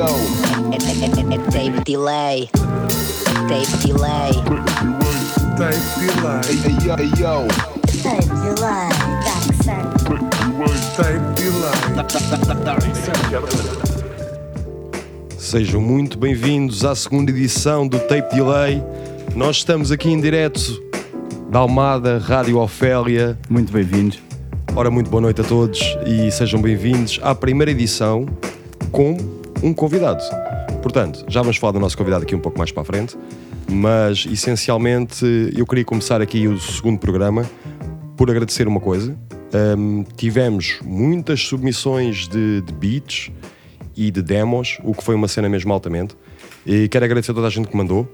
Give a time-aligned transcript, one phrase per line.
[0.00, 2.48] Tape delay.
[3.50, 4.32] Tape delay.
[5.58, 6.40] Tape delay.
[6.40, 7.12] Tape delay.
[8.02, 8.92] Tape delay.
[15.36, 18.82] Sejam muito bem-vindos à segunda edição do Tape Delay.
[19.36, 20.82] Nós estamos aqui em direto
[21.50, 23.38] da Almada, Rádio Ofélia.
[23.50, 24.18] Muito bem-vindos.
[24.74, 28.24] Ora, muito boa noite a todos e sejam bem-vindos à primeira edição
[28.90, 30.22] com um convidado.
[30.82, 33.16] Portanto, já vamos falar do nosso convidado aqui um pouco mais para a frente,
[33.68, 35.24] mas essencialmente
[35.56, 37.48] eu queria começar aqui o segundo programa
[38.16, 39.16] por agradecer uma coisa.
[39.78, 43.30] Um, tivemos muitas submissões de, de beats
[43.96, 46.16] e de demos, o que foi uma cena mesmo altamente.
[46.64, 48.08] E quero agradecer a toda a gente que mandou.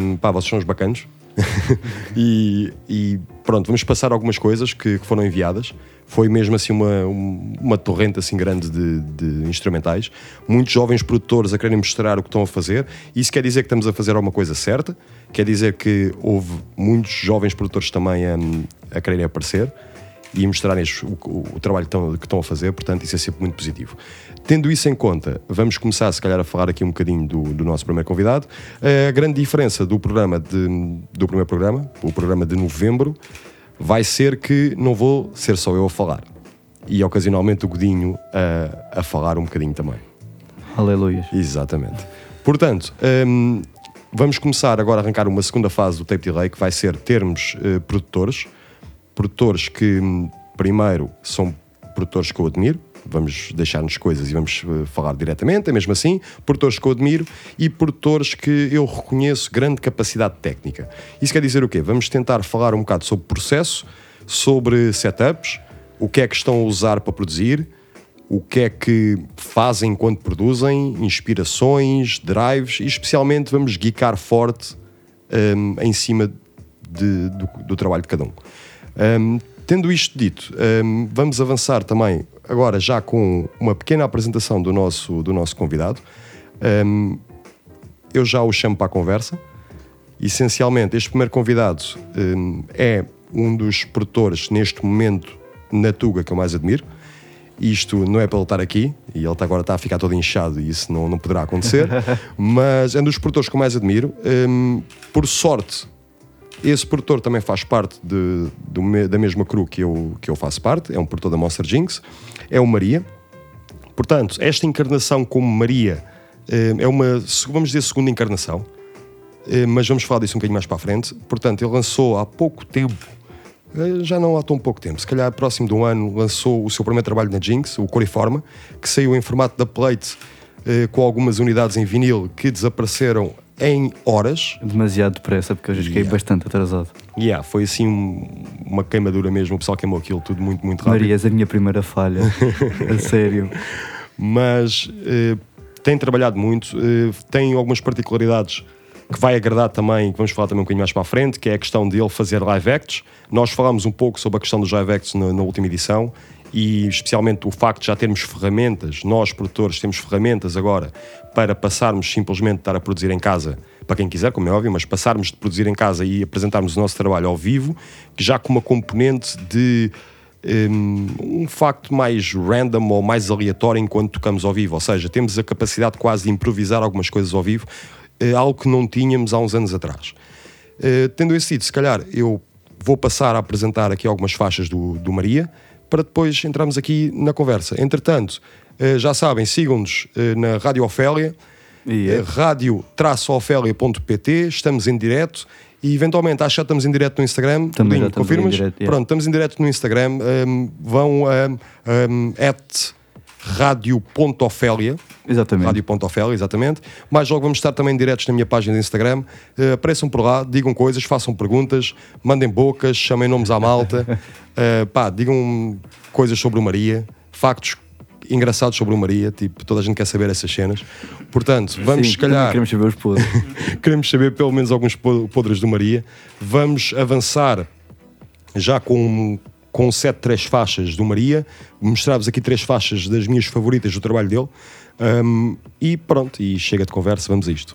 [0.00, 1.06] Um, pá, vocês são os bacanos.
[2.16, 5.74] e, e, pronto, vamos passar algumas coisas que, que foram enviadas.
[6.06, 10.10] Foi mesmo assim uma, uma torrente assim grande de, de, instrumentais.
[10.46, 12.86] Muitos jovens produtores a quererem mostrar o que estão a fazer.
[13.16, 14.96] Isso quer dizer que estamos a fazer alguma coisa certa.
[15.32, 18.36] Quer dizer que houve muitos jovens produtores também a,
[18.90, 19.72] a quererem aparecer
[20.34, 23.18] e mostrarem o, o, o trabalho que estão, que estão, a fazer, portanto, isso é
[23.18, 23.96] sempre muito positivo.
[24.46, 27.64] Tendo isso em conta, vamos começar, se calhar, a falar aqui um bocadinho do, do
[27.64, 28.46] nosso primeiro convidado.
[29.08, 30.68] A grande diferença do programa de,
[31.12, 33.14] do primeiro programa, o programa de novembro,
[33.78, 36.22] vai ser que não vou ser só eu a falar.
[36.88, 39.96] E ocasionalmente o Godinho a, a falar um bocadinho também.
[40.76, 41.26] Aleluia.
[41.32, 42.04] Exatamente.
[42.42, 42.92] Portanto,
[43.26, 43.62] um,
[44.12, 47.56] vamos começar agora a arrancar uma segunda fase do Tape Delay, que vai ser termos
[47.56, 48.46] uh, produtores.
[49.14, 50.00] Produtores que,
[50.56, 51.54] primeiro, são
[51.94, 56.20] produtores que eu admiro, vamos deixar-nos coisas e vamos uh, falar diretamente, é mesmo assim,
[56.44, 57.26] produtores que eu admiro
[57.58, 60.88] e produtores que eu reconheço grande capacidade técnica.
[61.20, 61.80] Isso quer dizer o quê?
[61.80, 63.86] Vamos tentar falar um bocado sobre processo,
[64.26, 65.60] sobre setups,
[65.98, 67.68] o que é que estão a usar para produzir,
[68.28, 74.76] o que é que fazem enquanto produzem, inspirações, drives e especialmente vamos geekar forte
[75.56, 76.32] um, em cima
[76.88, 78.32] de, do, do, trabalho de cada um.
[79.18, 84.74] um tendo isto dito, um, vamos avançar também agora já com uma pequena apresentação do
[84.74, 86.00] nosso, do nosso convidado.
[86.84, 87.18] Um,
[88.12, 89.38] eu já o chamo para a conversa.
[90.20, 91.82] Essencialmente, este primeiro convidado
[92.14, 95.32] um, é um dos produtores neste momento
[95.72, 96.84] na Tuga que eu mais admiro.
[97.58, 100.60] Isto não é para ele estar aqui, e ele agora está a ficar todo inchado
[100.60, 101.88] e isso não, não poderá acontecer,
[102.36, 104.12] mas é um dos produtores que eu mais admiro.
[104.24, 105.86] Um, por sorte,
[106.62, 110.60] esse produtor também faz parte de, de, da mesma crew que eu, que eu faço
[110.60, 112.00] parte, é um produtor da Monster Jinx,
[112.50, 113.04] é o Maria.
[113.94, 116.02] Portanto, esta encarnação como Maria
[116.48, 118.64] eh, é uma, vamos dizer, segunda encarnação,
[119.46, 121.14] eh, mas vamos falar disso um bocadinho mais para a frente.
[121.28, 123.06] Portanto, ele lançou há pouco tempo,
[123.76, 126.70] eh, já não há tão pouco tempo, se calhar próximo de um ano, lançou o
[126.70, 128.42] seu primeiro trabalho na Jinx, o Coriforma,
[128.80, 130.16] que saiu em formato da Plate
[130.92, 134.58] com algumas unidades em vinil que desapareceram em horas.
[134.62, 136.10] Demasiado depressa, porque eu já fiquei yeah.
[136.10, 136.88] bastante atrasado.
[137.18, 137.86] Yeah, foi assim
[138.64, 141.00] uma queimadura mesmo, o pessoal queimou aquilo tudo muito, muito rápido.
[141.00, 142.20] Maria, és a minha primeira falha,
[142.90, 143.50] a sério.
[144.16, 145.38] Mas uh,
[145.82, 148.64] tem trabalhado muito, uh, tem algumas particularidades
[149.12, 151.50] que vai agradar também, que vamos falar também um bocadinho mais para a frente, que
[151.50, 153.02] é a questão dele fazer live acts.
[153.30, 156.12] Nós falámos um pouco sobre a questão dos live acts na, na última edição
[156.52, 160.92] e especialmente o facto de já termos ferramentas, nós produtores temos ferramentas agora
[161.34, 164.84] para passarmos simplesmente estar a produzir em casa, para quem quiser, como é óbvio, mas
[164.84, 167.74] passarmos de produzir em casa e apresentarmos o nosso trabalho ao vivo,
[168.18, 169.90] já com uma componente de
[170.44, 175.38] um, um, facto mais random ou mais aleatório enquanto tocamos ao vivo, ou seja, temos
[175.38, 177.66] a capacidade quase de improvisar algumas coisas ao vivo,
[178.22, 180.14] uh, algo que não tínhamos há uns anos atrás.
[180.78, 182.42] Uh, tendo esse dito, se calhar eu
[182.84, 185.48] vou passar a apresentar aqui algumas faixas do, do Maria,
[185.92, 187.78] para depois entrarmos aqui na conversa.
[187.78, 188.40] Entretanto,
[188.78, 191.34] eh, já sabem, sigam-nos eh, na Rádio Ofélia,
[191.86, 192.22] yeah.
[192.22, 195.46] Eh, rádio-ofélia.pt, estamos em direto
[195.82, 197.68] e eventualmente acho que já estamos em direto no Instagram.
[197.68, 198.54] Também confirmas?
[198.54, 198.90] Direto, yeah.
[198.90, 200.12] Pronto, estamos em direto no Instagram.
[200.46, 201.48] Um, vão a
[202.08, 202.32] um,
[203.46, 204.96] um, at rádio.ofélia.
[205.28, 205.66] Exatamente.
[205.66, 206.80] Rádio.ofélia, exatamente.
[207.10, 209.24] Mais logo vamos estar também diretos na minha página de Instagram.
[209.58, 214.06] Uh, apareçam por lá, digam coisas, façam perguntas, mandem bocas, chamem nomes à malta.
[214.10, 215.78] uh, pá, digam
[216.12, 217.76] coisas sobre o Maria, factos
[218.30, 220.84] engraçados sobre o Maria, tipo, toda a gente quer saber essas cenas.
[221.30, 222.48] Portanto, vamos Sim, se calhar.
[222.48, 223.26] Queremos saber os podres.
[223.82, 226.04] queremos saber pelo menos alguns podres do Maria.
[226.40, 227.66] Vamos avançar
[228.54, 229.38] já com
[229.72, 231.44] com sete, três faixas do Maria.
[231.80, 234.48] Mostrava-vos aqui três faixas das minhas favoritas do trabalho dele.
[235.00, 237.74] Um, e pronto, e chega de conversa, vamos a isto.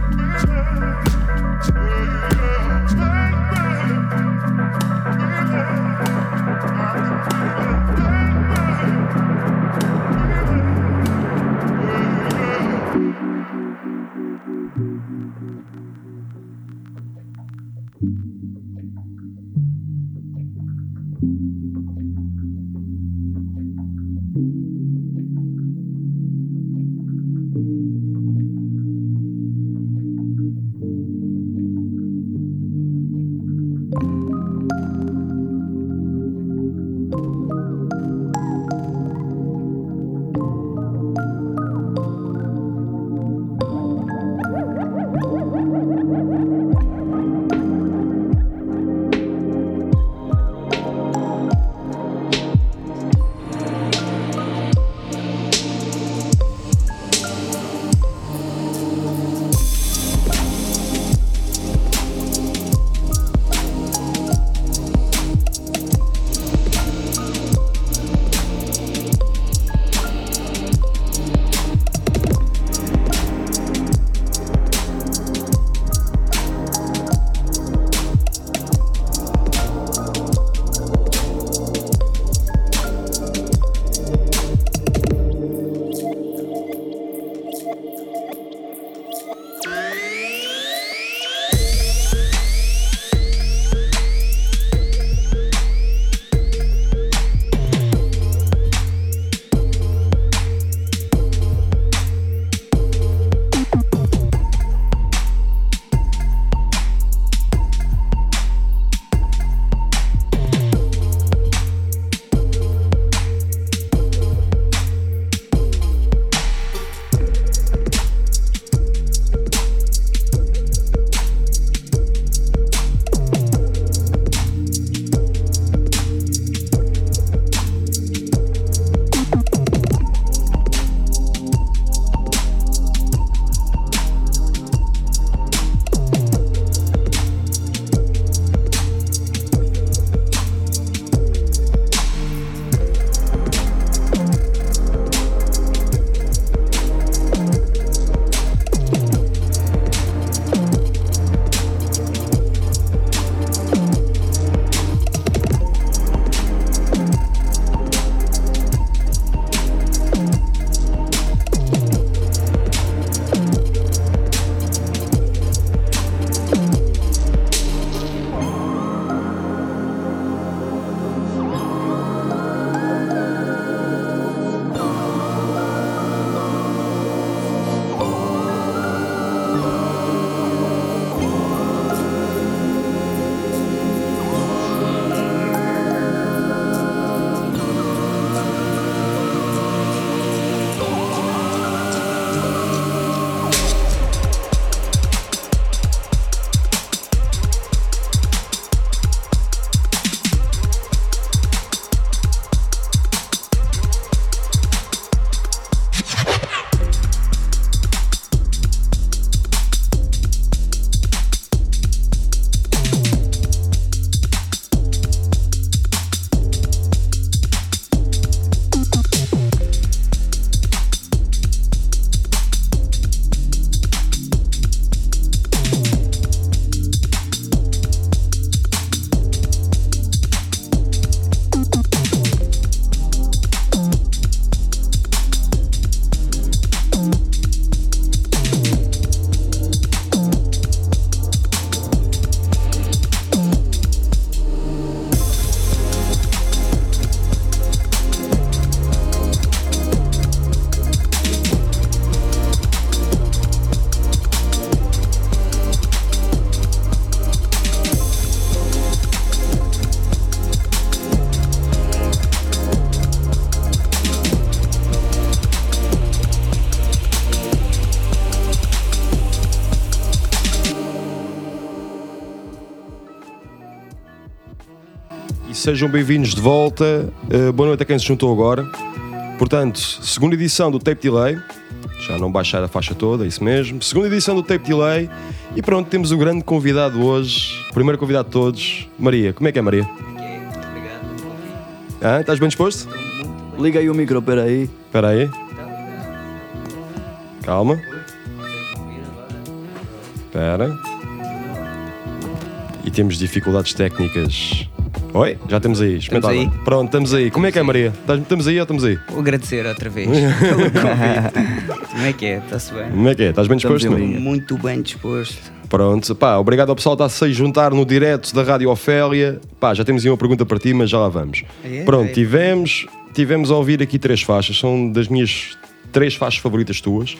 [275.61, 277.07] sejam bem-vindos de volta.
[277.25, 278.63] Uh, boa noite a quem se juntou agora.
[279.37, 281.37] Portanto, segunda edição do Tape Delay.
[281.99, 283.79] Já não baixar a faixa toda, é isso mesmo.
[283.83, 285.07] Segunda edição do Tape Delay.
[285.55, 287.63] E pronto, temos um grande convidado hoje.
[287.75, 289.33] Primeiro convidado de todos, Maria.
[289.33, 289.87] Como é que é, Maria?
[292.01, 292.89] Ah, estás bem disposto?
[293.59, 294.67] Liga aí o micro, peraí.
[294.87, 295.29] Espera aí.
[297.43, 297.79] Calma.
[300.25, 300.75] Espera.
[302.83, 304.70] E temos dificuldades técnicas.
[305.13, 305.97] Oi, já temos aí.
[305.97, 306.49] Estamos agora.
[306.63, 307.29] Pronto, estamos aí.
[307.29, 307.87] Como é que é, Maria?
[307.99, 308.97] Estás- Estamos aí ou estamos aí?
[309.09, 310.07] Vou agradecer outra vez
[310.39, 311.87] pelo convite.
[311.91, 312.37] Como é que é?
[312.37, 312.89] Está-se bem?
[312.91, 313.29] Como é que é?
[313.29, 313.93] Estás bem disposto?
[313.93, 314.19] Linha.
[314.19, 315.51] Muito bem disposto.
[315.67, 319.39] Pronto, pá, obrigado ao pessoal que está a se juntar no direto da Rádio Ofélia.
[319.59, 321.43] Pá, já temos aí uma pergunta para ti, mas já lá vamos.
[321.63, 322.13] É, Pronto, é.
[322.13, 325.57] tivemos, tivemos a ouvir aqui três faixas, são das minhas
[325.91, 327.17] três faixas favoritas tuas: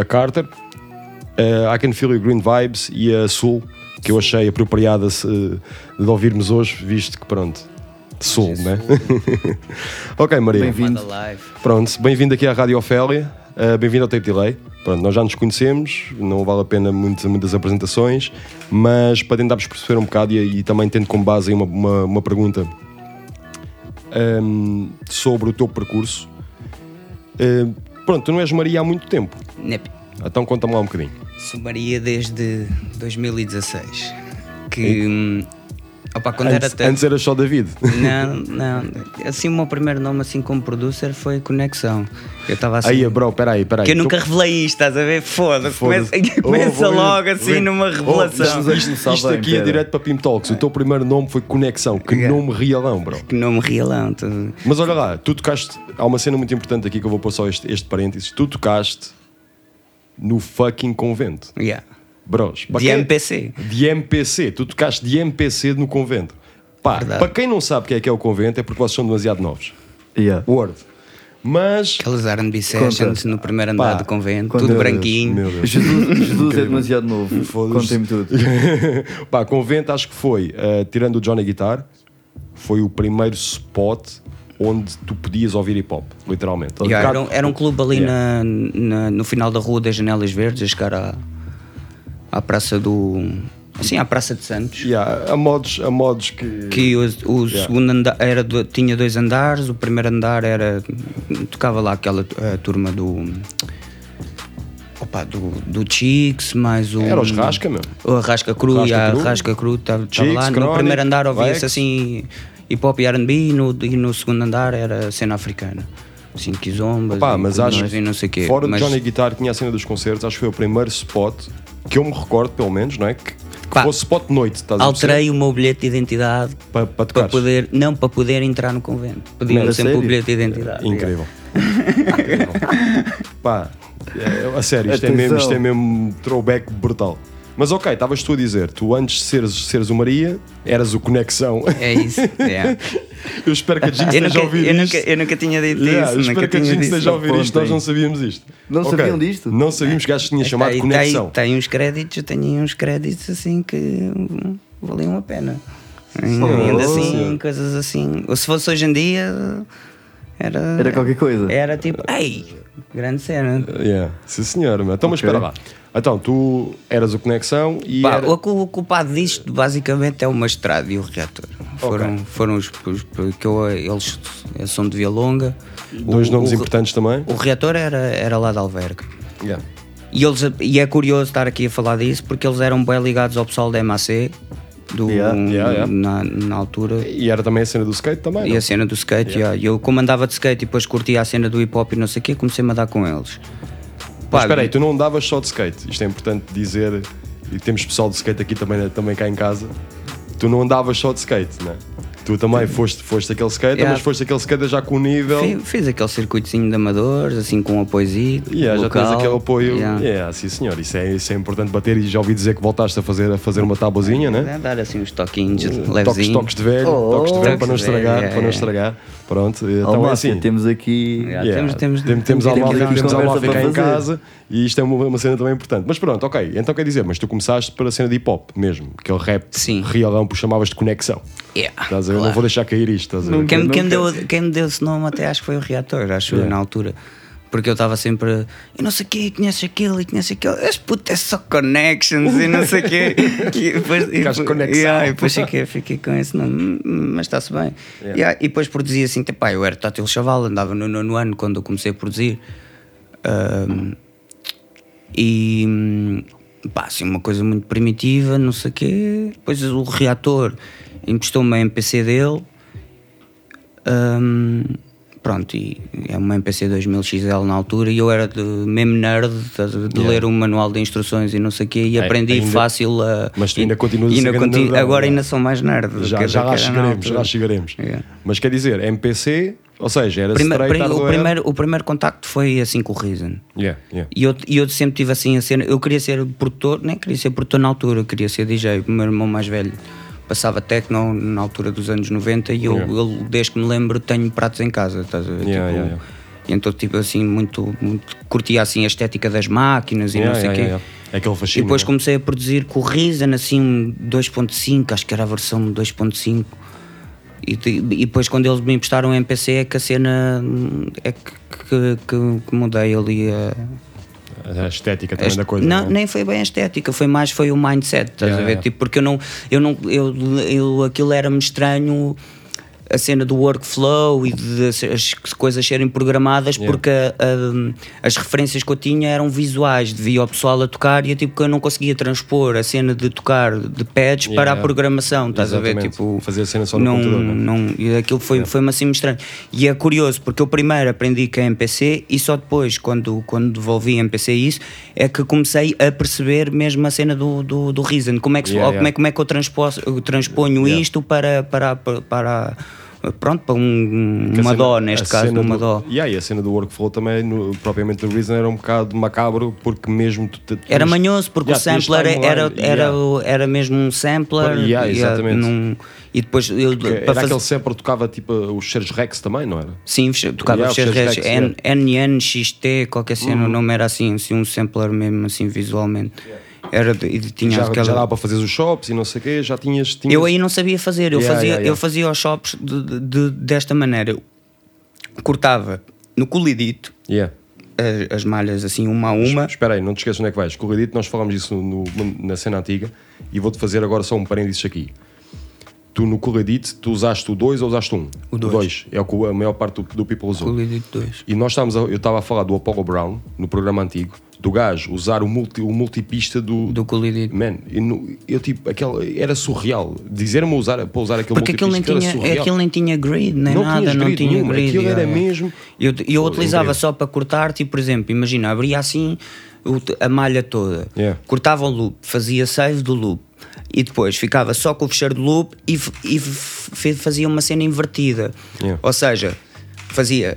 [0.00, 0.46] a Carter,
[1.70, 3.62] a I Can Feel Your Green Vibes e a Soul,
[4.04, 7.60] que eu achei apropriada se, de ouvirmos hoje, visto que pronto,
[8.20, 8.78] Soul, né?
[10.16, 10.60] ok, Maria.
[10.62, 11.00] Bem-vindo.
[11.00, 11.40] Manda live.
[11.62, 14.56] Pronto, bem-vindo aqui à Rádio Ofélia, uh, bem-vindo ao Tape Delay.
[14.84, 18.30] Pronto, nós já nos conhecemos, não vale a pena muito- muitas apresentações,
[18.70, 22.22] mas para tentarmos perceber um bocado e, e também tendo como base uma, uma, uma
[22.22, 22.66] pergunta
[24.42, 26.28] um, sobre o teu percurso.
[27.40, 29.90] Uh, pronto, tu não és Maria há muito tempo, Nep.
[30.24, 31.10] então conta-me lá um bocadinho.
[31.38, 32.66] Sou Maria desde
[32.96, 34.12] 2016.
[34.70, 35.06] Que.
[35.06, 35.44] hum,
[36.16, 36.86] Opa, quando Antes, era até.
[36.86, 37.68] antes eras só David.
[37.82, 38.82] Não, não.
[39.26, 42.06] Assim, o meu primeiro nome, assim como producer, foi Conexão.
[42.48, 42.90] Eu estava assim.
[42.90, 43.84] Aí, bro, peraí, peraí.
[43.84, 45.22] que eu Tu- nunca revelei isto, estás a ver?
[45.22, 45.74] Foda-se.
[45.74, 46.10] Foda-se.
[46.12, 48.62] Começa, Oh, começa vou- logo assim numa Oh, revelação.
[48.62, 49.64] Vamos isto, isto bem, aqui é pera.
[49.64, 50.50] direto para Pim Talks.
[50.50, 51.98] O teu primeiro nome foi Conexão.
[51.98, 52.32] Que Yeah.
[52.36, 53.16] nome realão, bro.
[53.24, 54.14] que nome realão.
[54.14, 55.76] tu- Mas olha lá, tu tocaste.
[55.98, 58.30] Há uma cena muito importante aqui que eu vou pôr só este, este parênteses.
[58.30, 59.08] Tu tocaste
[60.18, 61.48] no fucking convento.
[61.58, 61.84] Yeah.
[62.26, 62.66] Bros.
[62.70, 63.52] De quem- MPC.
[63.68, 64.50] De MPC.
[64.52, 66.34] Tu tocaste de MPC no convento.
[66.82, 67.18] Pá, Verdade.
[67.18, 69.04] para quem não sabe o que é que é o convento, é porque vocês são
[69.04, 69.72] demasiado novos.
[70.16, 70.44] Yeah.
[70.46, 70.74] Word.
[71.42, 71.98] Mas.
[72.00, 75.34] Aqueles R&B sessions no primeiro andar Pá, do convento, tudo branquinho.
[75.34, 75.68] Meu Deus.
[75.68, 77.44] Jesus, Jesus é demasiado novo.
[77.44, 77.80] Foda-se.
[77.80, 78.28] Contem-me tudo.
[79.30, 81.86] Pá, convento acho que foi, eh, tirando o Johnny Guitar,
[82.54, 84.08] foi o primeiro spot
[84.58, 86.74] onde tu podias ouvir hip hop, literalmente.
[86.82, 88.42] Yeah, era, um, era um clube ali Yeah.
[88.44, 91.14] na, na- no final da Rua das Janelas Verdes, a chegar à,
[92.30, 93.20] à Praça do.
[93.78, 94.84] Assim, à Praça de Santos.
[94.84, 96.68] Yeah, a modos, a modos que.
[96.68, 97.66] Que o, o Yeah.
[97.66, 100.82] segundo andar era tinha dois andares, o primeiro andar era.
[101.50, 103.24] tocava lá aquela eh, turma do.
[105.00, 107.02] Opa, do, do Chicks, mais o.
[107.02, 107.80] Era os Rasca, meu.
[108.04, 109.20] O Rasca Cru, Rasca e a Cru.
[109.22, 110.50] Rasca Cru estava lá.
[110.52, 112.24] No primeiro andar ouvia-se assim
[112.74, 115.86] hip hop e RB e no, e no segundo andar era cena africana.
[116.34, 118.46] Assim, Kizombas Pá, e mas acho e não sei quê.
[118.46, 120.88] fora mas, de Johnny Guitar tinha a cena dos concertos, acho que foi o primeiro
[120.88, 121.46] spot
[121.88, 123.14] que eu me recordo, pelo menos, não é?
[123.14, 126.86] Que, que fosse spot de noite, estás a Alterei o meu bilhete de identidade para,
[126.86, 127.30] para tocares.
[127.30, 129.30] poder, não para poder entrar no convento.
[129.38, 129.98] Pediam sempre sério?
[129.98, 130.88] o bilhete de identidade.
[130.88, 131.26] Incrível.
[131.54, 132.48] Incrível.
[133.42, 133.70] Pá,
[134.16, 137.18] é, a sério, isto é, mesmo, isto é mesmo throwback brutal.
[137.56, 140.98] Mas ok, estavas tu a dizer, tu antes de seres, seres o Maria, eras o
[141.00, 141.62] Conexão.
[141.80, 142.20] É isso.
[142.20, 142.76] é.
[143.46, 144.96] Eu espero que a Jinx Eu, esteja a nunca, ouvir eu, isto.
[144.96, 146.30] nunca, eu nunca tinha dito Yeah, eu isso.
[146.30, 148.42] espero Nunca que a Jinx dito esteja a ouvir isto, nós não sabíamos isto.
[148.68, 149.50] Não Ok, sabiam disto?
[149.50, 151.30] Não sabíamos que gajos tinha chamado Tem- Conexão.
[151.30, 154.12] Tem, tem uns créditos, eu tenho uns créditos assim que
[154.82, 155.56] valiam a pena.
[156.20, 156.60] Senhor.
[156.60, 157.38] Ainda Oh, assim, senhor.
[157.38, 158.24] coisas assim.
[158.28, 159.34] Ou se fosse hoje em dia,
[160.38, 160.58] era.
[160.78, 161.50] Era qualquer coisa.
[161.52, 162.56] Era tipo, ei,
[162.94, 163.64] grande cena.
[163.78, 164.12] Yeah.
[164.26, 164.84] Sim, senhor.
[164.84, 164.94] meu.
[164.94, 165.28] Então, mas Ok.
[165.28, 165.54] espera lá.
[165.96, 168.02] Então, tu eras o Conexão e.
[168.02, 171.44] Pá, era- o, cu- o culpado disto basicamente é o Maestrado e o Reator.
[171.78, 173.06] Foram, foram os, os-
[173.38, 174.18] que eu, eles
[174.66, 175.56] são de Via Longa.
[175.92, 177.24] Dois O- nomes o, importantes também.
[177.28, 179.04] O Reator era, era lá de Alvergue.
[179.42, 179.62] Yeah.
[180.12, 183.36] E, eles, e é curioso estar aqui a falar disso porque eles eram bem ligados
[183.36, 184.30] ao pessoal da MAC
[184.92, 185.36] do, Yeah.
[185.36, 185.86] Yeah, yeah.
[185.86, 187.06] Na, na altura.
[187.06, 188.46] E era também a cena do skate também.
[188.46, 188.56] E não?
[188.56, 189.56] a cena do skate, yeah.
[189.56, 191.96] E eu como andava de skate e depois curtia a cena do hip hop e
[191.96, 193.40] não sei o quê, comecei-me a dar com eles.
[194.20, 195.90] Mas Pá, espera aí, tu não andavas só de skate.
[195.90, 197.02] Isto é importante dizer.
[197.52, 199.68] E temos pessoal de skate aqui também, também cá em casa.
[200.38, 201.76] Tu não andavas só de skate, não é?
[202.24, 203.92] Tu também foste, foste aquele skater, Yeah.
[203.92, 205.40] mas foste aquele skater já com o nível.
[205.40, 208.42] fi- Fiz aquele circuitozinho de amadores, assim com apoiozinho.
[208.50, 209.02] Yeah, já local.
[209.04, 209.76] tens aquele apoio.
[209.76, 210.00] Yeah.
[210.00, 212.98] Yeah, sim senhor, isso é, isso é importante bater e já ouvi dizer que voltaste
[212.98, 214.54] a fazer, a fazer uma tabuzinha, né?
[214.54, 216.32] É, Dar assim uns toquinhos Toques, levezinhos.
[216.32, 218.46] toques de velho, Oh, toques de velho toques para não velho, estragar, é, para não
[218.46, 218.50] é.
[218.50, 218.96] estragar.
[219.26, 220.38] Pronto, então é assim.
[220.38, 221.20] temos aqui.
[221.22, 221.42] Yeah.
[221.48, 224.66] Yeah, Temos- temos- Tem- temos a temos temos a Almáfia cá para em casa e
[224.66, 225.84] isto é uma, uma cena também importante.
[225.88, 228.90] Mas pronto, ok, então quer dizer, mas tu começaste pela cena de hip hop mesmo,
[228.98, 229.82] aquele rap Sim.
[229.84, 231.22] realão, por chamavas de conexão.
[231.56, 232.18] Yeah, Estás a ver?
[232.18, 233.46] Eu não vou deixar cair isto, estás a ver?
[233.46, 236.34] Quem, quem, deu, quem me deu esse nome até acho que foi o Reator, acho
[236.34, 236.54] eu, Yeah.
[236.54, 236.94] na altura.
[237.54, 240.54] Porque eu estava sempre, e não sei o quê, conheces aquilo e conheces aquilo.
[240.54, 243.14] As puto, é só connections e não sei o quê.
[243.54, 244.76] E depois, e, conexão.
[244.76, 247.72] yeah, e depois fiquei, fiquei com esse nome, "Hum, mas está-se bem.
[248.02, 251.58] Yeah, e depois produzia assim, pá, eu era Tátil Chaval, andava no nono ano quando
[251.58, 252.40] eu comecei a produzir.
[253.22, 253.92] Ahm,
[255.16, 256.24] e hum,
[256.74, 259.30] pá, assim, uma coisa muito primitiva, não sei o quê.
[259.32, 260.56] Depois o reator
[261.06, 262.44] emprestou-me a MPC dele.
[263.86, 264.64] Hum,
[265.24, 269.28] pronto, e é uma MPC 2000 XL na altura e eu era de, mesmo nerd
[269.28, 272.34] de, de ler um manual de instruções e não sei o quê e É, aprendi
[272.34, 273.32] ainda- fácil a.
[273.36, 275.90] Mas tu ainda continuas a ser continuo- nerdão, Agora ainda sou mais nerd.
[276.06, 277.74] Já, já lá chegaremos, já lá chegaremos.
[277.78, 278.04] Yeah.
[278.24, 282.28] Mas quer dizer, MPC, ou seja, era Prime- straight pri- o, primeiro, o primeiro contacto
[282.28, 283.32] foi assim com o Reason.
[283.58, 284.08] Yeah, yeah.
[284.14, 285.64] E eu, e eu sempre tive assim a cena.
[285.64, 288.84] Eu queria ser produtor, nem queria ser produtor na altura, eu queria ser DJ.
[288.86, 289.72] O meu irmão mais velho
[290.28, 292.92] passava techno na altura dos anos 90 e eu, Yeah.
[292.92, 295.00] eu, desde que me lembro, tenho pratos em casa.
[295.02, 295.46] Estás a ver?
[295.48, 296.02] Yeah, Tipo, yeah.
[296.48, 298.16] E então, tipo assim, muito, muito.
[298.28, 300.60] Curtia assim a estética das máquinas e não sei o quê.
[301.12, 301.64] É aquele E fascínio.
[301.64, 301.86] depois né?
[301.86, 306.44] comecei a produzir com o Reason, assim, um 2.5, acho que era a versão 2.5.
[307.46, 310.42] E, e depois, quando eles me emprestaram o MPC, é que a cena.
[311.02, 311.20] é que,
[311.68, 313.54] que, que- que mudei ali a.
[314.44, 315.66] A estética também a- da coisa.
[315.66, 315.90] não, né?
[315.90, 318.50] nem foi bem a estética, foi mais foi o mindset, estás Yeah, a ver?
[318.52, 318.62] yeah.
[318.62, 319.18] Tipo, porque eu não,
[319.50, 320.14] eu não, eu,
[320.48, 322.14] eu aquilo era-me estranho
[322.90, 326.70] a cena do workflow e de as, as coisas serem programadas Yeah.
[326.70, 331.10] porque ah, as referências que eu tinha eram visuais, via o pessoal a tocar e
[331.10, 334.50] eu, tipo que eu não conseguia transpor a cena de tocar de pads Yeah, para
[334.50, 334.62] a yeah.
[334.62, 335.70] programação, estás a ver?
[335.70, 335.90] Exatamente.
[335.92, 337.34] Tipo, Fazer a cena só no não, computador, né?
[337.34, 339.18] não, e aquilo foi, foi-me assim muito estranho.
[339.52, 343.52] E é curioso, porque eu primeiro aprendi que é MPC e só depois, quando, quando
[343.52, 344.60] devolvi MPC isso,
[344.94, 348.18] é que comecei a perceber mesmo a cena do, do, do Reason.
[348.20, 348.88] Como é que, Yeah, como, yeah.
[348.88, 350.80] é, como é que eu, transpo, eu transponho Yeah.
[350.82, 352.56] isto para, para, para, para-
[353.12, 355.82] pronto, para um- uma cena- dó, neste caso, uma do, dó.
[355.90, 359.54] Yeah, e a cena do workflow também, no, propriamente do Reason, era um bocado macabro,
[359.62, 363.28] porque mesmo tu, te- Era tinhas- manhoso porque Yeah, o sampler era, era, yeah.
[363.28, 364.58] era mesmo um sampler.
[364.58, 365.36] Yeah, e, exatamente.
[365.36, 365.76] num-
[366.12, 369.70] e depois eu, Era fazer- aquele sempre tocava tipo os cheiros Rex também, não era?
[369.84, 373.46] Sim, tocava Yeah, fecheiros fecheiros Rex, Rex, N- NNXT, qualquer cena, Uhum.
[373.46, 376.12] o nome era assim, assim, um sampler mesmo assim visualmente.
[376.74, 377.84] Era de, tinha Já, aquela...
[377.86, 379.94] já dava para fazer os shops e não sei o quê, já tinhas.
[379.94, 380.12] tinhas...
[380.14, 381.68] Eu aí não sabia fazer, eu, Yeah, fazia, yeah, yeah.
[381.72, 384.10] eu fazia os shops de- de- de- desta maneira.
[384.12, 384.22] Eu
[385.22, 385.82] cortava
[386.16, 386.92] no colidito
[387.76, 389.44] as, as malhas assim uma a uma.
[389.46, 390.56] Espera aí, não te esqueças onde é que vais.
[390.56, 391.84] Corridito, nós falámos disso no-
[392.20, 392.90] na cena antiga
[393.32, 394.88] e vou-te fazer agora só um parênteses aqui.
[395.92, 398.08] Tu no Corridito, tu usaste o 2 ou usaste um?
[398.28, 398.84] O dois.
[398.90, 400.48] É o que a maior parte do, do people usou.
[400.48, 401.22] Colidito dois.
[401.26, 404.50] E nós estávamos a- eu estava a falar do Apollo Brown, no programa antigo, do
[404.50, 406.66] gajo usar o, multi, o multipista do.
[406.70, 407.34] Do colidito.
[407.34, 409.96] Man, eu, eu tipo, aquela, era surreal.
[410.10, 413.54] Dizer-me usar, para usar aquele Porque aquilo nem, multipista tinha, aquilo nem tinha grid, nem
[413.54, 414.68] Não nada, tinhas não grid tinha nenhum, grid.
[414.68, 415.20] aquilo era yeah.
[415.20, 416.74] mesmo- Eu, eu utilizava incrível.
[416.80, 419.16] só para cortar, tipo, por exemplo, imagina, abria assim
[419.98, 421.18] a malha toda, Yeah.
[421.26, 423.22] cortava o loop, fazia save do loop
[423.72, 426.18] e depois ficava só com o fecheiro do loop e, e
[426.94, 428.30] fazia uma cena invertida.
[428.60, 428.78] Yeah.
[428.82, 429.34] Ou seja,
[429.88, 430.36] fazia.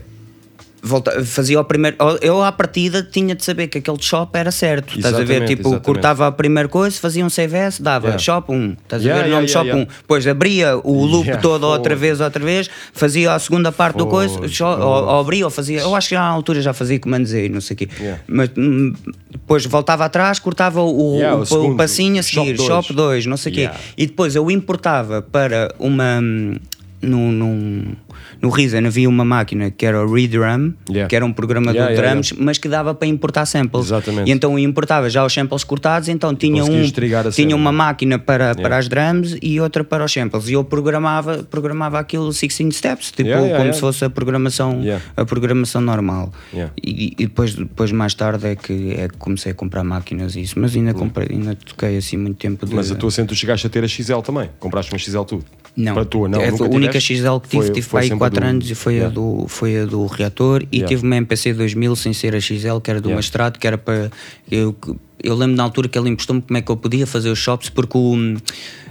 [0.88, 1.98] Volta, fazia o primeiro.
[2.22, 4.96] Eu, à partida, tinha de saber que aquele shop era certo.
[4.98, 5.46] Estás a ver?
[5.46, 5.84] Tipo, exatamente.
[5.86, 8.20] cortava a primeira coisa, fazia um save S, dava Yeah.
[8.24, 8.76] shop 1.
[8.84, 9.30] Estás Yeah, a ver?
[9.30, 9.84] yeah, Nome yeah, shop yeah.
[9.84, 9.98] 1.
[10.02, 14.48] Depois abria o loop todo outra vez, outra vez, fazia a segunda parte do coisa,
[14.48, 15.82] só- ou, ou abria ou fazia.
[15.82, 17.90] Eu acho que à altura já fazia comando Z e não sei o quê.
[18.28, 18.94] Mas hum,
[19.32, 23.26] depois voltava atrás, cortava o, o, o o segundo, passinho a shop seguir, shop 2,
[23.26, 23.70] não sei o quê.
[23.98, 26.22] E depois eu importava para uma.
[27.02, 31.08] No, no, Reason havia uma máquina que era o ReDrum, Yeah.
[31.08, 33.86] que era um programador Yeah, de yeah, drums, mas que dava para importar samples.
[33.86, 34.30] Exatamente.
[34.30, 37.78] E então eu importava já os samples cortados, então tinha, um, tinha cena, uma né?
[37.78, 40.50] máquina para, para as drums e outra para os samples.
[40.50, 44.82] E eu programava, programava aquilo 16 steps, tipo como se fosse a programação,
[45.16, 46.32] a programação normal.
[46.82, 50.42] E, e depois, depois mais tarde é que, é que comecei a comprar máquinas e
[50.42, 53.36] isso, mas ainda comprei, ainda toquei assim muito tempo de, Mas a tua cena, tu
[53.36, 54.50] chegaste a ter a XL também.
[54.60, 55.44] Compraste uma XL tu.
[55.78, 56.42] Não, Para a tua, não.
[56.42, 57.16] é a única tiveste?
[57.18, 59.12] XL que tive, Foi- tive foi para aí sempre 4 do- anos e foi, Yeah.
[59.12, 60.88] a do, foi a do reator e Yeah.
[60.88, 63.16] tive uma MPC 2000 sem ser a XL, que era do Yeah.
[63.18, 64.12] Mastrato, que era para.
[64.52, 64.76] Eu,
[65.24, 67.70] eu lembro na altura que ele emprestou-me como é que eu podia fazer os shops,
[67.70, 68.36] porque o.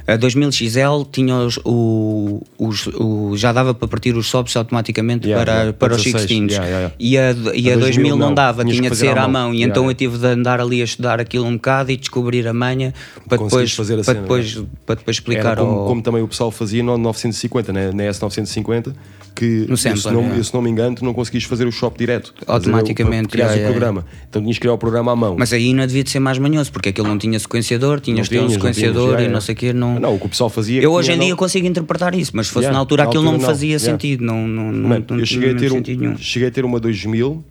[0.09, 5.27] A 2000 XL tinha os, o, os, o- já dava para partir os shops automaticamente
[5.27, 8.11] Yeah, para, yeah, para os 16, 16 yeah, yeah, E a, e a, A 2000
[8.17, 9.49] não, não, dava, tinha de ser à mão.
[9.49, 12.47] mão, e então eu tive de andar ali a estudar aquilo um bocado e descobrir
[12.47, 12.95] a manha
[13.29, 16.29] para depois, fazer a para, cena, depois, para depois explicar como, ao- como também o
[16.29, 17.91] pessoal fazia no 950, né?
[17.93, 18.95] na S950,
[19.35, 21.99] que No se não, eu, se não me engano, tu não conseguias fazer o shop
[21.99, 22.33] direto.
[22.47, 24.07] Automaticamente, criares yeah, o programa.
[24.31, 25.35] Então tinhas que criar o programa à mão.
[25.37, 28.31] Mas aí ainda devia de ser mais manhoso, porque aquilo não tinha sequenciador, tinhas de
[28.31, 29.73] ter um não sequenciador e não sei o quê.
[29.73, 29.99] Não...
[29.99, 30.83] Não, o que o pessoal fazia.
[30.83, 33.05] eu hoje em tinha dia no- consigo interpretar isso, mas se fosse Yeah, na altura
[33.05, 34.25] na aquilo não me altura fazia não, sentido.
[34.25, 37.45] Não, não, não, não eu cheguei a, tinha ter um, cheguei a ter uma 2000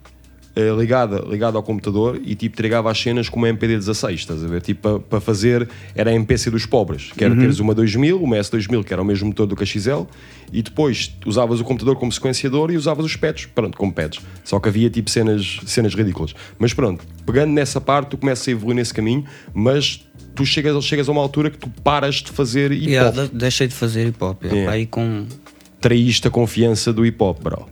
[0.56, 4.62] eh, ligada, ligada ao computador e tipo entregava as cenas como MPD16, estás a ver?
[4.62, 7.40] Tipo, para fazer, era a MPC dos pobres, que era Uhum.
[7.42, 10.04] teres uma 2000, uma S2000, que era o mesmo motor do que a XL,
[10.54, 14.22] e depois usavas o computador como sequenciador e usavas os pads, pronto, como pads.
[14.44, 16.34] Só que havia tipo cenas, cenas ridículas.
[16.58, 21.10] Mas pronto, pegando nessa parte, tu começas a evoluir nesse caminho, mas tu chegas, chegas
[21.10, 22.90] a uma altura que tu paras de fazer hip hop.
[22.90, 24.44] Yeah, de- deixei de fazer hip hop.
[24.44, 24.72] Yeah.
[24.72, 25.26] Aí com.
[25.82, 27.66] Traíste a confiança do hip hop, bro.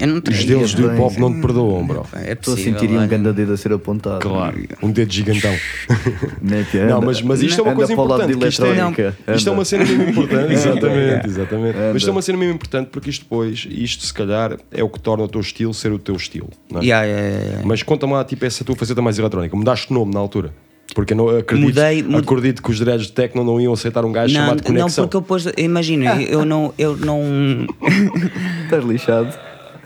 [0.00, 0.92] Eu não Os deuses do bem.
[0.92, 2.06] hip hop não te perdoam, bro.
[2.14, 4.20] É Estou a sentir um grande dedo a ser apontado.
[4.20, 5.54] Claro, um dedo gigantão.
[6.88, 8.38] Não, mas, mas isto é uma coisa o importante.
[8.38, 10.52] que Isto é, isto é uma cena mesmo importante.
[10.52, 11.76] exatamente, exatamente.
[11.76, 11.88] Anda.
[11.88, 14.88] Mas isto é uma cena mesmo importante porque isto depois, isto se calhar é o
[14.88, 16.48] que torna o teu estilo ser o teu estilo.
[16.70, 16.84] Não é?
[16.84, 17.66] Yeah, yeah, yeah, yeah.
[17.66, 19.56] Mas conta-me lá, tipo, essa tua faceta mais eletrónica.
[19.56, 20.52] Mudaste de nome na altura.
[20.94, 24.04] Porque eu não acredito, Mudei- mud- acredito que os dreads de techno não iam aceitar
[24.04, 25.04] um gajo Não, chamado não, Conexão.
[25.04, 27.66] porque eu depois, imagina, eu não, eu não,
[28.64, 29.38] Estás lixado.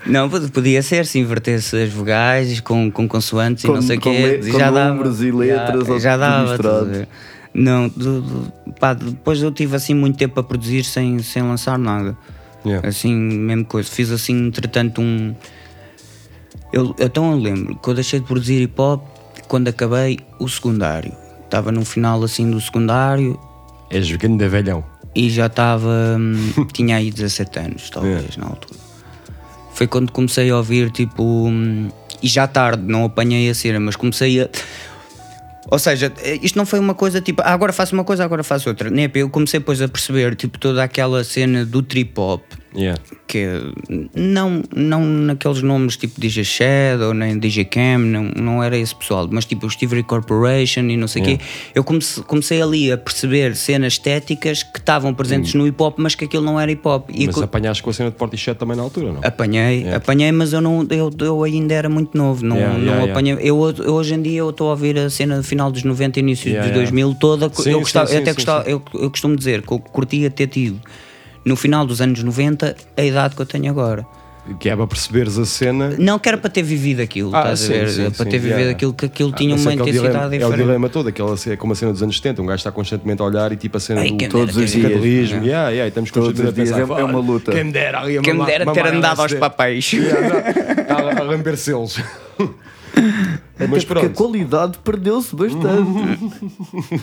[0.06, 4.00] não, podia ser se invertesse as vogais com, com consoantes Com- e não sei o
[4.00, 6.56] com quê, le- com números e letras, já, ou já dava,
[7.52, 11.78] não, do- do- pá, depois eu tive assim muito tempo a produzir sem, sem lançar
[11.78, 12.16] nada,
[12.64, 12.88] Yeah.
[12.88, 15.34] assim, mesmo coisa, fiz assim, entretanto um,
[16.72, 19.02] eu, então eu lembro, que eu deixei de produzir hip hop
[19.52, 21.12] quando acabei o secundário,
[21.44, 23.38] estava no final assim do secundário
[23.90, 24.82] És grande velhão.
[25.14, 26.16] e já estava.
[26.18, 28.80] hum, tinha aí 17 anos, talvez, na altura.
[29.74, 31.22] Foi quando comecei a ouvir, tipo.
[31.22, 31.90] hum,
[32.22, 34.48] e já tarde, não apanhei a cena, mas comecei a.
[35.70, 36.10] Ou seja,
[36.40, 38.88] isto não foi uma coisa tipo, ah, agora faço uma coisa, agora faço outra.
[38.88, 42.42] Nem eu comecei depois a perceber, tipo, toda aquela cena do trip hop,
[42.74, 43.00] Yeah.
[43.26, 43.60] que é-
[44.14, 49.28] não, não naqueles nomes tipo DJ Shadow, nem DJ Cam, não, não era esse pessoal,
[49.30, 51.38] mas tipo o Steve Corporation e não sei o quê.
[51.74, 56.14] Eu comecei, comecei ali a perceber cenas estéticas que estavam presentes no hip hop, mas
[56.14, 57.10] que aquilo não era hip hop.
[57.12, 59.20] E Mas co- apanhaste com a cena de Portishead também na altura, não?
[59.22, 59.96] Apanhei, Yeah.
[59.96, 63.12] apanhei, mas eu, não, eu, eu ainda era muito novo, não, Yeah, não yeah, yeah.
[63.12, 63.34] apanhei.
[63.40, 66.18] Eu, eu hoje em dia eu estou a ouvir a cena do final dos 90
[66.18, 66.90] e início Yeah, dos yeah.
[66.90, 67.50] 2000 toda.
[67.54, 68.68] Sim, eu, gostava, sim, eu até sim, gostava.
[68.68, 70.80] Eu, eu costumo dizer que eu curtia ter tido
[71.44, 74.06] no final dos anos 90 a idade que eu tenho agora.
[74.58, 75.94] Que é para perceberes a cena.
[75.96, 77.88] Não que era para ter vivido aquilo, Ah, estás sim, a ver?
[77.90, 78.70] sim, para sim, ter vivido yeah.
[78.72, 80.56] aquilo que aquilo Ah, tinha uma é intensidade dilema, É o diferente.
[80.56, 83.24] dilema todo, aquela, é como a cena dos anos 70, um gajo está constantemente a
[83.24, 84.82] olhar e tipo a cena Ai, do Todos os dias.
[84.82, 85.46] capitalismo, Yeah.
[85.46, 87.52] yeah, yeah, e estamos Todos constantemente os dias a pensar, é- é uma "Olha, luta."
[87.52, 89.92] Quem me dera, ali a Quem me dera ter andado aos LSD." papéis.
[89.92, 92.00] Está a a lamber selos.
[93.64, 94.16] Até Mas porque a pronto.
[94.16, 95.60] qualidade perdeu-se bastante.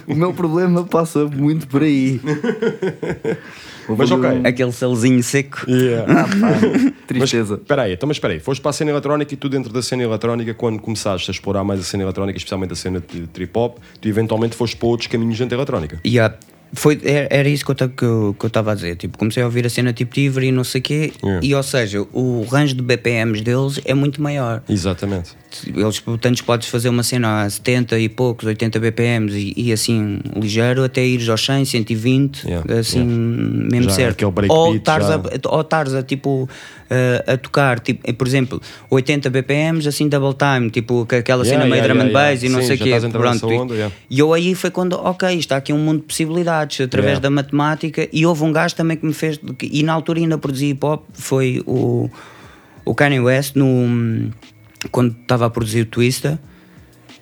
[0.08, 2.20] o meu problema passa muito por aí.
[3.98, 4.30] Mas ok.
[4.30, 5.70] um- Aquele selzinho seco.
[5.70, 6.28] Yeah.
[7.08, 7.54] Tristeza.
[7.54, 9.74] Mas espera aí, então mas espera aí, foste para a cena eletrónica e tu dentro
[9.74, 13.26] da cena eletrónica, quando começaste a explorar mais a cena eletrónica, especialmente a cena de
[13.28, 16.00] trip hop, tu eventualmente foste para outros caminhos dentro da eletrónica.
[16.06, 16.36] Yeah.
[16.72, 17.72] Foi, era, isso que
[18.06, 18.96] eu estava a dizer.
[18.96, 21.44] Tipo, comecei a ouvir a cena tipo Tivre e não sei o quê, Yeah.
[21.48, 24.62] e ou seja, o range de BPMs deles é muito maior.
[24.70, 25.32] Exatamente.
[25.66, 30.20] Eles, tantos podes fazer uma cena a 70 e poucos, 80 BPMs e, e assim
[30.36, 33.70] ligeiro, até ires aos 100, 120, Yeah, assim yeah.
[33.72, 34.30] mesmo Já certo.
[34.32, 34.76] breakbeat ou
[35.62, 36.48] estares a, tipo
[37.28, 41.66] a, a tocar, tipo, por exemplo, 80 BPMs, assim double time, tipo aquela Yeah, cena
[41.66, 42.90] meio drum and bass e não Sim, sei o quê.
[42.94, 46.06] entrar Pronto, e- onda, e eu aí foi quando, ok, está aqui um mundo de
[46.06, 48.08] possibilidades através da matemática.
[48.14, 51.06] E houve um gajo também que me fez, e na altura ainda produzia hip hop,
[51.14, 52.10] foi o,
[52.86, 54.30] o Kanye West, no,
[54.92, 56.40] quando estava a produzir o Twista.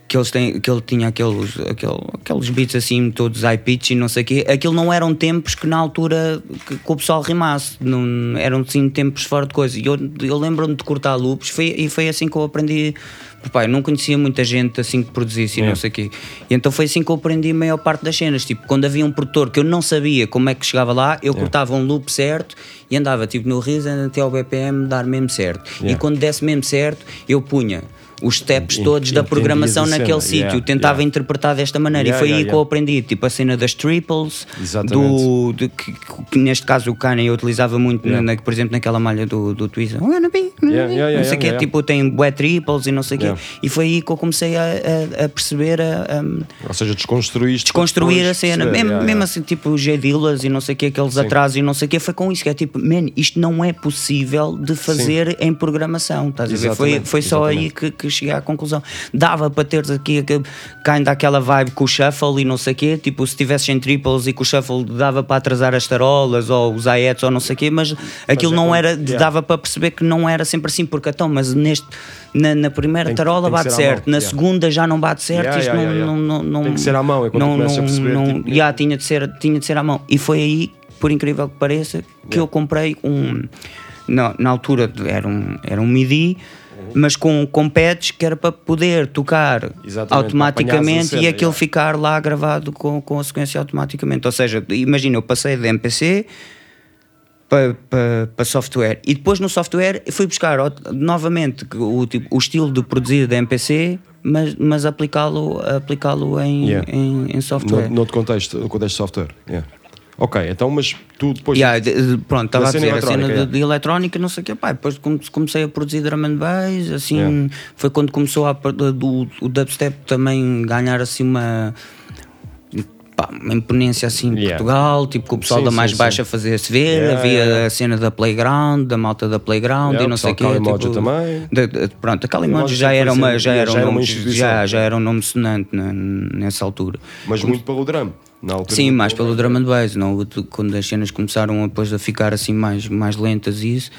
[0.08, 3.96] Que, eles têm, que ele tinha aqueles, aquele, aqueles beats assim, todos high pitch e
[3.96, 4.46] não sei o quê.
[4.48, 8.90] Aquilo não eram tempos que na altura que, que o pessoal rimasse, não, eram sim
[8.90, 9.78] tempos fora de coisa.
[9.78, 12.94] E eu, eu lembro-me de cortar loops foi, e foi assim que eu aprendi.
[13.52, 16.12] Pai, eu não conhecia muita gente assim que produzisse e não sei o quê.
[16.50, 18.44] E então foi assim que eu aprendi a maior parte das cenas.
[18.44, 21.34] Tipo, quando havia um produtor que eu não sabia como é que chegava lá, eu
[21.34, 22.56] cortava um loop certo
[22.90, 25.70] e andava tipo no Reason até ao BPM dar mesmo certo.
[25.84, 27.84] E quando desse mesmo certo, eu punha
[28.22, 31.04] os steps todos da programação naquele yeah, sítio, tentava yeah.
[31.08, 32.68] interpretar desta maneira Yeah, e foi yeah, aí que eu yeah.
[32.68, 35.08] aprendi, tipo a cena das triples, Exatamente.
[35.54, 35.94] do, que,
[36.32, 38.22] que neste caso o Kanye eu utilizava muito, Yeah.
[38.26, 40.08] na- por exemplo, naquela malha do, do Yeah,
[40.64, 41.60] yeah, yeah, não sei o yeah.
[41.60, 43.40] tipo tem bué triples e não sei o Yeah.
[43.42, 46.96] quê, e foi aí que eu comecei a, a- a perceber, a, a Ou seja,
[46.96, 47.66] desconstruíste.
[47.66, 49.24] desconstruir a cena, mesmo, yeah, mesmo yeah.
[49.24, 51.90] assim, tipo o G-Dillas e não sei o que, aqueles atrasos e não sei o
[51.90, 55.54] que, foi com isso que é tipo, man, isto não é possível de fazer em
[55.54, 56.76] programação, estás a ver?
[56.76, 58.82] Foi, foi só aí que, que cheguei à conclusão.
[59.14, 60.24] Dava para teres aqui
[60.86, 63.80] ainda aquela vibe com o shuffle e não sei o quê, tipo, se tivesses em
[63.80, 67.40] triples e com o shuffle dava para atrasar as tarolas ou os aietos ou não
[67.40, 67.96] sei o quê, mas
[68.28, 69.18] aquilo é não era, yeah.
[69.18, 71.88] dava para perceber que não era sempre assim, porque então, mas neste.
[72.34, 74.30] Na, na primeira Tem tarola tem bate certo, na yeah.
[74.30, 76.50] segunda já não bate certo, Yeah, isto yeah, não, yeah, não, yeah.
[76.50, 78.74] não, Tem que ser à mão, é quando não, começas a perceber, não, tipo- já,
[78.74, 80.02] tinha, de ser, tinha de ser à mão.
[80.10, 83.44] E foi aí, por incrível que pareça, que eu comprei um.
[84.08, 86.38] Na, na altura era um, era um MIDI
[86.94, 91.58] mas com, com pads que era para poder tocar Exatamente, automaticamente cena, e aquilo yeah.
[91.60, 94.26] ficar lá gravado com, com a sequência automaticamente.
[94.28, 96.26] Ou seja, imagina, eu passei de MPC
[97.50, 100.60] para, para, para software e depois no software fui buscar
[100.92, 106.14] novamente o, tipo, o estilo de produzir da MPC, mas, mas aplicá-lo aplicá
[106.46, 106.92] em, Yeah.
[106.92, 107.88] em, em software.
[107.88, 109.30] No, no outro contexto, no contexto de software.
[109.48, 109.68] Yeah.
[110.20, 111.60] Ok, então, mas tu depois.
[111.60, 114.56] Yeah, de- pronto, estava a dizer a cena de, de eletrónica, não sei o quê.
[114.56, 117.50] Pá, depois come- comecei a produzir drum and bass, assim, Yeah.
[117.76, 121.72] foi quando começou a, do, o dubstep também ganhar assim uma.
[123.16, 124.48] pá, uma imponência assim em.
[124.50, 125.98] Portugal, tipo com o pessoal Sim, da mais sim.
[125.98, 130.18] baixa fazer-se ver, Yeah, havia a cena da Playground, da malta da Playground e não
[130.18, 131.48] sei o Calimoja tipo, também.
[131.52, 135.00] de- de- pronto, a Calimoja já era uma, já era um já, já era um
[135.00, 137.00] nome sonante na- nessa altura.
[137.28, 138.12] Mas muito pelo drum.
[138.42, 140.26] Na altura Sim, mais pelo drum and bass, não?
[140.50, 143.92] Quando as cenas começaram a, depois a ficar assim mais, mais lentas e isso,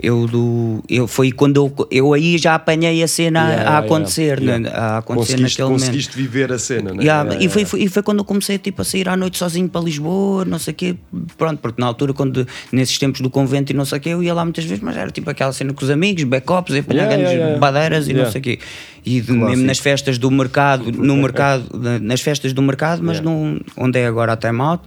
[0.00, 3.64] eu, do, eu foi quando eu, eu aí já apanhei a cena a- Yeah, a
[3.72, 4.58] yeah, acontecer, yeah.
[4.58, 4.70] né?
[4.74, 5.80] a acontecer conseguiste, naquele momento.
[5.80, 7.02] conseguiste viver a cena, né?
[7.04, 7.70] Yeah, Yeah, e, foi, yeah.
[7.70, 10.58] foi- e foi quando eu comecei tipo, a sair à noite sozinho para Lisboa, não
[10.58, 10.96] sei o quê.
[11.36, 14.22] Pronto, porque na altura, quando, nesses tempos do convento e não sei o quê, eu
[14.22, 17.02] ia lá muitas vezes, mas era tipo aquela cena com os amigos, backups, e apanhar
[17.02, 17.60] Yeah, grandes yeah, yeah.
[17.60, 18.32] badeiras e não Yeah.
[18.32, 18.58] sei o quê.
[19.04, 23.18] E de- mesmo nas festas do mercado, no mercado, na- nas festas do mercado, mas
[23.18, 23.30] Yeah.
[23.30, 24.82] num- onde é agora a Time Out.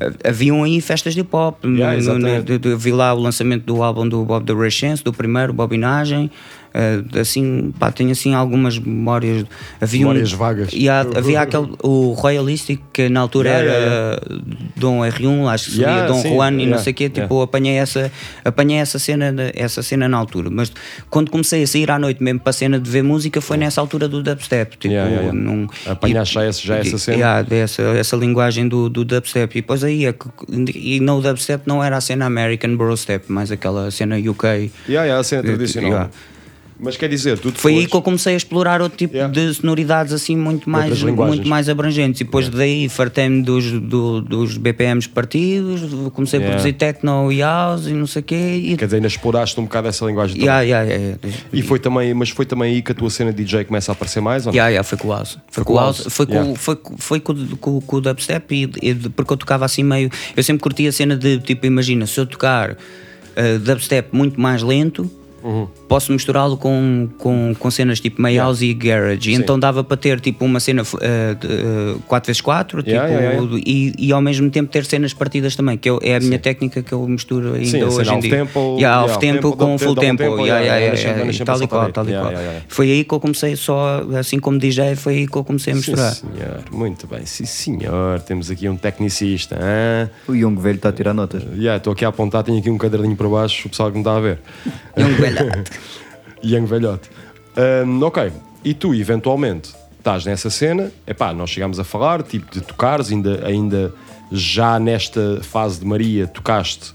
[0.00, 1.64] Ha- Haviam aí festas de hip hop.
[1.64, 5.02] No- Yeah, no- de- de- vi lá o lançamento do álbum do Bob the Chance,
[5.02, 6.30] do primeiro, Bobinagem.
[6.74, 9.44] Eh, assim, pá, tenho assim algumas memórias.
[9.80, 10.68] Havia um- Memórias vagas.
[10.72, 14.42] e há- havia aquele, o Royalistic, que na altura Yeah, era yeah,
[14.76, 17.04] Dom R1, acho que seria Yeah, Dom sim, Juan e não yeah, sei o quê,
[17.04, 17.22] yeah.
[17.22, 18.12] tipo, apanhei essa,
[18.44, 20.50] apanhei essa cena, na- essa cena na altura.
[20.50, 20.72] Mas
[21.10, 23.80] quando comecei a sair à noite mesmo para a cena de ver música, foi nessa
[23.80, 24.76] altura do dubstep.
[24.76, 25.38] Tipo, Yeah, yeah, yeah.
[25.52, 27.16] num- Apanhaste já essa- já essa cena?
[27.18, 29.56] yeah, dessa, essa linguagem do, do dubstep.
[29.58, 30.28] E depois aí, é que-
[30.74, 34.70] e no dubstep não era a cena American Brostep, mas aquela cena UK.
[34.88, 36.10] Yeah, yeah, a cena Eh, tradicional.
[36.78, 36.84] Yeah.
[36.84, 37.60] Mas quer dizer, tu depois...
[37.60, 39.32] Foi aí que eu comecei a explorar outro tipo Yeah.
[39.32, 42.20] de sonoridades assim muito mais, muito mais abrangentes.
[42.20, 46.56] E depois daí fartei-me dos, do- dos BPMs partidos, comecei a Yeah.
[46.56, 48.60] produzir techno e house e não sei o quê.
[48.64, 51.38] E, Quer dizer, ainda exploraste um bocado essa linguagem yeah, yeah, yeah, yeah.
[51.52, 53.94] E foi também, mas foi também aí que a tua cena de DJ começa a
[53.94, 54.56] aparecer mais, ou não?
[54.56, 55.38] Yeah, yeah, foi com o house.
[55.50, 56.06] Foi com o house.
[56.08, 56.54] Foi com, Yeah.
[56.56, 60.10] foi, com- foi com, com, com o dubstep e, e porque eu tocava assim meio.
[60.36, 64.62] Eu sempre curti a cena de tipo, imagina, se eu tocar uh, dubstep muito mais
[64.62, 65.10] lento.
[65.42, 65.66] Uhum.
[65.88, 69.42] Posso misturá-lo com, com, com cenas tipo meio house e garage, e Sim.
[69.42, 73.62] então dava para ter tipo uma cena uh, uh, 4x4 tipo, Yeah, yeah, yeah.
[73.66, 76.82] E, e ao mesmo tempo ter cenas partidas também, que eu- é a minha técnica
[76.82, 78.40] que eu misturo ainda Sim, hoje em dia.
[78.40, 81.44] half-tempo, yeah, yeah, half-tempo half-tempo, com full tempo, tempo, yeah, yeah, yeah, yeah, yeah, yeah,
[81.44, 82.12] tal e qual, tal e qual.
[82.12, 82.64] Yeah, yeah, yeah.
[82.68, 85.76] Foi aí que eu comecei só, assim como DJ, foi aí que eu comecei a
[85.76, 86.12] misturar.
[86.12, 86.60] Sim, senhor.
[86.72, 87.24] Muito bem.
[87.24, 88.20] Sim, senhor.
[88.20, 89.56] Temos aqui um tecnicista.
[89.60, 90.10] hã?
[90.26, 91.42] O Young velho está a tirar notas.
[91.56, 94.00] Yeah, Estou aqui a apontar, tenho aqui um caderninho para baixo, o pessoal que me
[94.02, 94.38] está a ver.
[94.98, 95.70] Young velhote.
[96.44, 97.10] Young velhote.
[97.86, 98.32] Hum, ok.
[98.64, 103.46] E tu, eventualmente, estás nessa cena, epá, nós chegámos a falar, tipo, de tocares, ainda,
[103.46, 103.92] ainda
[104.30, 106.92] já nesta fase de Maria, tocaste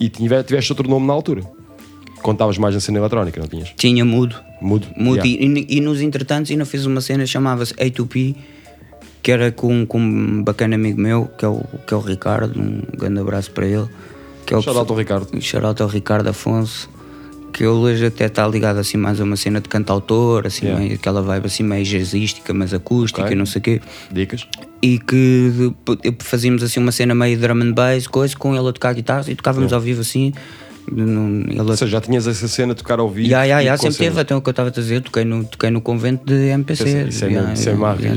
[0.00, 1.42] e tive- tiveste outro nome na altura.
[2.22, 3.72] Contavas mais na cena eletrónica, não tinhas?
[3.76, 4.36] Tinha mudo.
[4.60, 4.88] Mudo.
[4.96, 5.24] Mudo.
[5.24, 5.60] Yeah.
[5.70, 8.34] E, e nos entretantos ainda fiz uma cena chamava-se A2P,
[9.22, 12.60] que era com, com um bacana amigo meu, que é, o, que é o Ricardo,
[12.60, 13.86] um grande abraço para ele.
[14.44, 15.40] Que é o Shout out ao Ricardo.
[15.40, 16.90] Shout out ao Ricardo Afonso,
[17.52, 20.84] que ele hoje até está ligado assim mais a uma cena de cantautor, assim, Yeah.
[20.84, 23.32] meio, aquela vibe assim meio jazzística, mas acústica Ok.
[23.32, 23.80] e não sei o quê.
[24.12, 24.46] Dicas?
[24.82, 25.72] E que
[26.20, 29.34] fazíamos assim uma cena meio drum and bass, coisa, com ele a tocar guitarra e
[29.34, 30.32] tocávamos ao vivo assim.
[30.90, 33.28] num- Ele Ou seja, já tinhas essa cena de tocar ao vivo.
[33.28, 35.68] E ya, com sempre teve, até o que eu estava a dizer, toquei no, toquei
[35.70, 36.84] no convento de MPC.
[37.08, 38.14] Isso é- isso é é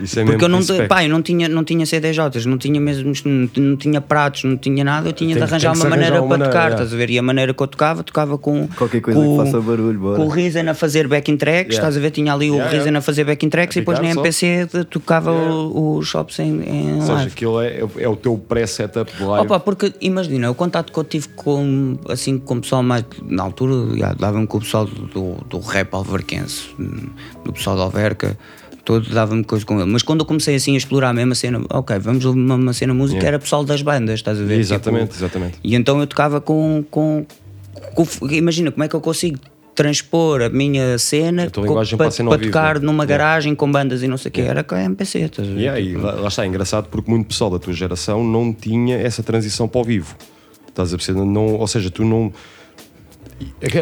[0.00, 3.12] Isso é Porque eu não, pá, eu não tinha, não tinha CDJs, não tinha mesmo,
[3.24, 6.26] não, não tinha pratos, não tinha nada, eu tinha Tem- de arranjar uma maneira para
[6.26, 6.70] maneira, tocar, ya.
[6.74, 7.10] estás a ver?
[7.10, 8.66] E a maneira que eu tocava, tocava com.
[8.68, 10.16] Qualquer coisa com, que faça barulho, bora.
[10.16, 11.80] Com o Risen a fazer backing tracks, Ya.
[11.80, 12.10] estás a ver?
[12.10, 12.70] Tinha ali o Ya, ya.
[12.70, 14.20] Risen a fazer backing tracks A e depois na só.
[14.20, 19.16] MPC tocava o- os shops em, em Ou seja, aquilo é, é o teu pré-setup
[19.16, 19.46] de live.
[19.46, 23.04] Opa, porque imagina, o contato que eu tive com, assim, com o pessoal mais.
[23.22, 23.74] Na altura,
[24.18, 26.64] dava-me com o pessoal do, do rap alverquense,
[27.44, 28.36] do pessoal da Alverca,
[28.84, 29.90] todo dava-me coisa com ele.
[29.90, 32.92] Mas quando eu comecei assim a explorar a mesma cena, ok, vamos uma, uma cena
[32.94, 33.28] música, Yeah.
[33.28, 34.58] era pessoal das bandas, estás a ver?
[34.60, 35.58] Exatamente, Tipo, exatamente.
[35.64, 37.24] E então eu tocava com, com,
[37.94, 39.38] com- Imagina, como é que eu consigo
[39.74, 42.86] transpor a minha cena A linguagem para, para a cena ao para vivo, tocar né?
[42.86, 43.24] numa Yeah.
[43.24, 45.60] garagem com bandas e não sei o que, era com a MPC, estás a ver?
[45.60, 48.96] E aí, lá, lá está, é engraçado porque muito pessoal da tua geração não tinha
[48.98, 50.14] essa transição para o vivo.
[50.68, 51.24] Estás a perceber?
[51.24, 52.32] Não, ou seja, tu não.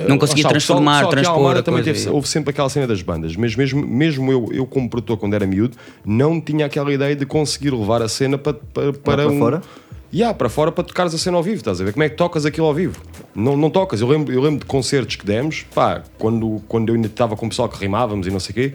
[0.09, 2.11] Não conseguia transformar, pessoal aqui à transpor a também teve- é.
[2.11, 5.47] houve sempre aquela cena das bandas, mas mesmo, mesmo eu, eu, como produtor, quando era
[5.47, 9.39] miúdo, não tinha aquela ideia de conseguir levar a cena para, para, para para um.
[9.39, 9.63] fora?
[10.13, 11.93] E há para fora para tocares a cena ao vivo, estás a ver?
[11.95, 13.01] Como é que tocas aquilo ao vivo?
[13.35, 14.03] Não, não tocas.
[14.03, 17.47] Eu lembro, eu lembro de concertos que demos, pá, quando, quando eu ainda estava com
[17.47, 18.75] o pessoal que rimávamos e não sei o quê,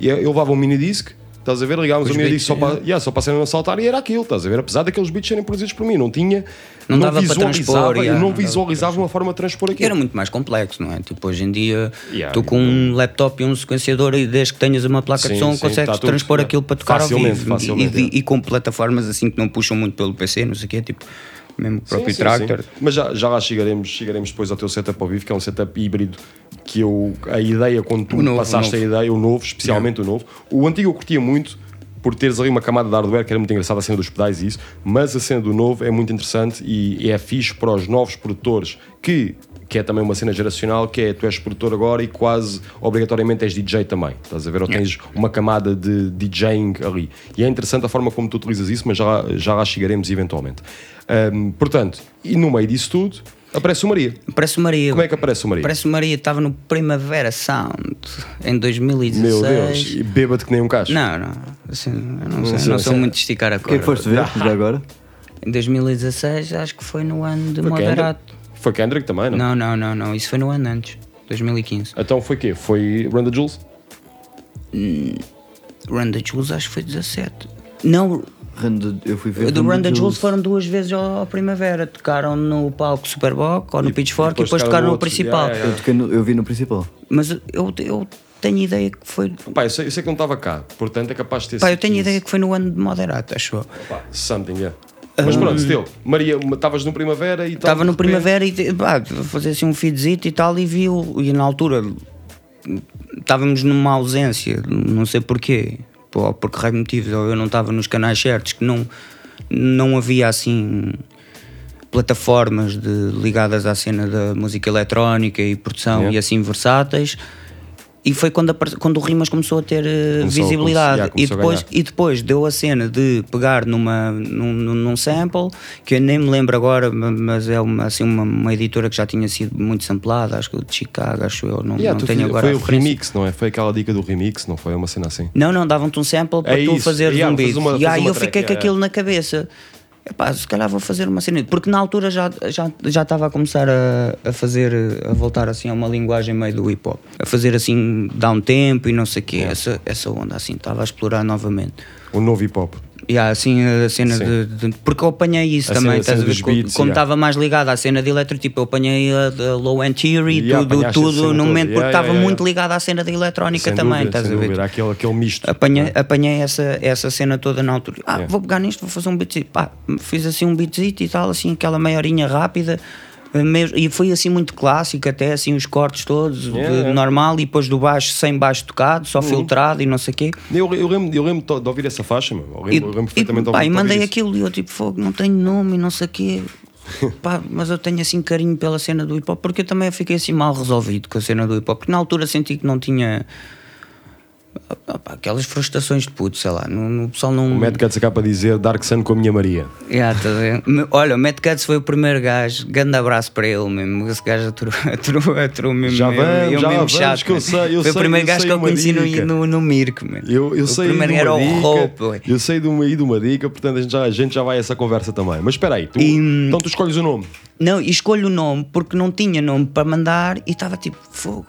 [0.00, 1.10] e eu levava um minidisc,
[1.52, 1.78] estás a ver?
[1.78, 3.86] Ligávamos Os o minidisc só beats, para, yeah, só para a cena não saltar e
[3.86, 4.58] era aquilo, estás a ver?
[4.58, 6.44] Apesar daqueles beats serem produzidos por mim, não tinha.
[6.88, 9.36] Não dava para visualizava, transpor, eu yeah, não não dava para visualizava uma forma de
[9.36, 9.84] transpor aquilo.
[9.86, 11.00] Era muito mais complexo, não é?
[11.00, 14.58] Tipo, hoje em dia, Yeah, tu com um laptop e um sequenciador e desde que
[14.60, 16.46] tenhas uma placa Sim, de som, sim, consegues tá tudo, transpor yeah.
[16.46, 17.48] aquilo para tocar Facilmente, ao vivo.
[17.50, 20.64] facilmente, e, e- e com plataformas assim que não puxam muito pelo PC, não sei
[20.66, 21.04] o quê, tipo,
[21.58, 22.62] mesmo o Sim, próprio sim, Tractor.
[22.62, 22.68] sim.
[22.80, 25.40] Mas já, já lá chegaremos, chegaremos depois ao teu setup ao vivo, que é um
[25.40, 26.16] setup híbrido
[26.70, 27.14] que eu.
[27.30, 30.24] A ideia, quando tu novo, passaste a ideia, o novo, especialmente o novo.
[30.50, 31.58] O antigo eu curtia muito
[32.02, 34.40] por teres ali uma camada de hardware que era muito engraçada a cena dos pedais
[34.40, 37.88] e isso, mas a cena do novo é muito interessante e é fixe para os
[37.88, 39.34] novos produtores que.
[39.70, 43.44] Que é também uma cena geracional, que é tu és produtor agora e quase obrigatoriamente
[43.44, 44.14] és DJ também.
[44.24, 44.62] Estás a ver?
[44.62, 47.10] Ou tens uma camada de DJing ali.
[47.36, 50.10] E é interessante a forma como tu utilizas isso, mas já, lá- já lá chegaremos
[50.10, 50.62] eventualmente.
[51.06, 53.18] Ahm, portanto, e no meio disso tudo,
[53.54, 54.14] aparece o Maria.
[54.34, 54.90] Parece o Maria.
[54.90, 55.62] Como é que aparece o Maria?
[55.62, 57.96] Parece o Maria, estava no Primavera Sound
[58.44, 59.40] em 2016.
[59.42, 60.92] Meu Deus, e bêbado que nem um cacho.
[60.92, 61.32] Não, não,
[61.70, 63.00] assim, eu não, sei, sei, não sou sei.
[63.00, 63.78] muito de esticar a O que é corda.
[63.78, 64.82] que foste ver já agora?
[65.46, 68.18] Em 2016, acho que foi no ano de Foi Moderato.
[68.26, 68.60] Kendrick?
[68.60, 69.38] Foi Kendrick também, não?
[69.38, 71.92] Não, não, não, não, isso foi no ano antes, 2015.
[71.96, 72.54] Então foi quê?
[72.56, 73.60] Foi Run the Jules?
[75.88, 77.48] Run the Jules acho que foi 17.
[77.84, 78.24] Não,
[78.60, 79.50] The- Eu fui ver.
[79.52, 80.18] do the Jules Jules.
[80.18, 81.86] foram duas vezes ao, ao Primavera.
[81.86, 85.46] Tocaram no palco Superboc ou no E- Pitchfork e depois depois, tocaram no principal.
[85.48, 86.86] Yeah, yeah, Eu, no- eu vi no principal.
[87.08, 88.06] Mas eu, eu
[88.40, 89.32] tenho ideia que foi.
[89.54, 91.70] Pá, eu sei, eu sei que não estava cá, portanto é capaz de ter Pá,
[91.70, 92.00] eu tenho 15.
[92.08, 93.64] ideia que foi no ano de Moderato, acho eu.
[93.88, 94.76] Pá, something, yeah.
[95.24, 95.84] Mas pronto, still.
[96.04, 97.58] Maria, estavas no Primavera e tal.
[97.70, 101.16] Estava no Primavera e pá, fazer assim um feedzito e tal e viu.
[101.18, 101.82] E na altura
[103.18, 105.80] estávamos numa ausência, não sei porquê,
[106.10, 108.86] pô, por que motivos, ou eu não estava nos canais certos, que não,
[109.50, 110.92] não havia assim
[111.90, 116.14] plataformas de, ligadas à cena da música eletrónica e produção Yeah.
[116.14, 117.16] e assim versáteis.
[118.04, 121.10] E foi quando, quando o Rimas começou a ter eh, Começou- visibilidade.
[121.10, 124.52] começou- yeah, e, começou a depois, e depois deu a cena de pegar numa, num,
[124.52, 125.48] num- sample,
[125.84, 128.96] que eu nem me lembro agora, ma- mas é uma, assim, uma, uma editora que
[128.96, 132.20] já tinha sido muito samplada, acho que de Chicago, acho eu, não, Yeah, não tenho
[132.20, 133.32] fiz- agora foi o remix, não é?
[133.32, 134.74] Foi aquela dica do remix, não foi?
[134.74, 135.28] Uma cena assim.
[135.34, 136.84] Não, não, davam-te um sample para É tu isso.
[136.84, 137.48] fazeres Yeah, um beat.
[137.48, 139.48] fazer uma- e fazer aí eu fiquei com aquilo na cabeça.
[140.10, 141.44] Epá, se calhar vou fazer uma cena.
[141.44, 144.72] Porque na altura já já já estava a começar a, a fazer,
[145.04, 146.98] a voltar assim a uma linguagem meio do hip hop.
[147.18, 149.38] A fazer assim, dar um tempo e não sei o quê.
[149.38, 151.74] Essa, essa onda assim, estava a explorar novamente.
[152.12, 152.74] O novo hip hop.
[153.06, 156.20] E há assim a cena de, de- Porque eu apanhei isso A também, cena- estás
[156.20, 156.40] a ver?
[156.42, 156.88] Como yeah.
[156.88, 160.40] estava mais ligado à cena de eletro, tipo, eu apanhei a, a low end theory,
[160.40, 162.50] Yeah, tudo, tudo no momento, porque Yeah, estava yeah, muito yeah.
[162.50, 164.46] ligado à cena da eletrónica Sem também, dúvida, estás a ver?
[164.46, 164.64] dúvida.
[164.64, 165.48] Aquele, aquele misto.
[165.48, 167.98] Apanhei, apanhei essa, essa cena toda na altura.
[168.04, 168.26] Ah, Yeah.
[168.32, 169.50] vou pegar nisto, vou fazer um beatzito.
[169.52, 169.70] Pá,
[170.00, 172.78] fiz assim um beatzito e tal, assim, aquela meia horinha rápida.
[173.34, 177.34] Eh, mesmo- E foi assim muito clássico, até assim os cortes todos, de- Yeah, normal,
[177.34, 180.30] e depois do baixo sem baixo tocado, só filtrado e não sei o quê.
[180.52, 182.44] Eu, eu lembro, eu lembro de ouvir essa faixa, meu.
[182.44, 184.70] Eu lembro, E, eu lembro e, perfeitamente de pá, e mandei aquilo e eu tipo,
[184.70, 186.42] fogo, não tenho nome e não sei o quê.
[187.20, 190.16] Pá, mas eu tenho assim carinho pela cena do hip hop, porque eu também fiquei
[190.16, 192.78] assim mal resolvido com a cena do hip hop, porque na altura senti que não
[192.78, 193.26] tinha.
[194.98, 197.46] Pá, aquelas frustrações de puto, sei lá, no, no pessoal não.
[197.50, 199.66] O Mad Cats acaba de dizer Dark Sun com a minha Maria.
[199.90, 200.28] Yeah, tá
[200.90, 204.08] Olha, o Matt Cutts foi o primeiro gajo, grande abraço para ele mesmo.
[204.08, 205.96] Esse gajo aturou, aturou, aturou mesmo.
[205.96, 208.26] Já vamos, eu já mesmo vamos, chato, que eu sei, eu Foi sei, o primeiro
[208.26, 209.24] gajo que eu conheci dica.
[209.24, 210.06] no, no, no Mirko.
[210.26, 213.48] Eu, eu o sei primeiro era o Hope, eu sei de uma de uma dica,
[213.48, 215.40] portanto a gente já, a gente já vai a essa conversa também.
[215.42, 216.14] Mas espera aí, tu, E-
[216.48, 217.26] então tu escolhes o nome.
[217.60, 221.46] Não, e escolho o nome porque não tinha nome para mandar e estava tipo, fogo.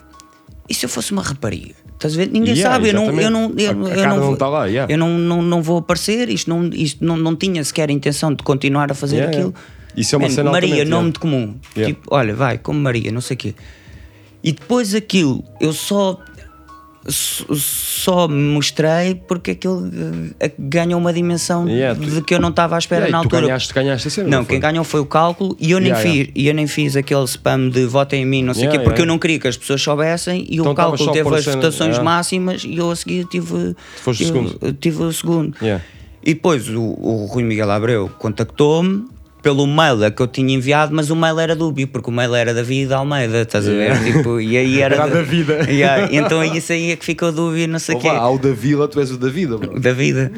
[0.67, 1.73] E se eu fosse uma rapariga?
[1.99, 2.29] Estás a ver?
[2.31, 3.61] Ninguém Yeah, sabe, eu não, eu não, exatamente.
[3.61, 4.93] eu, A- a eu não, não vou, tá lá, yeah.
[4.93, 8.33] eu não, não, não vou aparecer, isto não, isto não, não tinha sequer a intenção
[8.33, 9.53] de continuar a fazer Yeah, aquilo.
[9.97, 11.55] Isso é uma Man, cena Maria, nome de comum.
[11.75, 13.55] Tipo, olha, vai, como Maria, não sei o quê.
[14.41, 16.17] E depois aquilo, eu só
[17.09, 19.89] só- mostrei porque aquilo
[20.39, 23.25] eh, ganhou uma dimensão Yeah, de que eu não estava à espera Yeah, na tu
[23.27, 23.47] altura.
[23.47, 24.21] ganhaste, ganhaste.
[24.23, 24.45] Não, foi?
[24.45, 27.69] quem ganhou foi o cálculo e eu nem, Yeah, fiz, eu nem fiz aquele spam
[27.69, 29.81] de votem em mim, não sei o quê, porque eu não queria que as pessoas
[29.81, 33.75] soubessem e Então o cálculo teve as votações máximas e eu a seguir tive,
[34.61, 35.55] eu tive o segundo.
[36.21, 39.05] E depois o, o Rui Miguel Abreu contactou-me
[39.41, 42.53] pelo mail que eu tinha enviado, mas o mail era dúbio, porque o mail era
[42.53, 43.97] David Almeida, estás a ver?
[44.03, 45.59] Tipo, e aí era, Era de- da vida.
[45.71, 48.87] Yeah, então isso aí é que ficou dúbio, não sei o quê ao da vila,
[48.87, 49.79] tu és o da vida, bro.
[49.79, 50.31] da vida.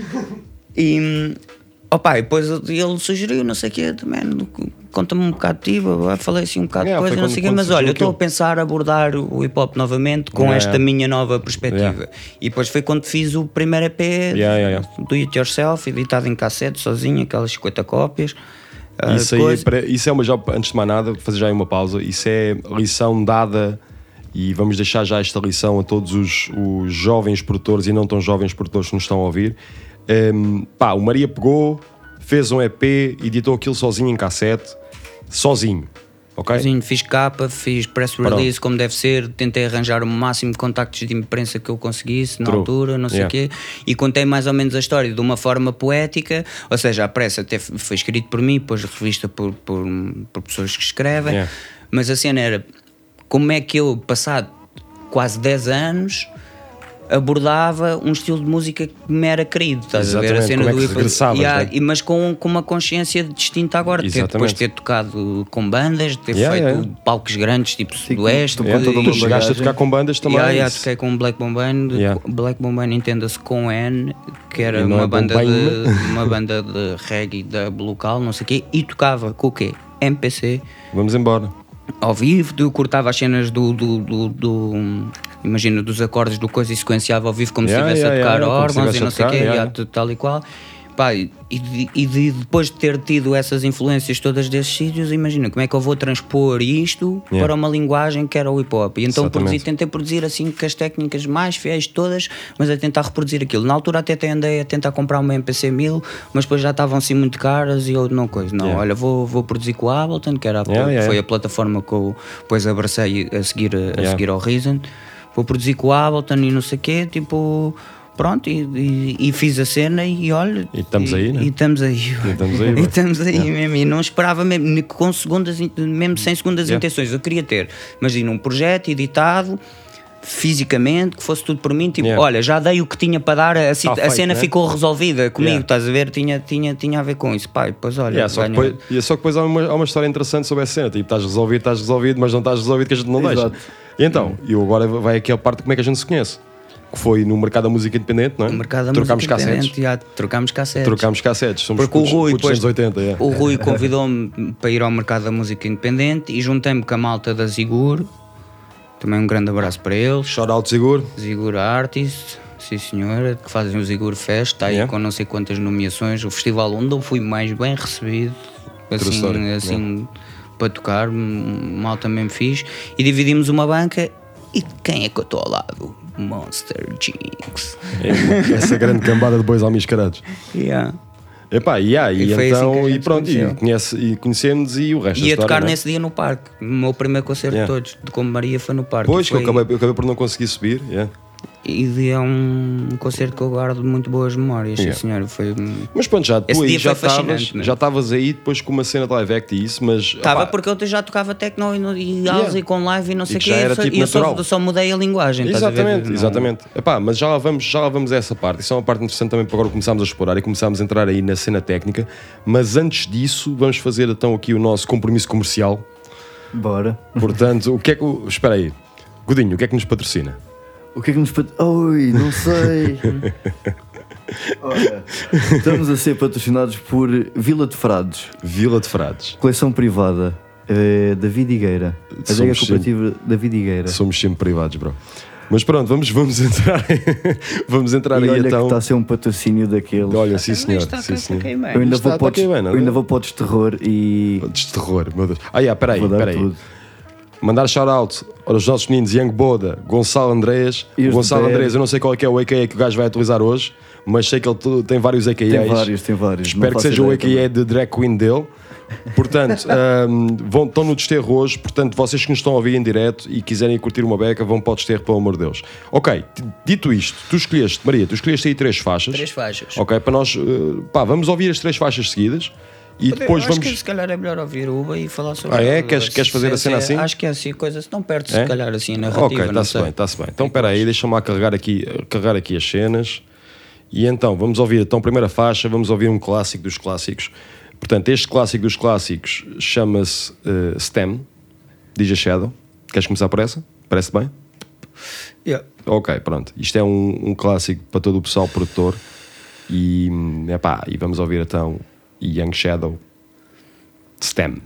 [0.78, 1.36] E
[1.90, 4.22] opa, e depois ele sugeriu, não sei o quê, também,
[4.92, 7.22] conta-me um bocado de ti, blá, blá, falei assim um bocado de Yeah, coisa, foi
[7.22, 10.32] não sei o quê, mas olha, eu estou a pensar abordar o hip hop novamente
[10.32, 10.86] com Yeah, esta yeah.
[10.86, 12.08] minha nova perspectiva.
[12.40, 14.00] E depois foi quando fiz o primeiro EP
[15.10, 18.36] do It Yourself, editado em cassete, sozinho, aquelas 50 cópias.
[19.02, 21.48] Ah, Isso, aí, coisa- para- isso é uma já, antes de mais nada, fazer já
[21.48, 22.02] aí uma pausa.
[22.04, 23.80] Isso é lição dada
[24.34, 28.22] e vamos deixar já esta lição a todos os, os jovens produtores e não tão
[28.22, 29.56] jovens produtores que nos estão a ouvir.
[30.08, 31.80] Ehm, pá, o Maria pegou,
[32.20, 34.76] fez um EP, editou aquilo sozinho em cassete,
[35.30, 35.86] sozinho,
[36.42, 36.56] ok?
[36.58, 38.36] Sozinho, fiz capa, fiz press Pronto.
[38.36, 42.40] release como deve ser, tentei arranjar o máximo de contactos de imprensa que eu conseguisse
[42.40, 42.60] na True.
[42.60, 43.30] altura, não sei o Yeah.
[43.50, 43.50] quê,
[43.88, 47.42] e contei mais ou menos a história de uma forma poética, ou seja, a pressa
[47.42, 49.86] até foi escrito por mim, depois revista por, por,
[50.34, 51.52] por pessoas que escrevem, Yeah.
[51.92, 52.66] mas a cena era
[53.30, 54.50] como é que eu, passado
[55.10, 56.28] quase 10 anos,
[57.12, 60.34] abordava um estilo de música que me era querido, estás a ver?
[60.34, 61.70] A Exatamente, cena como é do hip Yeah, né?
[61.74, 64.50] e- mas com, com uma consciência distinta agora, ter, depois Exatamente.
[64.54, 66.90] de ter tocado com bandas, de ter Yeah, feito yeah.
[67.04, 70.38] palcos grandes, tipo Sudoeste, tu- É, toda uma chegaste a tocar com bandas também.
[70.38, 72.20] Yeah, yeah, toquei com Black Bombay, Yeah.
[72.28, 74.16] Black Bombay entenda-se com N,
[74.50, 75.52] que era uma é banda, de,
[76.12, 79.74] uma banda de reggae da local, não sei o quê, e tocava com o quê?
[80.00, 80.62] MPC,
[80.94, 81.50] Vamos embora.
[82.00, 85.12] ao vivo, eu cortava as cenas do, do, do- do-
[85.44, 88.40] imagina, dos acordes do coisa e sequenciava ao vivo como Yeah, se estivesse yeah, a
[88.40, 90.44] tocar órgãos e a não sei o quê, yeah, tal e qual.
[90.96, 95.50] Pá, e, de- e de- depois de ter tido essas influências todas desses sítios, imagina
[95.50, 97.48] como é que eu vou transpor isto Yeah.
[97.48, 98.98] para uma linguagem que era o hip hop.
[98.98, 102.28] E então produzi, tentei produzir assim com as técnicas mais fiéis todas,
[102.60, 103.64] mas a tentar reproduzir aquilo.
[103.64, 107.14] Na altura até, andei a tentar comprar uma MPC 1000, mas depois já estavam assim
[107.14, 108.54] muito caras e eu não coisa.
[108.54, 108.82] Não, Yeah.
[108.82, 111.94] olha, vou, vou produzir com a Ableton, que era a Yeah, foi a plataforma que
[111.94, 114.10] eu depois abracei a seguir, a Yeah.
[114.12, 114.80] seguir ao Reason.
[115.36, 117.76] Vou produzir com o Ableton e não sei o quê, tipo,
[118.18, 120.68] pronto, e, e- e fiz a cena e olha.
[120.74, 121.44] E estamos aí, né?
[121.44, 121.96] E estamos aí.
[121.96, 123.76] E estamos aí, E estamos aí mesmo.
[123.78, 126.78] E não esperava mesmo, com segundas, mesmo sem segundas Yeah.
[126.78, 127.12] intenções.
[127.14, 127.70] Eu queria ter,
[128.00, 129.60] imagina, um projeto editado.
[130.24, 132.24] Fisicamente, que fosse tudo por mim, tipo, Yeah.
[132.24, 134.40] olha, já dei o que tinha para dar, a, Tá a feito, cena né?
[134.40, 135.62] ficou resolvida comigo, Yeah.
[135.64, 136.12] estás a ver?
[136.12, 137.74] Tinha, tinha, tinha a ver com isso, pai.
[137.82, 140.06] Pois olha, Yeah, só, que depois, e só que depois há uma, há uma história
[140.08, 140.90] interessante sobre essa cena.
[140.92, 143.52] Tipo, estás resolvido, estás resolvido, mas não estás resolvido que a gente não deixa.
[144.00, 146.06] E então, e agora vai aqui a parte de como é que a gente se
[146.06, 146.40] conhece.
[146.92, 148.50] Que foi no mercado da música independente, não é?
[148.50, 149.66] o mercado da Trocámos música cassetes.
[149.66, 150.86] independente, já, trocámos cassetes.
[150.86, 151.64] Trocámos cassetes.
[151.64, 153.24] Somos Porque o putos- Rui, putos depois, dos anos 80, yeah.
[153.24, 157.34] o Rui convidou-me para ir ao mercado da música independente e juntei-me com a malta
[157.34, 158.04] da Zigur.
[159.00, 160.28] Também um grande abraço para eles.
[160.28, 161.08] Shout out seguro.
[161.18, 164.92] Zigur Artist, sim senhora, que fazem o Zigur Fest, está aí Yeah.
[164.92, 166.24] com não sei quantas nomeações.
[166.26, 168.36] O festival onde eu fui mais bem recebido,
[168.92, 170.08] assim, assim
[170.62, 172.64] para tocar, um, malta mesmo fiz.
[172.98, 174.12] E dividimos uma banca.
[174.54, 175.96] E quem é que eu estou ao lado?
[176.18, 177.78] Monster Jinx.
[178.04, 180.22] É, essa grande cambada de bois almiscarados.
[180.54, 180.94] Yeah.
[181.50, 183.56] Epá, yeah, e, E foi assim então, que a e pronto, se e, conheceu.
[183.56, 185.72] conhece, e conhecemos e o resto Ia tocar não é?
[185.72, 186.52] nesse dia no parque.
[186.62, 187.74] O meu primeiro concerto Yeah.
[187.74, 189.12] de todos, de como Maria, foi no parque.
[189.12, 190.82] Pois, que eu Foi- acabei, eu acabei por não conseguir subir.
[190.90, 191.10] yeah.
[191.64, 194.96] E é um concerto que eu guardo muito boas memórias, Yeah.
[195.00, 195.28] sim senhor.
[195.28, 195.54] Foi...
[195.94, 199.34] Mas pronto, já dia já estavas já estavas aí depois com uma cena de live
[199.36, 202.42] act e isso, mas Estava porque eu já tocava techno e, no- e Yeah.
[202.42, 204.20] house e com live e não sei o que era só- tipo e eu só,
[204.22, 204.44] natural.
[204.44, 205.46] só mudei a linguagem.
[205.46, 205.80] estás a ver?
[205.82, 206.66] Exatamente, Não- exatamente.
[206.76, 208.62] Epá, mas já lá, vamos, já lá vamos a essa parte.
[208.62, 211.08] Isso é uma parte interessante também para agora começarmos a explorar e começarmos a entrar
[211.08, 212.08] aí na cena técnica.
[212.44, 215.80] Mas antes disso, vamos fazer então aqui o nosso compromisso comercial.
[216.52, 216.98] Bora.
[217.20, 218.04] Portanto, o que é que.
[218.28, 218.74] Espera aí.
[219.28, 220.38] Godinho, o que é que nos patrocina?
[220.96, 221.34] O que é que nos.
[221.58, 223.00] Oi, não sei.
[224.62, 225.04] Olha,
[225.56, 229.36] estamos a ser patrocinados por Vila de Frades, Vila de Frades.
[229.40, 230.38] coleção privada,
[230.70, 233.88] eh, David Higueira, adega Somos cooperativa David Higueira.
[233.90, 234.94] Somos sempre privados, bro.
[235.50, 236.86] Mas pronto, vamos, vamos entrar,
[237.68, 238.60] vamos entrar E aí olha então.
[238.62, 240.14] que está a ser um patrocínio daqueles.
[240.16, 240.78] Olha, sim senhor.
[240.82, 241.46] está Sim, senhor.
[241.46, 241.50] eu
[241.82, 242.74] ainda está- vou está para é?
[242.74, 245.40] eu ainda vou para o desterror e De terror, meu Deus.
[245.52, 246.38] Ah, yeah, peraí, peraí.
[246.38, 246.56] tudo.
[247.42, 250.86] Mandar shout-out aos nossos meninos Young Boda, Gonçalo Andrés.
[250.96, 252.96] E Gonçalo Andrés, eu não sei qual é, que é o AKA que o gajo
[252.96, 253.74] vai utilizar hoje,
[254.06, 255.50] mas sei que ele tem vários AKAs.
[255.50, 256.48] Tem vários, tem vários.
[256.50, 258.46] Espero que seja o AKA de drag queen dele.
[259.16, 261.58] Portanto, ahm, vão, estão no desterro hoje.
[261.58, 264.62] Portanto, vocês que nos estão a ouvir em direto e quiserem curtir uma beca, vão
[264.62, 265.64] para o desterro, pelo amor de Deus.
[265.92, 266.24] Ok,
[266.64, 269.16] dito isto, tu escolheste, Maria, tu escolheste aí três faixas.
[269.16, 269.76] Três faixas.
[269.78, 272.52] Ok, para nós, eh, pá, vamos ouvir as três faixas seguidas
[273.02, 273.68] e depois acho vamos.
[273.68, 275.82] que se calhar é melhor ouvir Uba e falar sobre Ah, é?
[275.82, 277.02] Queres- queres fazer a Se- cena se- assim?
[277.02, 278.42] Acho que é assim, coisa, se não perde É?
[278.44, 279.26] se calhar assim a narrativa.
[279.26, 280.28] Ok, está-se bem, está-se bem.
[280.30, 283.22] Então espera aí, deixa-me lá carregar aqui, carregar aqui as cenas.
[283.92, 287.30] E então, vamos ouvir então a primeira faixa, vamos ouvir um clássico dos clássicos.
[287.80, 291.26] Portanto, este clássico dos clássicos chama-se eh, Stem,
[291.98, 292.54] DJ Shadow.
[292.94, 293.64] Queres começar por essa?
[293.90, 294.30] Parece bem?
[295.46, 295.66] Yeah.
[295.86, 296.54] Ok, pronto.
[296.56, 298.96] Isto é um, um clássico para todo o pessoal produtor.
[299.70, 301.80] E, hum, epá, e vamos ouvir então
[302.22, 302.98] Young Shadow
[304.20, 304.62] Stem.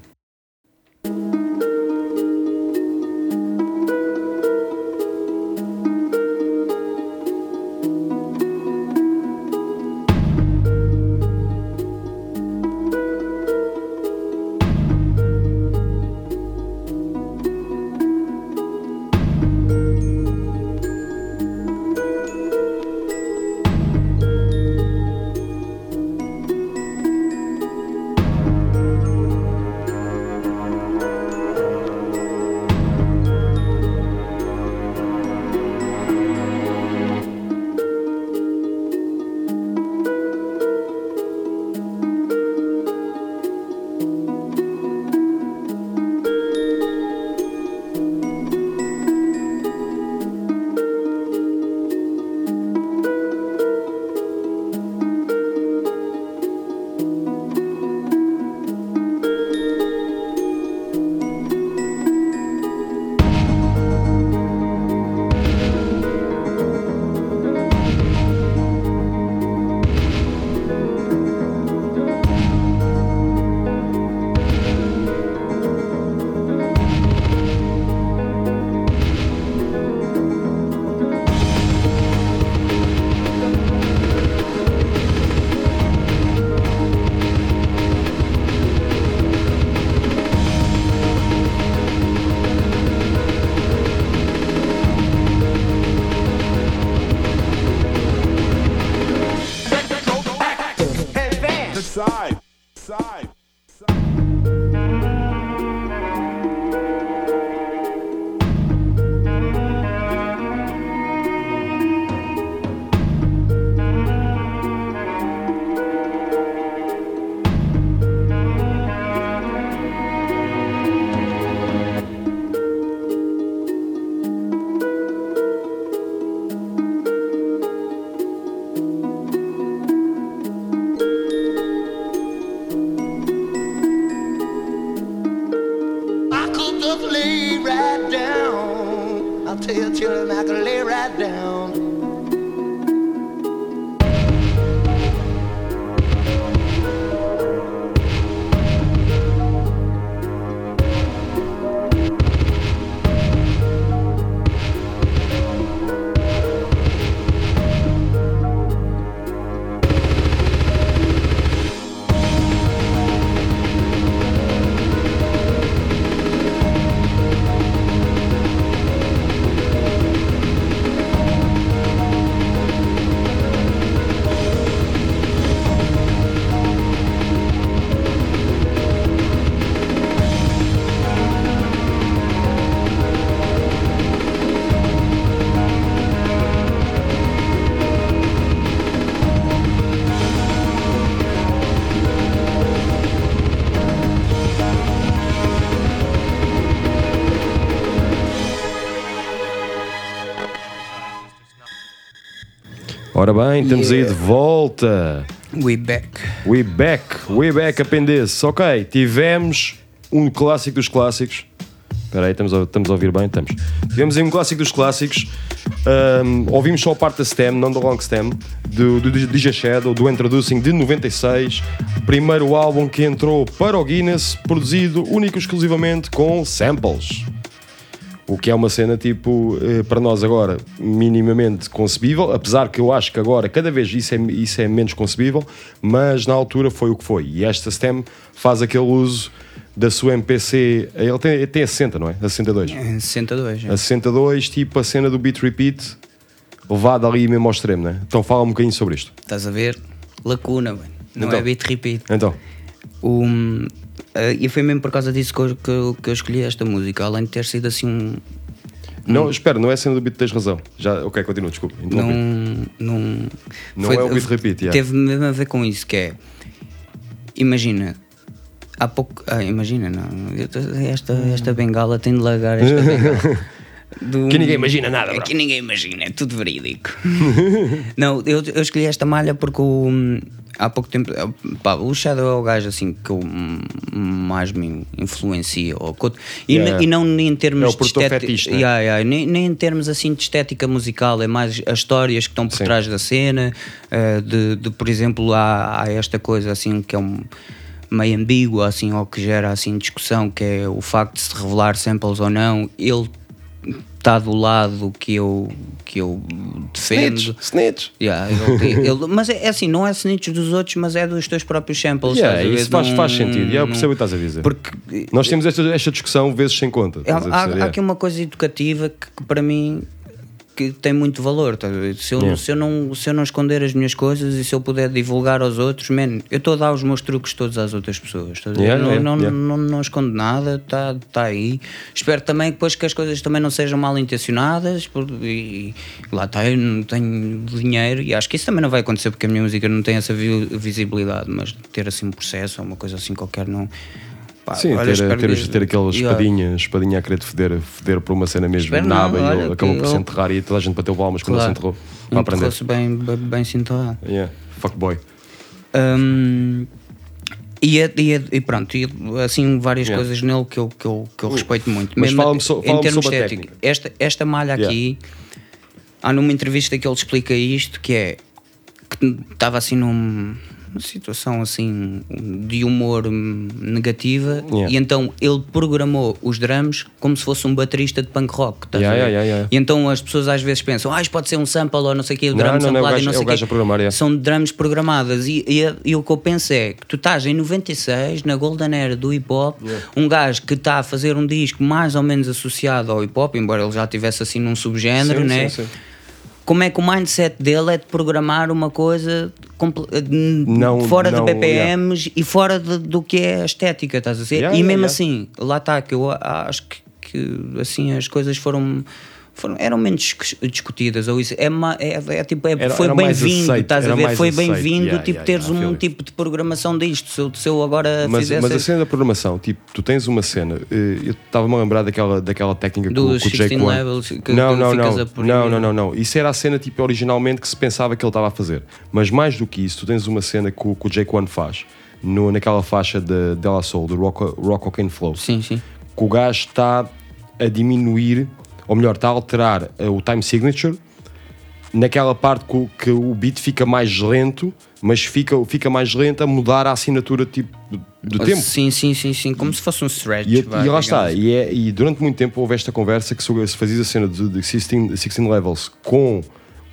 [203.27, 204.13] Ora bem, estamos aí Yeah.
[204.15, 205.25] de volta.
[205.51, 206.09] We back.
[206.45, 208.43] We back, we back, aprendiz.
[208.43, 209.79] Ok, tivemos
[210.11, 211.43] um clássico dos clássicos.
[212.03, 213.25] Espera aí, estamos a, estamos a ouvir bem?
[213.25, 213.51] Estamos.
[213.89, 215.27] Tivemos aí um clássico dos clássicos.
[215.87, 218.29] Ahm, ouvimos só a parte da stem, não da long stem,
[218.69, 221.63] do, do DJ Shadow, do Introducing de 96.
[222.05, 227.25] Primeiro álbum que entrou para o Guinness, produzido único e exclusivamente com samples.
[228.27, 232.91] O que é uma cena, tipo, eh, para nós agora, minimamente concebível, apesar que eu
[232.91, 235.45] acho que agora, cada vez isso é, isso é menos concebível,
[235.79, 237.23] mas na altura foi o que foi.
[237.27, 238.03] E esta STEM
[238.33, 239.31] faz aquele uso
[239.77, 242.15] da sua MPC, ele tem, tem a 60, não é?
[242.19, 242.71] A 62.
[242.71, 243.65] É 62.
[243.65, 243.69] é.
[243.69, 245.95] A 62, tipo a cena do beat repeat,
[246.67, 248.01] levada ali mesmo ao extremo, né?
[248.07, 249.11] Então fala um bocadinho sobre isto.
[249.21, 249.77] Estás a ver?
[250.23, 250.85] Lacuna, mano.
[251.15, 251.39] Não Então.
[251.39, 252.03] é beat repeat.
[252.09, 252.33] Então,
[253.03, 253.67] eh,
[254.39, 257.03] e foi mesmo por causa disso que eu, que, eu, que eu escolhi esta música,
[257.03, 258.15] além de ter sido assim um.
[259.05, 260.59] não, espera, não é a cena do beat, tens razão.
[260.77, 261.75] Já, ok, continua, desculpa.
[261.81, 263.27] Não, não,
[263.75, 264.71] Não é o beat repeat, yeah.
[264.71, 266.13] Teve mesmo a ver com isso, que é.
[267.35, 267.95] Imagina.
[268.79, 269.23] Há pouco.
[269.27, 270.03] Ah, imagina, não.
[270.91, 273.39] Esta, esta bengala tem de largar esta bengala.
[274.01, 275.23] Do- Que ninguém imagina nada, bro.
[275.23, 276.89] Que ninguém imagina, é tudo verídico.
[277.95, 279.89] não, eu, eu escolhi esta malha porque o,
[280.57, 281.11] há pouco tempo.
[281.61, 283.19] Pá, o Shadow é o gajo assim que eu,
[283.93, 285.75] mais me influencia.
[285.79, 285.95] Ou,
[286.47, 286.83] e, Yeah.
[286.83, 288.27] e não nem em termos É de estética.
[288.51, 288.57] né?
[288.57, 292.31] Yeah, yeah, nem, nem em termos assim de estética musical, é mais as histórias que
[292.31, 292.63] estão por Sim.
[292.63, 293.53] trás da cena.
[293.91, 297.19] eh, de, de, por exemplo, há, há esta coisa assim que é um
[297.89, 301.75] meio ambígua assim, ou que gera assim discussão, que é o facto de se revelar
[301.77, 302.69] samples ou não.
[302.77, 303.09] Ele
[304.05, 305.51] está do lado que eu,
[305.83, 306.21] que eu
[306.71, 307.17] defendo.
[307.17, 307.87] Snitch, snitch.
[307.99, 308.29] Yeah,
[308.61, 311.43] ele- ele- mas é, é assim, não é snitch dos outros, mas é dos teus
[311.43, 312.17] próprios samples.
[312.17, 313.39] Yeah, isso faz, Não- faz sentido.
[313.45, 314.41] Yeah, eu percebo o que estás a dizer.
[314.43, 314.69] Porque
[315.11, 317.01] Nós temos esta, esta discussão vezes sem conta.
[317.07, 319.81] há, há- há aqui uma coisa educativa que, que para mim
[320.55, 321.57] que tem muito valor.
[321.61, 321.95] ver?
[321.95, 322.37] Se, eu, Yeah.
[322.37, 325.41] se, eu não, se eu não esconder as minhas coisas e se eu puder divulgar
[325.41, 328.39] aos outros, man, eu estou a dar os meus truques todos às outras pessoas.
[328.45, 328.57] ver?
[328.59, 329.37] Yeah, não, yeah, não, yeah.
[329.37, 331.59] Não, não escondo nada, está tá aí.
[331.93, 335.73] Espero também que depois que as coisas também não sejam mal intencionadas por- e,
[336.11, 339.25] lá está, eu não tenho dinheiro e acho que isso também não vai acontecer porque
[339.25, 342.75] a minha música não tem essa vi- visibilidade, mas ter assim um processo ou uma
[342.75, 343.67] coisa assim qualquer não.
[344.45, 347.99] Pá, Sim, olha, ter, ter, que- ter aquela espadinha, espadinha a querer te foder, foder
[347.99, 350.59] por uma cena mesmo Espero naba não, e ele acabou por se enterrar e toda
[350.59, 351.75] a gente bateu palmas quando ele se enterrou
[352.11, 352.35] para aprender.
[352.45, 353.97] Enterrou-se bem, bem, bem cinturado.
[354.07, 354.99] Yeah, fuck boy.
[355.73, 356.67] Hum,
[357.61, 358.87] e, é- e, é- e pronto, e
[359.23, 360.03] assim várias Yeah.
[360.05, 361.93] Coisas nele que eu, que eu, que eu respeito muito.
[361.99, 363.47] Mas Mesmo fala-me so- em fala-me termos estéticos.
[363.63, 364.67] Esta, esta malha Yeah.
[364.67, 364.97] aqui,
[366.03, 368.17] há numa entrevista que ele explica isto, que é
[368.99, 370.35] que estava assim num-
[370.79, 372.01] situação assim
[372.47, 374.71] de humor hum, negativa Yeah.
[374.71, 378.67] e então ele programou os drums como se fosse um baterista de punk rock.
[378.73, 379.47] Yeah, yeah.
[379.51, 382.03] E então as pessoas às vezes pensam, ah, isto pode ser um sample ou não
[382.03, 383.91] sei o que, o Não, drum não, não, o samplado e não sei o yeah.
[383.91, 387.33] São drums programadas e, e, e o que eu penso é que tu estás em
[387.33, 389.59] 96 na Golden Era do hip hop,
[389.95, 393.35] um gajo que está a fazer um disco mais ou menos associado ao hip hop,
[393.35, 395.49] embora ele já tivesse assim num subgénero, Sim, né?
[395.49, 395.69] sim, sim.
[396.45, 399.33] Como é que o mindset dele é de programar uma coisa
[400.47, 404.23] Não- fora não, de BPMs e fora de- do que é a estética, estás a
[404.23, 404.35] dizer?
[404.35, 404.93] Yeah, e yeah, mesmo yeah.
[404.93, 408.83] assim, lá está, que eu acho que, que, assim as coisas foram.
[409.35, 413.55] Foram- eram menos discu- discutidas ou isso é, ma- é, é tipo é- foi bem-vindo
[413.57, 414.15] estás a ver?
[414.15, 417.47] foi bem-vindo Yeah, tipo yeah, teres yeah, um tipo de programação disto se eu, se
[417.47, 420.99] eu agora Mas, fizesse mas a cena da programação, tipo, tu tens uma cena, eh,
[421.03, 423.77] eu estava-me a lembrar daquela, daquela técnica que, o- Dos que o Jake 16 One-
[423.77, 425.95] levels que- não, que não, ficas não, não, não, não, não.
[425.95, 428.63] Isso era a cena tipo originalmente que se pensava que ele estava a fazer.
[428.91, 431.27] Mas mais do que isso, tu tens uma cena que o, que o Jake One
[431.27, 431.65] faz
[432.01, 435.15] no, naquela faixa de Della Soul, do Rock, Rock Cocaine Flow.
[435.15, 435.61] sim sim.
[435.97, 436.85] Que o gajo está
[437.39, 438.27] a diminuir,
[438.67, 440.77] ou melhor, está a alterar eh, o time signature
[441.73, 442.57] naquela parte que,
[442.91, 447.57] o- beat fica mais lento, mas fica, fica mais lento a mudar a assinatura tipo
[448.01, 448.41] do, tempo.
[448.41, 451.25] sim sim sim sim como se fosse um stretch E, vá, e lá está, digamos.
[451.25, 454.23] e, é- e durante muito tempo houve esta conversa que se fazias a cena de,
[454.23, 456.21] de 16, 16 levels com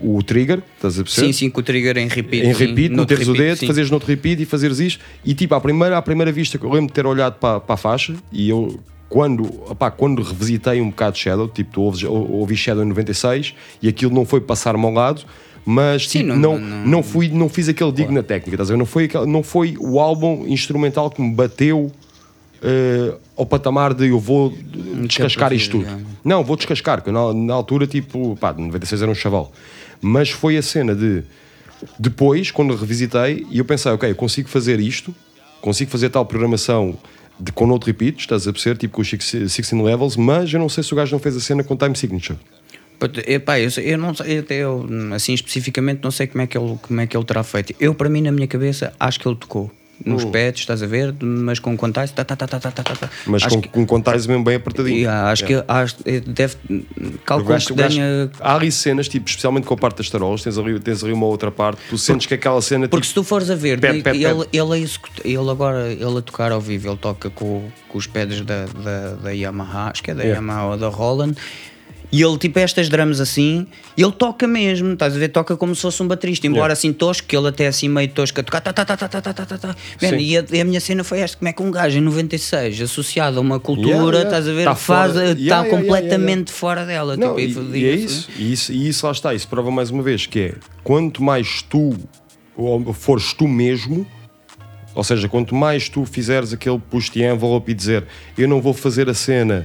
[0.00, 1.26] o trigger, estás a perceber?
[1.28, 3.66] sim sim com o trigger em repeat em sim, repeat, noutro meteres o dedo, sim.
[3.66, 5.00] fazeres noutro repeat e fazeres isto.
[5.24, 7.78] E tipo, à primeira, à primeira vista, eu lembro de ter olhado para, para a
[7.78, 8.78] faixa e eu,
[9.12, 13.54] quando, opá, quando revisitei um bocado Shadow, tipo, tu ouves, ou- ouvi Shadow em 96
[13.82, 15.22] e aquilo não foi passar-me ao lado.
[15.64, 18.70] Mas Sim, tipo, não- não, não, não- fui, não fiz aquele digo na técnica, estás
[18.70, 18.78] a ver?
[18.78, 21.92] Não foi, não foi o álbum instrumental que me bateu
[22.64, 24.50] eh, ao patamar de eu vou
[25.06, 25.84] descascar isto tudo.
[26.24, 29.52] Não, vou descascar, porque na, na altura, tipo, pá, 96 era um chaval.
[30.00, 31.22] Mas foi a cena de.
[31.98, 35.14] Depois, quando revisitei, e eu pensei, ok, eu consigo fazer isto,
[35.60, 36.96] consigo fazer tal programação
[37.42, 40.68] de, com outro repeat, estás a perceber, tipo com os 16 levels, mas eu não
[40.68, 42.38] sei se o gajo não fez a cena com time signature.
[43.26, 46.78] Epá, eu, eu não sei, até eu, assim especificamente, não sei como é, que ele,
[46.80, 47.74] como é que ele terá feito.
[47.80, 49.72] Eu, para mim, na minha cabeça, acho que ele tocou.
[50.04, 51.14] Nos pads, estás a ver?
[51.22, 53.10] Mas com quantais, tá, tá, tá, tá, tá, tá, tá.
[53.26, 54.96] Mas acho com, que, com contais mesmo bem apertadinho.
[54.98, 56.56] Yeah, acho que acho, eh, deve.
[57.24, 58.30] Calculo gajo- que tenha.
[58.40, 61.26] há ali cenas, tipo, especialmente com a parte das tarolas, tens ali, tens ali uma
[61.26, 62.88] outra parte, tu sentes que aquela cena.
[62.88, 65.92] Porque tipo, se tu fores a ver, Pep, pep, ele, ele, a executa- ele agora
[65.92, 69.90] ele a tocar ao vivo, ele toca com, com os pads da, da, da Yamaha,
[69.90, 70.40] acho que é da Yeah.
[70.40, 71.34] Yamaha ou da Roland.
[72.12, 75.28] E ele, tipo, estas drums assim, ele toca mesmo, estás a ver?
[75.28, 76.72] Toca como se fosse um baterista, embora Yeah.
[76.74, 78.60] assim tosco, que ele até assim meio tosco a tocar.
[78.60, 79.76] Tá, tá, tá, tá, tá, tá, tá, tá, tá.
[80.02, 82.02] Man, e, a, e a minha cena foi esta: como é que um gajo em
[82.02, 84.28] 96, associado a uma cultura, Yeah, yeah.
[84.28, 84.64] estás a ver?
[84.64, 87.16] Tá faz, está completamente fora dela.
[87.16, 89.88] Não, tipo, e, e é isso, e isso, e isso lá está, isso prova mais
[89.90, 90.54] uma vez que é
[90.84, 91.96] quanto mais tu
[92.92, 94.06] fores tu mesmo,
[94.94, 98.04] ou seja, quanto mais tu fizeres aquele push envelope e dizer
[98.36, 99.64] eu não vou fazer a cena,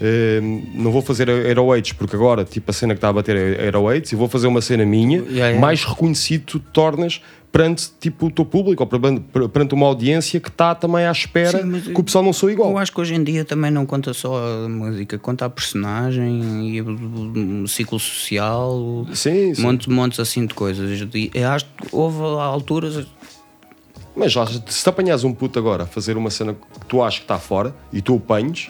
[0.00, 0.40] eh,
[0.74, 3.64] não vou fazer Aero 8 porque agora tipo a cena que está a bater é
[3.64, 5.60] Aero 8 e vou fazer uma cena minha, Yeah, yeah.
[5.60, 7.20] mais reconhecido tu te tornas
[7.50, 11.62] perante tipo, o teu público ou perante perante uma audiência que está também à espera
[11.62, 12.70] Sim, que o pessoal não sou igual.
[12.70, 16.68] Eu acho que hoje em dia também não conta só a música, conta a personagem
[16.68, 19.62] e o, ciclo social, Sim, sim.
[19.62, 21.00] montes, montes assim de coisas.
[21.32, 23.06] Eu acho que houve alturas.
[24.14, 24.34] Mas
[24.66, 27.38] se te apanhas um puto agora a fazer uma cena que tu achas que está
[27.38, 28.68] fora e tu o apanhes,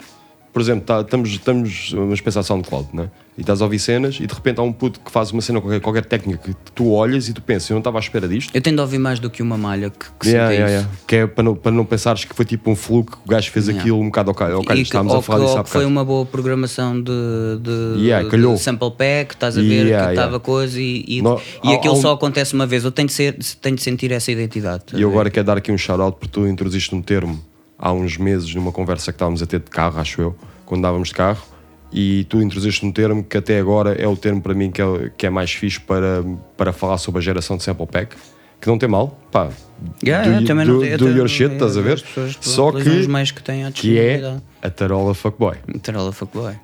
[0.57, 3.11] por exemplo, tá- estamos, estamos vamos pensar SoundCloud, né?
[3.37, 5.61] E estás a ouvir cenas e de repente há um puto que faz uma cena,
[5.61, 8.51] qualquer, qualquer técnica que tu olhas e tu pensas, eu não estava à espera disto.
[8.57, 10.91] Eu tendo a ouvir mais do que uma malha que, que Yeah, yeah, yeah.
[11.07, 13.51] Que é para não, para não pensares que foi tipo um fluke que o gajo
[13.51, 13.83] fez Yeah.
[13.83, 14.63] aquilo um bocado ao calho.
[14.63, 17.13] E que- estávamos a falar que- disso há foi uma boa programação de,
[17.61, 18.57] de, Yeah, de calhou.
[18.57, 22.13] sample pack, estás a ver que estava coisa e, e, No- e aquilo um- só
[22.13, 22.83] acontece uma vez.
[22.85, 24.85] Eu tenho de, ser, tenho de sentir essa identidade.
[24.87, 27.39] estás E eu agora quero dar aqui um shout-out porque tu introduziste um termo
[27.79, 31.09] há uns meses numa conversa que estávamos a ter de carro, acho eu, quando andávamos
[31.09, 31.43] de carro,
[31.93, 35.11] e tu introduziste um termo que até agora é o termo para mim que é,
[35.17, 36.25] que é mais fixe para,
[36.57, 38.17] para falar sobre a geração de sample pack,
[38.61, 39.51] que não tem mal, pá,
[40.03, 42.03] Yeah, do, também não do, tem- do your shit, estás a ver?
[42.41, 45.57] Só que, meios que têm que é a tarola fuckboy.
[45.83, 46.55] Tarola fuckboy.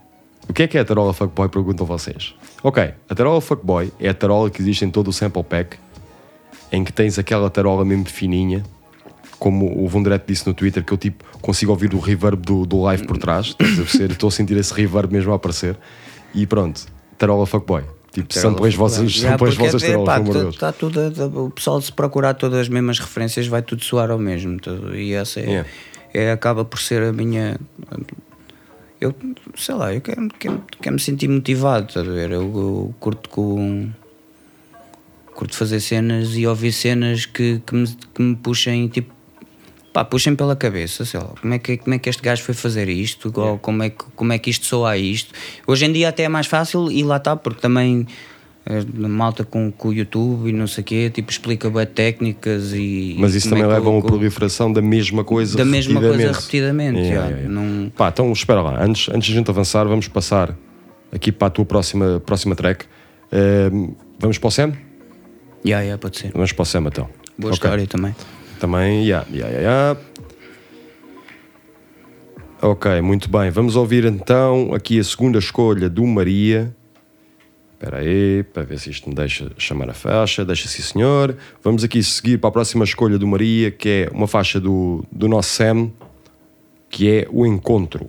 [0.49, 1.49] O que é que é a tarola fuckboy?
[1.51, 2.35] Perguntam vocês.
[2.63, 5.77] Ok, a tarola fuckboy é a tarola que existe em todo o sample pack,
[6.73, 8.63] em que tens aquela tarola mesmo fininha,
[9.43, 12.81] como o Vondret disse no Twitter, que eu tipo consigo ouvir o reverb do, do
[12.83, 13.57] live por trás?
[14.09, 15.77] Estou a sentir esse reverb mesmo a aparecer.
[16.33, 16.87] E pronto,
[17.19, 17.83] tarola fuckboy.
[18.13, 21.45] Tipo, samplem as vossas, as porque vossas é- tarolas, pelo amor de tá- tá tudo
[21.47, 24.95] o pessoal se procurar todas as mesmas referências vai tudo soar ao mesmo tudo.
[24.95, 25.69] e essa é, Yeah.
[26.15, 27.59] é- acaba por ser a minha
[29.01, 29.13] eu
[29.57, 33.29] sei lá eu quero, quero, quero me sentir motivado estás a ver eu, eu curto
[33.31, 33.89] com
[35.35, 39.11] curto fazer cenas e ouvir cenas que, que, me, que me puxem tipo
[39.93, 42.55] pá, puxem pela cabeça, sei lá, como é que, como é que este gajo foi
[42.55, 45.33] fazer isto, ou como, é que, como é que isto soa a isto.
[45.67, 48.07] Hoje em dia até é mais fácil e lá está, porque também
[48.65, 52.73] eh, malta com, com o YouTube e não sei o quê, tipo, explica bem técnicas
[52.73, 53.17] e.
[53.19, 56.99] Mas isso também é leva a uma proliferação da mesma coisa Da mesma coisa repetidamente.
[57.01, 57.49] Yeah, yeah, yeah.
[57.53, 60.57] não- Pá, então espera lá, antes, antes de a gente avançar, vamos passar
[61.13, 62.87] aqui para a tua próxima, próxima track.
[63.31, 64.73] Ehm, Vamos para o Sam?
[65.67, 66.31] Yeah, yeah, pode ser.
[66.33, 67.09] Vamos para o Sam então.
[67.37, 67.55] Boa Ok.
[67.55, 68.15] história também.
[68.63, 70.01] Também, yeah, yeah, yeah.
[72.61, 73.51] Ok, muito bem.
[73.51, 76.73] Vamos ouvir então aqui a segunda escolha do Maria.
[77.73, 80.45] Espera aí, para ver se isto me deixa chamar a faixa.
[80.45, 81.37] Deixa sim, senhor.
[81.61, 85.27] Vamos aqui seguir para a próxima escolha do Maria, que é uma faixa do, do
[85.27, 85.91] nosso Sam,
[86.89, 88.09] que é o Encontro.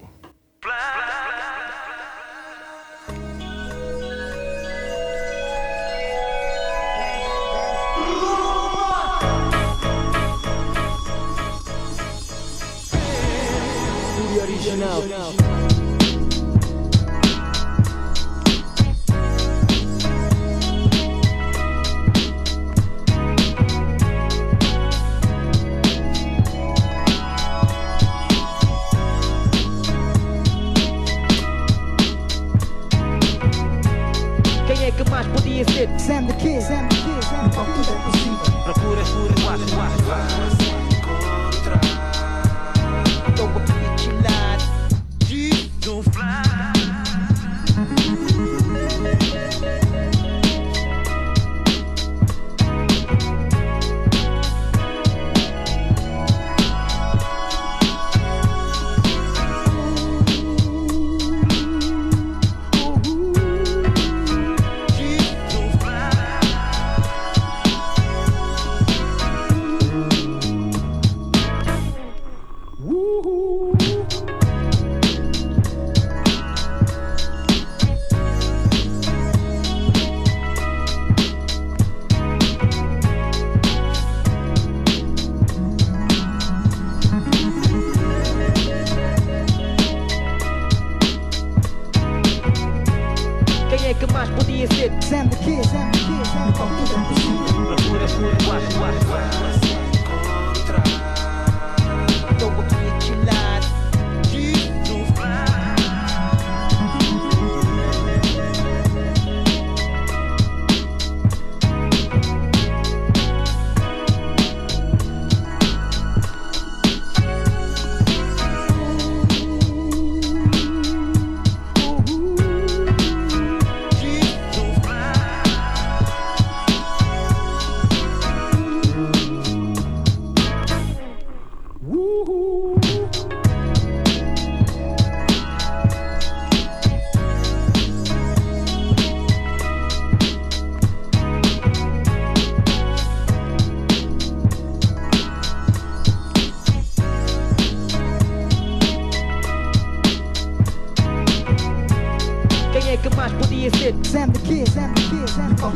[153.64, 155.28] Que Kid, Sam the Kid, Sam the Kid.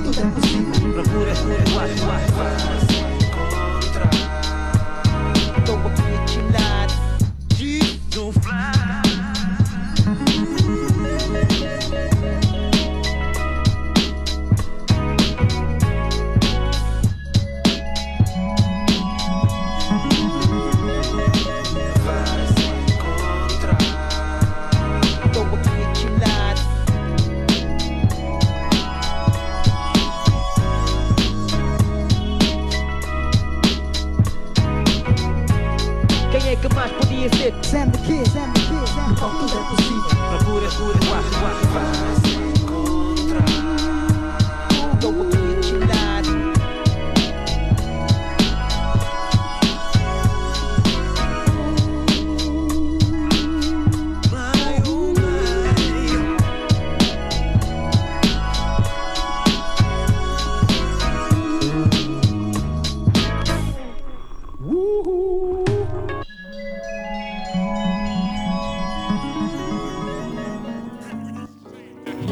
[0.03, 0.71] Tudo é possível.
[0.93, 2.81] Procura, procura, acha, acha.
[5.65, 6.93] Tô aqui chilado.
[8.13, 8.76] Don't fly.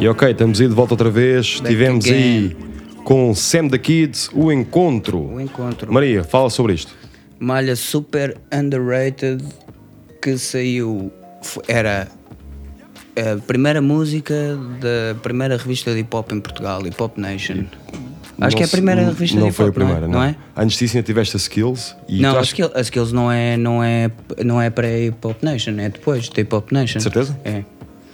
[0.06, 1.56] E ok, estamos aí de volta outra vez.
[1.60, 2.16] Back Tivemos again.
[2.16, 2.58] aí
[3.04, 5.20] com Sam the Kids o Encontro.
[5.34, 5.92] O encontro.
[5.92, 6.94] Maria, fala sobre isto.
[7.40, 9.44] Malha super underrated
[10.22, 11.12] que saiu.
[11.68, 12.08] Era
[13.18, 14.36] a primeira música
[14.80, 17.64] da primeira revista de hip hop em Portugal, Hip Hop Nation.
[17.64, 17.72] Acho
[18.38, 19.90] Não que é a primeira não- revista Não de hip foi a hop, não é?
[19.92, 20.36] primeira, não é?
[20.56, 21.96] Antes disso ainda tiveste a Skills.
[22.08, 24.12] E Não, a achas- Skills, a Skills não é, não é,
[24.46, 27.00] não é para Hip Hop Nation, é depois de Hip Hop Nation.
[27.00, 27.36] Certeza?
[27.44, 27.64] É.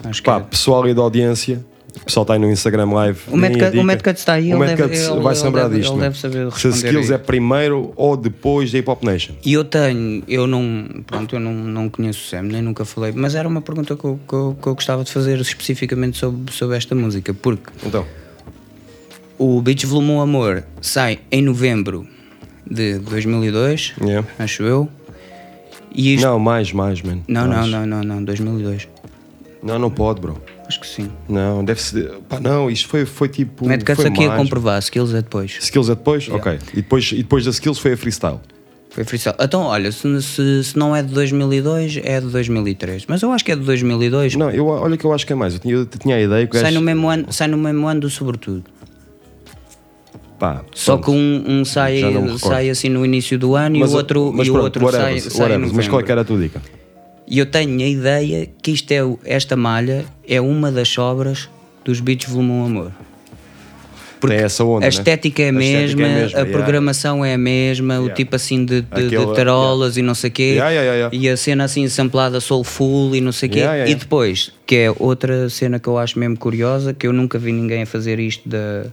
[0.05, 0.39] Acho que Pá, é.
[0.39, 1.63] pessoal aí da audiência,
[1.95, 3.19] o pessoal está aí no Instagram Live.
[3.27, 3.83] O Mad deem a Cut- o dica.
[3.83, 5.79] Mad Cut está aí, O ele deve- ele- vai se lembrar disto.
[5.79, 5.97] ele não?
[5.99, 9.33] deve saber Se Skills é primeiro ou depois da Hip Hop Nation.
[9.45, 13.11] E eu tenho, eu não, pronto, eu não, não conheço o Sam, nem nunca falei,
[13.15, 16.51] mas era uma pergunta que eu, que eu, que eu gostava de fazer especificamente sobre,
[16.53, 18.05] sobre esta música, porque Então,
[19.37, 22.07] O Beach Volume 1 Amor sai em novembro
[22.69, 24.27] de 2002, Yeah.
[24.39, 24.87] acho eu.
[25.93, 26.25] Isto...
[26.25, 27.19] Não, mais, mais, man.
[27.27, 28.87] Não, não, não, não, não, 2002.
[29.61, 30.41] Não, não pode, bro.
[30.71, 31.09] Acho que sim.
[31.27, 32.09] Não, deve ser.
[32.29, 33.67] Pá, não, isto foi, foi tipo.
[33.67, 34.41] Mad Cuts foi aqui a mais.
[34.41, 35.57] comprovar, skills é depois.
[35.59, 36.29] Skills é depois?
[36.29, 36.59] Ok.
[36.71, 38.39] E depois, e depois da Skills foi a freestyle.
[38.89, 39.35] Foi freestyle.
[39.41, 43.05] Então, olha, se, se, se não é de 2002, é de 2003.
[43.05, 44.35] Mas eu acho que é de 2002.
[44.35, 45.55] Não, eu, olha que eu acho que é mais.
[45.55, 47.85] Eu tinha, eu tinha a ideia que sai, gajo- no mesmo ano, sai no mesmo
[47.85, 48.63] ano do Sobretudo.
[50.39, 51.05] Pá, Só pronto.
[51.05, 52.01] que um, um sai,
[52.39, 54.91] sai assim no início do ano Mas, e o outro, mas e o pronto, outro
[54.91, 55.73] sai, whatever, sai whatever.
[55.75, 56.61] Mas qual é que era a tua dica?
[57.31, 61.47] E eu tenho a ideia que isto é, o- esta malha é uma das sobras
[61.85, 62.91] dos Beats Volume 1 Amor.
[64.19, 64.87] Tem essa onda, a né?
[64.89, 66.51] estética é a A estética mesma, é a mesma, a yeah.
[66.51, 68.15] programação é a mesma, o Yeah.
[68.15, 71.17] tipo assim de, de, de tarolas e não sei o quê, Yeah, yeah, yeah, yeah.
[71.17, 73.59] e a cena assim samplada soulful e não sei o quê.
[73.59, 74.03] Yeah, yeah, E yeah.
[74.03, 77.81] depois, que é outra cena que eu acho mesmo curiosa, que eu nunca vi ninguém
[77.83, 78.85] a fazer isto da.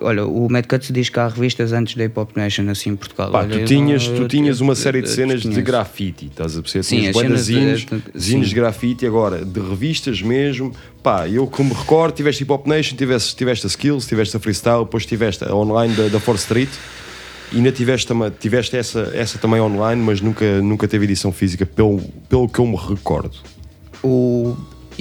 [0.00, 2.96] Olha, o Mad Cuts diz que há revistas antes da Hip Hop Nation assim em
[2.96, 3.30] Portugal.
[3.30, 6.62] Pá, Olha, tu tinhas, não- tu tinhas uma série de cenas de grafite, estás a
[6.62, 6.82] perceber?
[6.84, 7.46] Sim, Tinhas as bué de cenas
[7.80, 10.72] de- zines, de- zines de grafite agora, de revistas mesmo.
[11.02, 14.84] Pá, eu como recordo, tiveste Hip Hop Nation, tiveste, tiveste a Skills, tiveste a Freestyle,
[14.84, 16.68] depois tiveste a online da, da 4 Street.
[17.52, 22.00] E ainda tiveste, tiveste essa, essa também online, mas nunca, nunca teve edição física, pelo,
[22.28, 23.32] pelo que eu me recordo.
[24.04, 24.56] O,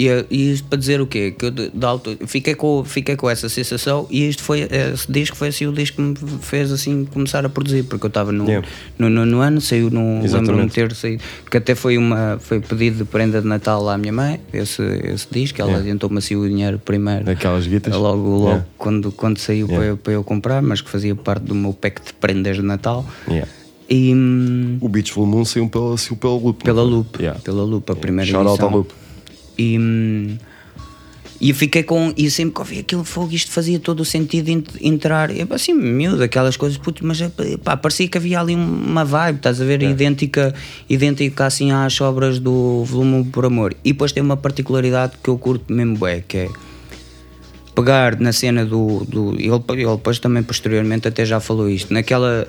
[0.08, 1.32] e, e isto para dizer o quê?
[1.38, 5.12] Que eu de, de alto, fiquei, com, fiquei com essa sensação e isto foi, esse
[5.12, 8.32] disco foi assim o disco que me fez assim começar a produzir, porque eu estava
[8.32, 8.68] no, Yeah.
[8.98, 11.22] no, no, no ano, saiu no lembro-me ter saído,
[11.52, 15.28] que até foi uma foi pedido de prenda de Natal à minha mãe, esse, esse
[15.32, 15.84] disco, ela Yeah.
[15.84, 17.30] adiantou-me assim o dinheiro primeiro.
[17.30, 17.94] Aquelas guitas?
[17.94, 18.66] Logo, logo Yeah.
[18.78, 19.76] quando, quando saiu Yeah.
[19.78, 22.62] para, eu, para eu comprar, mas que fazia parte do meu pack de prendas de
[22.64, 23.06] Natal.
[23.28, 23.48] Yeah.
[23.90, 26.64] E hum, O Beach Full Moon saiu pela, saiu pela Loop.
[26.64, 26.84] pela?
[26.84, 27.40] Loop, Yeah.
[27.42, 28.70] pela Loop, a primeira Shout out edição.
[28.70, 28.92] à Loop.
[29.60, 30.38] E,
[31.42, 32.14] e fiquei com.
[32.16, 34.50] E sempre que ouvi aquilo fogo, isto fazia todo o sentido
[34.82, 35.36] entrar.
[35.36, 37.30] Eu, assim, miúdo, aquelas coisas, puto, mas é,
[37.64, 39.82] pá, parecia que havia ali uma vibe, estás a ver?
[39.82, 40.54] Idêntica,
[40.90, 43.76] idêntica assim às obras do Volume por Amor.
[43.84, 46.50] E depois tem uma particularidade que eu curto mesmo, bem, que é
[47.76, 49.06] pegar na cena do.
[49.06, 52.46] do ele, ele depois também posteriormente até já falou isto, naquela.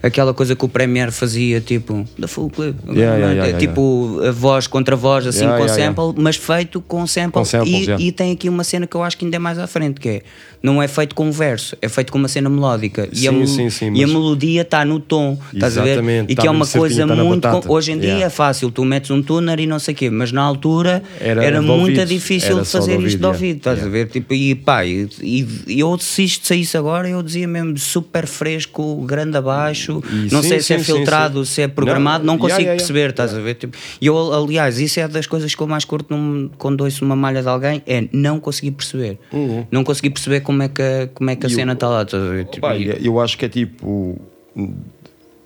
[0.00, 4.30] Aquela coisa que o Premiere fazia, tipo, da full clip, Yeah, yeah, yeah, tipo, a
[4.30, 7.32] voz contra voz, assim, com sample, mas feito com sample.
[7.32, 9.58] Com samples, e, e tem aqui uma cena que eu acho que ainda é mais
[9.58, 10.22] à frente, que é
[10.62, 13.08] não é feito com verso, é feito com uma cena melódica.
[13.12, 15.90] e, a, Sim, mel- sim, sim, e a melodia está no tom, estás a ver?
[15.90, 17.48] Exatamente, E tá que é mesmo uma coisa tá muito.
[17.48, 20.10] com- hoje em dia é fácil, tu metes um tuner e não sei o quê,
[20.10, 24.08] mas na altura Era era, muito difícil era fazer isto de ouvido, estás a ver?
[24.08, 28.96] Tipo, e pá, e, e eu se isto saísse agora, eu dizia mesmo super fresco,
[29.06, 31.52] grande abaixo, E não sim, sei se é sim, sim, filtrado, sim.
[31.54, 33.10] se é programado, Não, não, consigo yeah, yeah, perceber, yeah.
[33.12, 33.54] estás a ver?
[33.54, 37.16] Tipo, eu, aliás, isso é das coisas que eu mais curto num, quando ouço uma
[37.16, 39.18] malha de alguém, é não conseguir perceber.
[39.70, 41.54] Não conseguir perceber como é que, a- como é que a Uhum.
[41.54, 42.44] Cena está lá, estás a ver?
[42.46, 44.20] Tipo, e- eu acho que é tipo.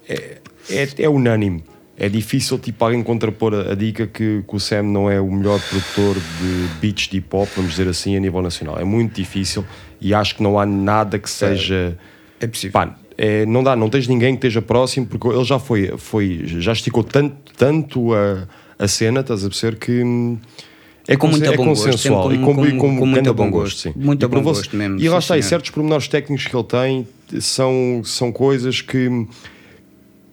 [0.08, 0.38] É,
[0.70, 1.64] é, é unânime.
[1.96, 5.30] É difícil tipo, alguém contrapor a, a dica que, que o Sam não é o
[5.30, 8.78] melhor produtor de beats de hip hop, vamos dizer assim, a nível nacional.
[8.78, 9.64] É muito difícil
[10.00, 11.96] e acho que não há nada que seja.
[12.40, 12.72] É possível.
[12.72, 16.42] Pá, é, não dá, não tens ninguém que esteja próximo, porque ele já foi, foi
[16.44, 18.46] já esticou tanto, tanto a,
[18.78, 20.02] a cena, estás a perceber que.
[20.02, 20.38] hum,
[21.06, 23.34] É, com muito é bom gosto, consensual e com- com, com- e com, com muito
[23.34, 23.78] bom gosto.
[23.80, 23.92] sim.
[23.96, 27.08] Muito E bom gosto mesmo, E lá está, e certos pormenores técnicos que ele tem
[27.40, 29.26] são, são coisas que,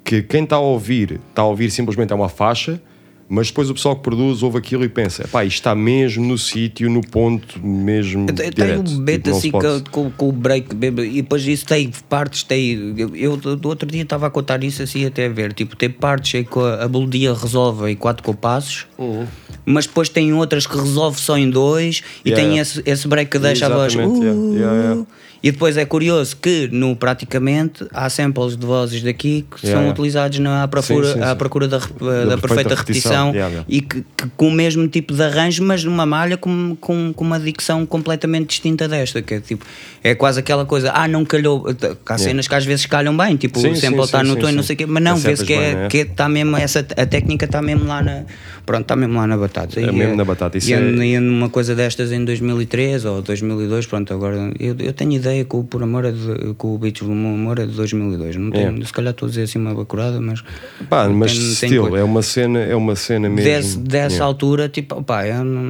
[0.03, 2.81] que quem está a ouvir, está a ouvir simplesmente é uma faixa,
[3.29, 6.37] mas depois o pessoal que produz ouve aquilo e pensa, pá, isto está mesmo no
[6.37, 8.83] sítio, no ponto mesmo Eu te- direto.
[8.83, 9.51] Tenho um beat Tipo, assim
[9.91, 12.95] com, com, o break e depois isso tem partes, tem.
[12.97, 15.53] Eu, eu do outro dia estava a contar isso assim até a ver.
[15.53, 19.25] Tipo, tem partes em que a, a melodia resolve em quatro compassos, Uhum.
[19.65, 22.61] mas depois tem outras que resolve só em dois e Yeah, tem yeah.
[22.61, 23.93] esse, esse break que deixa a voz.
[23.93, 25.05] Exatamente, yeah, "Uh", yeah, yeah.
[25.41, 29.81] E depois é curioso que no praticamente há samples de vozes daqui que Yeah, são
[29.81, 29.91] yeah.
[29.91, 31.35] utilizados na, à, procura, Sim, sim, à sim.
[31.37, 35.13] procura da, rep- da perfeita repetição repetição, yeah, e que, que com o mesmo tipo
[35.13, 39.39] de arranjo, mas numa malha com, com, com uma dicção completamente distinta desta, que é
[39.39, 39.65] tipo,
[40.03, 41.65] é quase aquela coisa, ah, não calhou,
[42.05, 44.63] há cenas que às vezes calham bem, tipo, o sample está no tom e não
[44.63, 45.87] sei o quê, mas não, vê-se que, bem, é, né?
[45.89, 48.23] que está mesmo, essa, a técnica está mesmo lá na,
[48.65, 49.79] pronto, está mesmo lá na batata.
[49.79, 53.85] É E, mesmo na batata, isso e, é- numa coisa destas em 2003 ou 2002,
[53.85, 57.03] pronto, agora, eu, eu tenho ideia que o Por Amor é de, que o Beach
[57.03, 58.85] do Amor é de 2002, não tenho, É.
[58.85, 60.43] se calhar estou a dizer assim uma bacurada, mas...
[60.89, 63.49] Pá, mas tenho- still, é uma cena, é uma cena mesmo.
[63.49, 64.25] Desse, dessa Yeah.
[64.25, 65.69] altura, tipo, pá, eu não...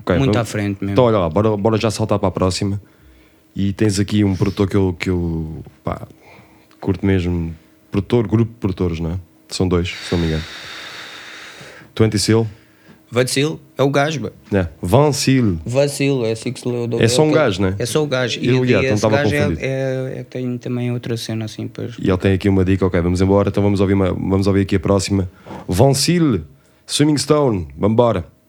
[0.00, 0.92] Ok, muito vamos- à frente mesmo.
[0.92, 2.80] Então olha lá, bora, bora já saltar para a próxima.
[3.54, 6.06] E tens aqui um produtor que eu, que eu pá,
[6.80, 7.54] curto mesmo.
[7.90, 9.14] Produtor, grupo de produtores, não é?
[9.48, 10.42] São dois, se não me engano.
[11.98, 12.46] 20 Seal,
[13.14, 14.32] Vacil é o gajo.
[14.50, 14.66] É.
[14.80, 15.58] Vancil.
[15.66, 16.88] Vacil, é assim que se leu.
[16.98, 17.74] É só um gajo, né?
[17.78, 18.40] É só o gajo.
[18.40, 21.94] Eu, e yeah, e então gajo é, é, é tem também outra cena assim, pois.
[21.98, 24.62] E ele tem aqui uma dica, ok, vamos embora, então vamos ouvir, uma- vamos ouvir
[24.62, 25.30] aqui a próxima.
[25.68, 26.40] Vancil,
[26.86, 28.20] Swimming Stone, vambora.
[28.20, 28.41] I'm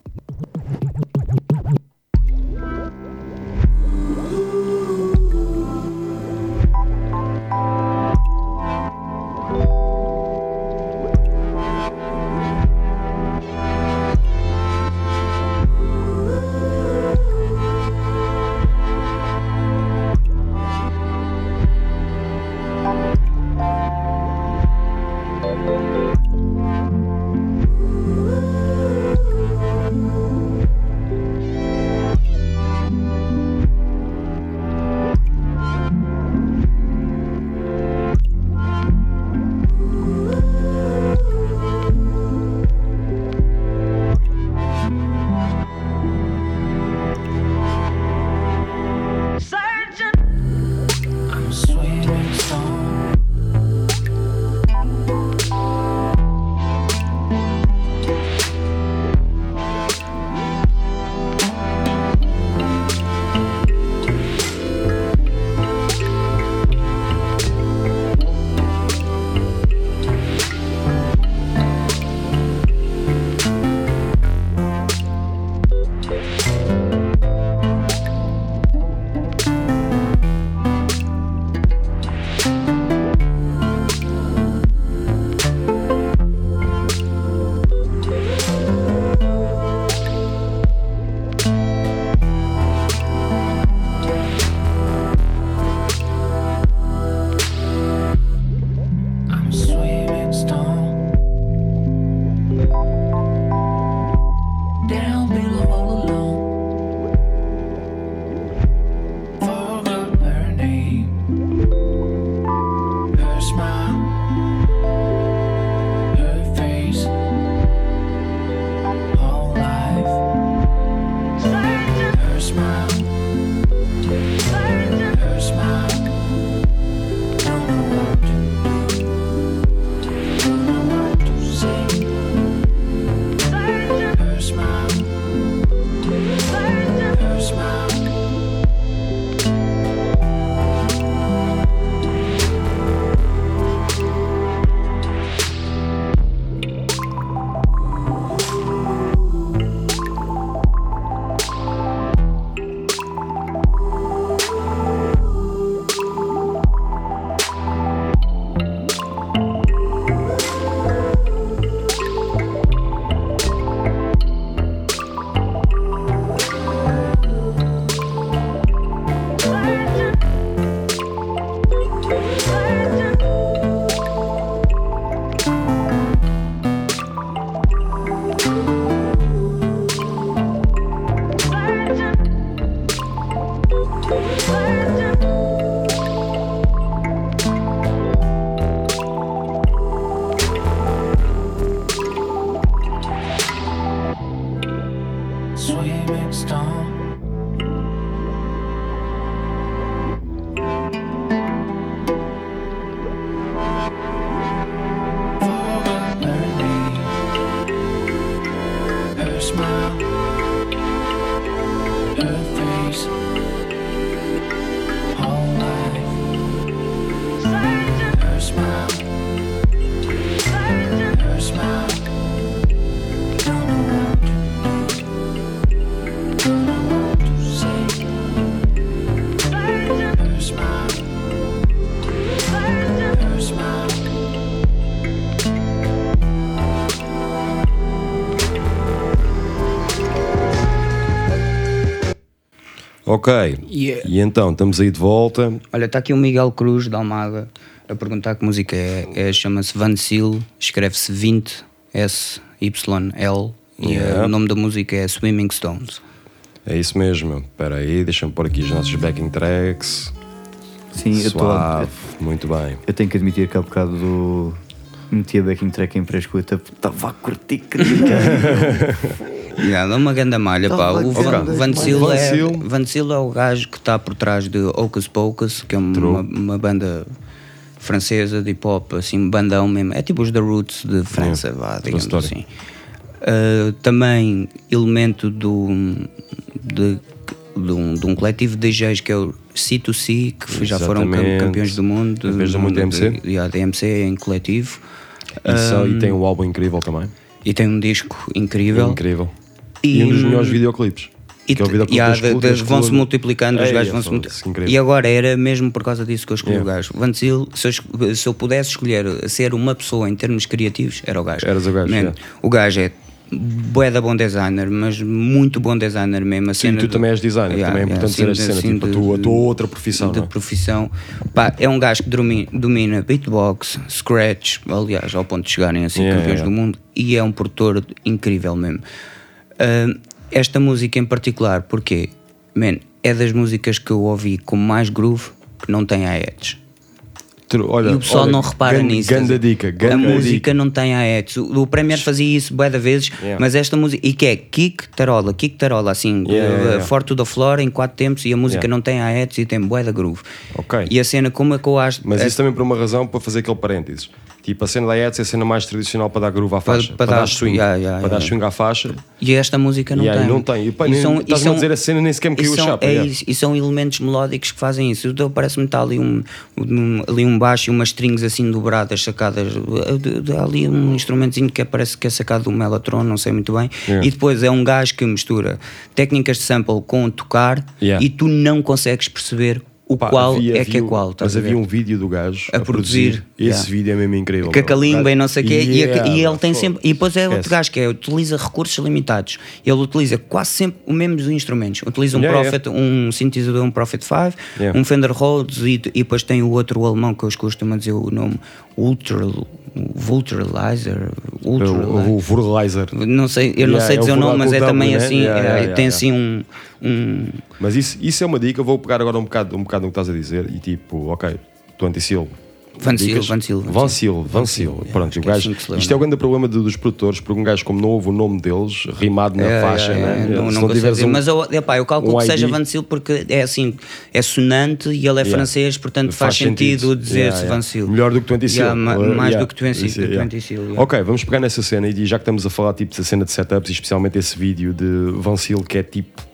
[243.13, 243.31] Ok,
[243.69, 244.01] Yeah.
[244.09, 245.53] e então, estamos aí de volta.
[245.71, 247.47] Olha, está aqui o Miguel Cruz da Almada
[247.87, 249.07] a perguntar que música é.
[249.13, 251.63] é Chama-se Vancil, escreve-se 20
[251.93, 254.21] S-Y-L e Yeah.
[254.21, 256.01] eh, o nome da música é Swimming Stones.
[256.65, 257.37] É isso mesmo.
[257.37, 260.11] Espera aí, deixa-me pôr aqui os nossos backing tracks.
[260.93, 261.41] Sim, eu estou.
[261.41, 262.77] Suave, muito bem.
[262.87, 264.53] Eu tenho que admitir que há bocado do.
[265.11, 268.17] Meti a backing track em pré-escuta, estava a curtir crítica.
[269.57, 270.91] Yeah, dá uma grande malha, pá.
[270.91, 271.57] O grande Van, malha.
[271.57, 273.13] Vancil é, Vancil.
[273.13, 277.05] É o gajo que está por trás de Hocus Pocus, que é uma, uma banda
[277.77, 279.93] francesa de hip hop, assim, bandão mesmo.
[279.93, 282.45] É tipo os The Roots de França, vá, digamos assim.
[283.21, 285.67] Uh, também elemento do,
[286.61, 286.97] de,
[287.55, 291.09] de, um, de um coletivo de DJs que é o C2C, que já foram
[291.39, 292.33] campeões do mundo.
[292.33, 293.09] Vez do mundo DMC?
[293.21, 294.79] De, yeah, DMC em coletivo.
[295.43, 297.07] E, só- e tem um álbum incrível também.
[297.45, 298.89] E tem um disco incrível.
[298.89, 299.29] Incrível.
[299.83, 301.09] E- E, um dos melhores videoclipes.
[301.47, 304.45] E, que é o videoclipe yeah, das das vão-se multiplicando, os Ei, gajos vão-se foda-se,
[304.45, 304.71] multiplicando.
[304.71, 306.71] E agora era mesmo por causa disso que eu escolhi Yeah.
[306.71, 306.93] o gajo.
[306.95, 311.19] Van Zyl, se eu, se eu pudesse escolher ser uma pessoa em termos criativos, era
[311.19, 311.45] o gajo.
[311.45, 312.13] Eras o gajo, yeah.
[312.41, 312.91] O gajo é
[313.29, 316.51] bué da bom designer, mas muito bom designer mesmo.
[316.51, 318.61] A Sim, tu do- também és designer, Yeah, também é yeah, importante dizer sim, esta
[318.61, 320.11] cena, sim, tipo, a de- tua, a tua outra profissão.
[320.13, 320.21] de é?
[320.21, 320.89] profissão.
[321.33, 326.03] Pá, é um gajo que domina, domina beatbox, scratch, aliás, ao ponto de chegarem assim
[326.03, 326.55] Yeah, campeões yeah.
[326.55, 328.79] do mundo, e é um produtor incrível mesmo.
[329.59, 329.87] Ah,
[330.31, 332.09] esta música em particular, porque,
[332.55, 335.29] man, é das músicas que eu ouvi com mais groove
[335.63, 336.57] que não tem aedes.
[337.47, 339.09] Tu- Olha, e o pessoal olha, não repara ganda- nisso.
[339.09, 340.53] Ganda a dica, a ganda música dica.
[340.55, 341.37] não tem aedes.
[341.37, 343.37] O, o Premier fazia isso bué da vezes, Yeah.
[343.39, 346.83] mas esta música, e que é kick, tarola, kick, tarola, assim, Yeah, uh, yeah.
[346.83, 349.83] forte the floor em quatro tempos, e a música não tem aedes e tem bué
[349.83, 350.21] da groove.
[350.55, 350.87] Ok.
[350.89, 352.01] E a cena, como é que eu acho.
[352.03, 354.09] Mas é- isso também por uma razão, para fazer aquele parênteses.
[354.43, 356.75] Tipo, a cena da Eds é a cena mais tradicional para dar groove à Para-
[356.75, 356.87] faixa.
[356.89, 357.55] para Para, dar- dar swing.
[357.55, 358.27] yeah, yeah, para dar yeah.
[358.27, 358.93] swing à faixa.
[359.21, 360.27] E esta música não tem.
[360.27, 360.67] não tem.
[360.67, 362.53] E, pá, E nem- são- e são- a dizer a cena, nem sequer me caiu
[362.53, 365.07] a chapa, é isso, e são elementos melódicos que fazem isso.
[365.07, 366.21] Então parece-me está ali um,
[366.57, 369.53] um- ali um baixo e umas strings assim dobradas, sacadas.
[369.53, 373.69] de- ali um instrumentozinho que parece que é sacado do Mellotron, não sei muito bem.
[374.01, 375.57] E depois é um gajo que mistura
[375.95, 380.65] técnicas de sample com tocar e tu não consegues perceber o Pá, qual havia- é
[380.65, 381.13] que é qual.
[381.19, 383.63] Mas a havia um vídeo do gajo A produzir, Esse yeah.
[383.69, 384.51] vídeo é mesmo incrível.
[384.51, 386.79] Com a calimba e não sei o quê, e, a- Yeah, e ele tem sempre.
[386.83, 387.49] E depois é outro Esquece.
[387.49, 389.37] gajo que é, utiliza recursos limitados.
[389.65, 391.81] Ele utiliza quase sempre os mesmos instrumentos.
[391.85, 394.79] Utiliza um Yeah, Prophet, um sintetizador, um Prophet 5, Yeah.
[394.79, 397.91] um Fender Rhodes e, e depois tem o outro o alemão que eu costumo dizer
[397.91, 398.39] o nome
[398.77, 399.27] Ultra.
[399.95, 401.09] Vulturalizer.
[401.43, 402.87] Ultra, O, o Vurlizer.
[402.93, 404.97] não sei, eu não Yeah, sei é o dizer o nome, mas é também né?
[404.97, 405.15] assim.
[405.21, 405.95] Yeah, é, yeah, yeah, tem yeah.
[405.97, 406.43] assim um.
[406.83, 407.27] Um
[407.59, 409.99] Mas isso, isso é uma dica, vou pegar agora um bocado, um bocado no que
[409.99, 411.35] estás a dizer e tipo, ok,
[411.77, 412.27] tu anti-sil.
[412.79, 413.27] Van Dicas?
[413.27, 413.37] Van
[414.79, 415.77] yeah, Pronto, o que é gajo, assim lembra.
[415.77, 418.11] isto é o grande problema do- dos produtores, porque um gajo como não ouve o
[418.11, 420.23] nome deles, rimado na É, faixa, é, né?
[420.25, 422.25] é, não, Se não não tiveres dizer, um- mas eu, epá, eu calculo um que
[422.25, 422.47] seja.
[422.47, 423.75] Van Zyl porque é assim,
[424.11, 427.45] é sonante e ele é francês, portanto faz, sentido, dizer-se.
[427.45, 427.87] Van Zyl.
[427.87, 428.27] Melhor do que
[428.73, 429.53] ma- Uh, mais do que
[430.23, 430.81] anti-sil, yeah.
[430.81, 433.31] Ok, vamos pegar nessa cena e já que estamos a falar tipo, da cena de
[433.31, 436.32] setups, e especialmente esse vídeo de Van Sil que é tipo.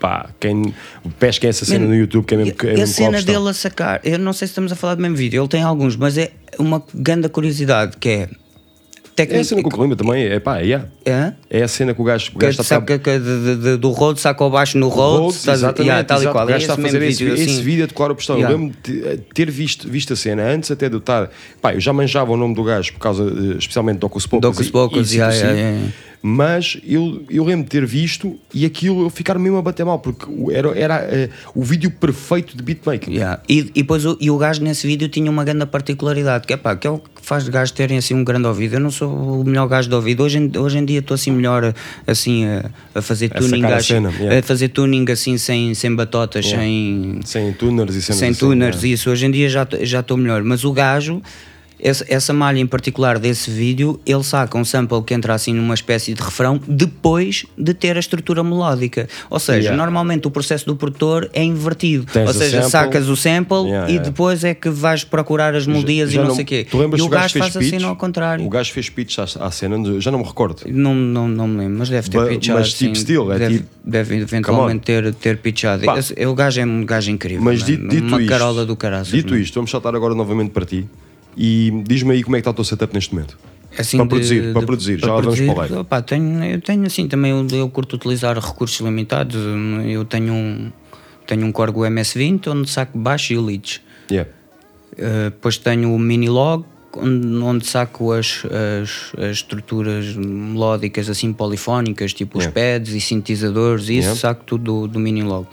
[0.00, 0.74] Pá, quem
[1.18, 3.48] pesquem essa cena Man, no YouTube que é mesmo, E- é e a cena dele
[3.48, 5.94] a sacar, eu não sei se estamos a falar do mesmo vídeo, ele tem alguns,
[5.94, 9.44] mas é uma grande curiosidade que é É a técnica.
[9.44, 10.88] cena que o Colima também é, pá, yeah.
[11.04, 11.34] É?
[11.50, 13.76] é a cena que o gajo, o Que gajo está saca, que de- de- de-
[13.76, 16.32] do road saca ao baixo no road, Rhodes, estás a- exatamente, yeah, tal e exato,
[16.34, 16.44] qual.
[16.44, 17.62] o gajo É está a esse fazer esse, vídeo, esse assim.
[17.62, 18.36] vídeo de clara postão.
[18.36, 18.54] Yeah.
[18.54, 21.28] Eu lembro de eh, ter visto, visto a cena antes até de eu estar.
[21.60, 24.40] Pá, eu já manjava o nome do gajo por causa, eh, especialmente do Ocus Pocus.
[24.40, 25.92] Docus e- Pocus, e yeah, C2C, yeah, yeah.
[26.22, 29.98] Mas eu, eu lembro de ter visto e aquilo eu ficar mesmo a bater mal,
[29.98, 33.14] porque era, era eh, o vídeo perfeito de beatmaking.
[33.14, 33.40] Yeah.
[33.48, 36.58] E, e depois o, e o gajo nesse vídeo tinha uma grande particularidade, que é
[36.58, 38.74] pá, que é o que faz de gajos terem assim um grande ouvido.
[38.74, 40.22] Eu não sou o melhor gajo de ouvido.
[40.22, 41.74] Hoje em, hoje em dia estou assim melhor
[42.06, 44.38] assim a, a fazer A tuning, sacar a cena, yeah.
[44.38, 46.64] a fazer tuning assim sem, sem batotas, Yeah.
[46.64, 49.10] sem, Sem tuners e cenas sem assim, tuners isso.
[49.10, 50.42] Hoje em dia já já estou melhor.
[50.42, 51.22] Mas o gajo,
[51.82, 55.74] essa, essa malha em particular desse vídeo, ele saca um sample que entra assim numa
[55.74, 59.08] espécie de refrão depois de ter a estrutura melódica.
[59.28, 59.76] Ou seja, Yeah.
[59.76, 62.04] normalmente o processo do produtor é invertido.
[62.12, 62.70] Tens Ou seja, sample.
[62.70, 64.08] sacas o sample Yeah, e yeah.
[64.10, 66.66] depois é que vais procurar as melodias Já e não, sei o quê.
[66.72, 67.82] E o gajo faz assim pitch?
[67.84, 68.44] ao contrário.
[68.44, 70.62] O gajo fez pitch à, à cena, já não me recordo.
[70.66, 72.58] Não, não, não me lembro, mas deve ter Ba- pitchado.
[72.58, 73.00] mas tipo sim.
[73.00, 75.84] estilo, é deve, tipo- deve eventualmente ter, ter pitchado.
[75.98, 77.42] Esse- o gajo é um gajo incrível.
[77.42, 79.08] Mas dito, dito uma isto, carola do caraças.
[79.08, 80.86] dito isto, vamos saltar agora novamente para ti
[81.36, 83.38] e diz-me aí como é que está o teu setup neste momento.
[83.78, 86.60] Assim, para de- produzir, de- para produzir, já lá vamos para o opá, tenho, eu
[86.60, 89.36] tenho assim também, eu, eu curto utilizar recursos limitados.
[89.86, 90.72] Eu tenho um,
[91.26, 93.80] tenho um Corgo MS-20 onde saco baixo e leads.
[94.10, 94.28] Yeah.
[94.94, 96.64] Uh, depois tenho o Minilog,
[96.96, 98.42] onde, onde saco as,
[98.82, 102.60] as, as estruturas melódicas assim polifónicas, tipo os Yeah.
[102.78, 104.16] pads e sintetizadores, isso Yeah.
[104.16, 105.46] saco tudo do, do Minilog.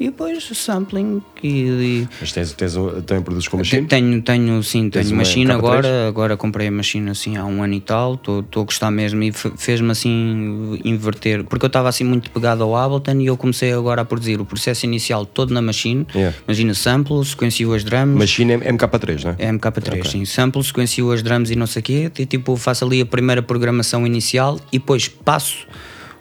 [0.00, 3.86] E depois sampling e, e Mas tens, tens, um- também produzes com machine?
[3.86, 5.54] tenho, tenho sim, Tens tenho uma machine K3?
[5.54, 9.22] agora, agora comprei a machine assim há um ano e tal, estou a gostar mesmo
[9.22, 13.36] e fe- fez-me assim inverter, porque eu estava assim muito pegado ao Ableton e eu
[13.36, 16.34] comecei agora a produzir o processo inicial todo na machine, Yeah.
[16.48, 19.36] imagina sample, sequencio as drums, Machine é MK3, não é?
[19.38, 20.04] é MK3, Ok.
[20.10, 20.24] sim.
[20.24, 23.42] Sample, sequencio as drums e não sei o quê, e tipo faço ali a primeira
[23.42, 25.66] programação inicial e depois passo